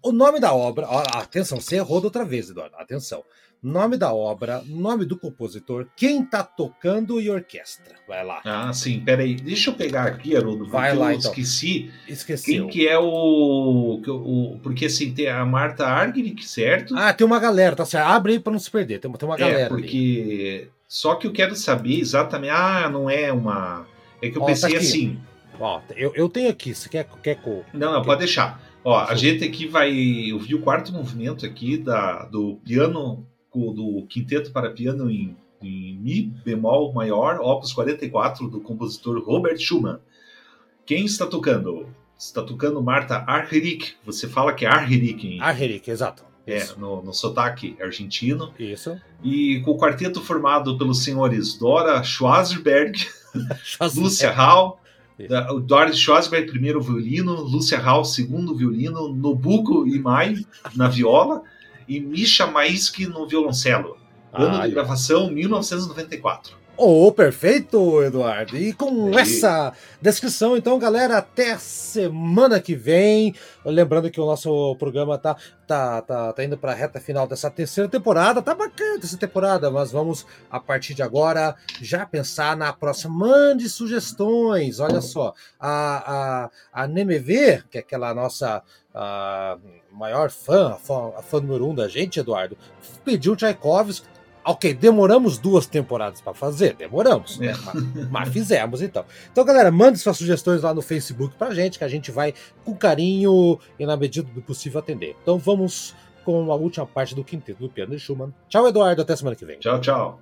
o 0.02 0.12
nome 0.12 0.40
da 0.40 0.54
obra, 0.54 0.88
ó, 0.90 1.00
atenção, 1.20 1.60
você 1.60 1.78
errou 1.78 2.04
outra 2.04 2.24
vez, 2.24 2.50
Eduardo, 2.50 2.76
atenção. 2.78 3.24
Nome 3.62 3.98
da 3.98 4.14
obra, 4.14 4.62
nome 4.68 5.04
do 5.04 5.18
compositor, 5.18 5.88
quem 5.96 6.24
tá 6.24 6.44
tocando 6.44 7.20
e 7.20 7.28
orquestra. 7.28 7.96
Vai 8.08 8.24
lá. 8.24 8.40
Ah, 8.46 8.72
sim, 8.72 9.00
peraí. 9.00 9.34
Deixa 9.34 9.72
eu 9.72 9.74
pegar 9.74 10.04
aqui, 10.04 10.38
Haroldo, 10.38 10.68
Vai 10.68 10.96
lá, 10.96 11.12
eu 11.12 11.18
então. 11.18 11.32
esqueci. 11.32 11.92
Esqueci. 12.08 12.46
Quem 12.46 12.68
que 12.68 12.88
é 12.88 13.00
o, 13.00 14.00
o. 14.06 14.60
Porque 14.62 14.86
assim, 14.86 15.12
tem 15.12 15.28
a 15.28 15.44
Marta 15.44 15.88
Argerich, 15.88 16.48
certo? 16.48 16.96
Ah, 16.96 17.12
tem 17.12 17.26
uma 17.26 17.40
galera, 17.40 17.76
tá 17.76 17.84
certo. 17.84 18.06
Abre 18.06 18.34
aí 18.34 18.40
pra 18.40 18.54
não 18.54 18.60
se 18.60 18.70
perder. 18.70 19.00
Tem, 19.00 19.12
tem 19.12 19.28
uma 19.28 19.38
galera. 19.38 19.62
É, 19.62 19.68
porque. 19.68 20.62
Ali. 20.68 20.72
Só 20.88 21.16
que 21.16 21.26
eu 21.26 21.34
quero 21.34 21.56
saber 21.56 22.00
exatamente. 22.00 22.52
Ah, 22.52 22.88
não 22.90 23.10
é 23.10 23.34
uma. 23.34 23.88
É 24.22 24.30
que 24.30 24.38
eu 24.38 24.44
Ó, 24.44 24.46
pensei 24.46 24.72
tá 24.72 24.78
assim. 24.78 25.20
Ó, 25.60 25.82
eu, 25.96 26.14
eu 26.16 26.30
tenho 26.30 26.50
aqui. 26.50 26.76
Você 26.76 26.88
quer, 26.88 27.08
quer. 27.24 27.40
Não, 27.74 27.92
não, 27.92 28.02
quer... 28.02 28.06
pode 28.06 28.20
deixar. 28.20 28.62
Ó, 28.88 28.98
a 28.98 29.16
gente 29.16 29.44
aqui 29.44 29.68
vai. 29.68 29.92
Eu 29.92 30.40
vi 30.40 30.56
o 30.56 30.62
quarto 30.62 30.94
movimento 30.94 31.46
aqui 31.46 31.76
da, 31.76 32.24
do 32.24 32.56
piano, 32.64 33.28
do 33.54 34.06
quinteto 34.08 34.50
para 34.54 34.72
piano 34.72 35.12
em, 35.12 35.36
em 35.62 35.98
Mi 35.98 36.22
bemol 36.46 36.94
maior, 36.94 37.38
opus 37.42 37.74
44, 37.74 38.48
do 38.48 38.62
compositor 38.62 39.22
Robert 39.22 39.58
Schumann. 39.60 40.00
Quem 40.86 41.04
está 41.04 41.26
tocando? 41.26 41.94
Está 42.18 42.42
tocando 42.42 42.82
Marta 42.82 43.26
Argerich. 43.28 43.98
Você 44.06 44.26
fala 44.26 44.54
que 44.54 44.66
é 44.66 44.70
Argerich, 44.70 45.28
hein? 45.28 45.40
Exato. 45.92 46.24
É, 46.48 46.66
no, 46.78 47.04
no 47.04 47.14
sotaque 47.14 47.76
argentino. 47.82 48.54
Isso. 48.58 48.98
E 49.22 49.60
com 49.66 49.72
o 49.72 49.78
quarteto 49.78 50.22
formado 50.22 50.78
pelos 50.78 51.04
senhores 51.04 51.56
Dora 51.56 52.02
Schwarzberg, 52.08 53.06
Lúcia 53.98 54.32
Hall, 54.32 54.80
o 55.52 55.60
Doris 55.60 55.98
Schwarzberg, 55.98 56.50
primeiro 56.50 56.80
violino, 56.82 57.42
Lúcia 57.42 57.80
Hall, 57.80 58.06
segundo 58.06 58.56
violino, 58.56 59.08
Nobuko 59.14 59.88
Imai 59.88 60.46
na 60.76 60.88
viola 60.88 61.42
e 61.88 62.00
Misha 62.00 62.46
Maisky 62.46 63.08
no 63.08 63.28
violoncelo. 63.28 63.98
Ano 64.32 64.62
de 64.62 64.70
gravação 64.70 65.32
1994. 65.32 66.67
Oh, 66.80 67.12
perfeito, 67.12 68.04
Eduardo. 68.04 68.56
E 68.56 68.72
com 68.72 69.10
e... 69.12 69.18
essa 69.18 69.74
descrição, 70.00 70.56
então, 70.56 70.78
galera, 70.78 71.18
até 71.18 71.58
semana 71.58 72.60
que 72.60 72.76
vem. 72.76 73.34
Lembrando 73.66 74.12
que 74.12 74.22
o 74.22 74.26
nosso 74.28 74.76
programa 74.76 75.18
tá, 75.18 75.36
tá, 75.66 76.04
tá, 76.04 76.34
tá 76.34 76.44
indo 76.44 76.56
para 76.56 76.74
a 76.74 76.76
reta 76.76 77.00
final 77.02 77.26
dessa 77.26 77.50
terceira 77.50 77.90
temporada. 77.90 78.44
Tá 78.44 78.54
bacana 78.54 79.00
essa 79.02 79.18
temporada, 79.18 79.72
mas 79.72 79.92
vamos, 79.92 80.24
a 80.52 80.60
partir 80.60 80.94
de 80.94 81.02
agora, 81.02 81.56
já 81.82 82.06
pensar 82.06 82.56
na 82.56 82.72
próxima. 82.72 83.28
Mande 83.28 83.68
sugestões. 83.68 84.80
Olha 84.80 85.02
só, 85.02 85.34
a, 85.60 86.46
a, 86.74 86.84
a 86.84 86.88
Nemever, 86.88 87.66
que 87.72 87.80
é 87.80 87.82
aquela 87.82 88.14
nossa 88.14 88.62
a 88.94 89.58
maior 89.92 90.30
fã, 90.30 90.74
a 90.74 90.76
fã, 90.76 91.12
a 91.18 91.22
fã 91.22 91.40
número 91.40 91.68
um 91.68 91.76
da 91.76 91.88
gente, 91.88 92.20
Eduardo, 92.20 92.58
pediu 93.04 93.36
Tchaikovsky 93.36 94.17
Ok, 94.48 94.74
demoramos 94.74 95.38
duas 95.38 95.66
temporadas 95.66 96.22
para 96.22 96.34
fazer, 96.34 96.74
demoramos, 96.74 97.38
né? 97.38 97.54
mas, 97.66 98.10
mas, 98.10 98.30
fizemos 98.30 98.82
então. 98.82 99.04
Então, 99.30 99.44
galera, 99.44 99.70
mande 99.70 100.00
suas 100.00 100.18
sugestões 100.18 100.62
lá 100.62 100.74
no 100.74 100.82
Facebook 100.82 101.36
pra 101.36 101.54
gente, 101.54 101.78
que 101.78 101.84
a 101.84 101.88
gente 101.90 102.12
vai 102.12 102.34
com 102.64 102.74
carinho 102.74 103.60
e 103.78 103.86
na 103.86 103.98
medida 103.98 104.30
do 104.34 104.42
possível 104.42 104.80
atender. 104.80 105.18
Então, 105.22 105.38
vamos 105.38 105.94
com 106.24 106.50
a 106.50 106.56
última 106.56 106.86
parte 106.86 107.14
do 107.14 107.26
quinteto 107.26 107.60
do 107.60 107.70
piano 107.70 107.92
de 107.92 108.00
Schumann. 108.00 108.34
Tchau, 108.48 108.66
Eduardo, 108.68 109.02
até 109.02 109.18
semana 109.18 109.36
que 109.36 109.44
vem. 109.44 109.60
Tchau, 109.60 109.82
tchau. 109.82 110.22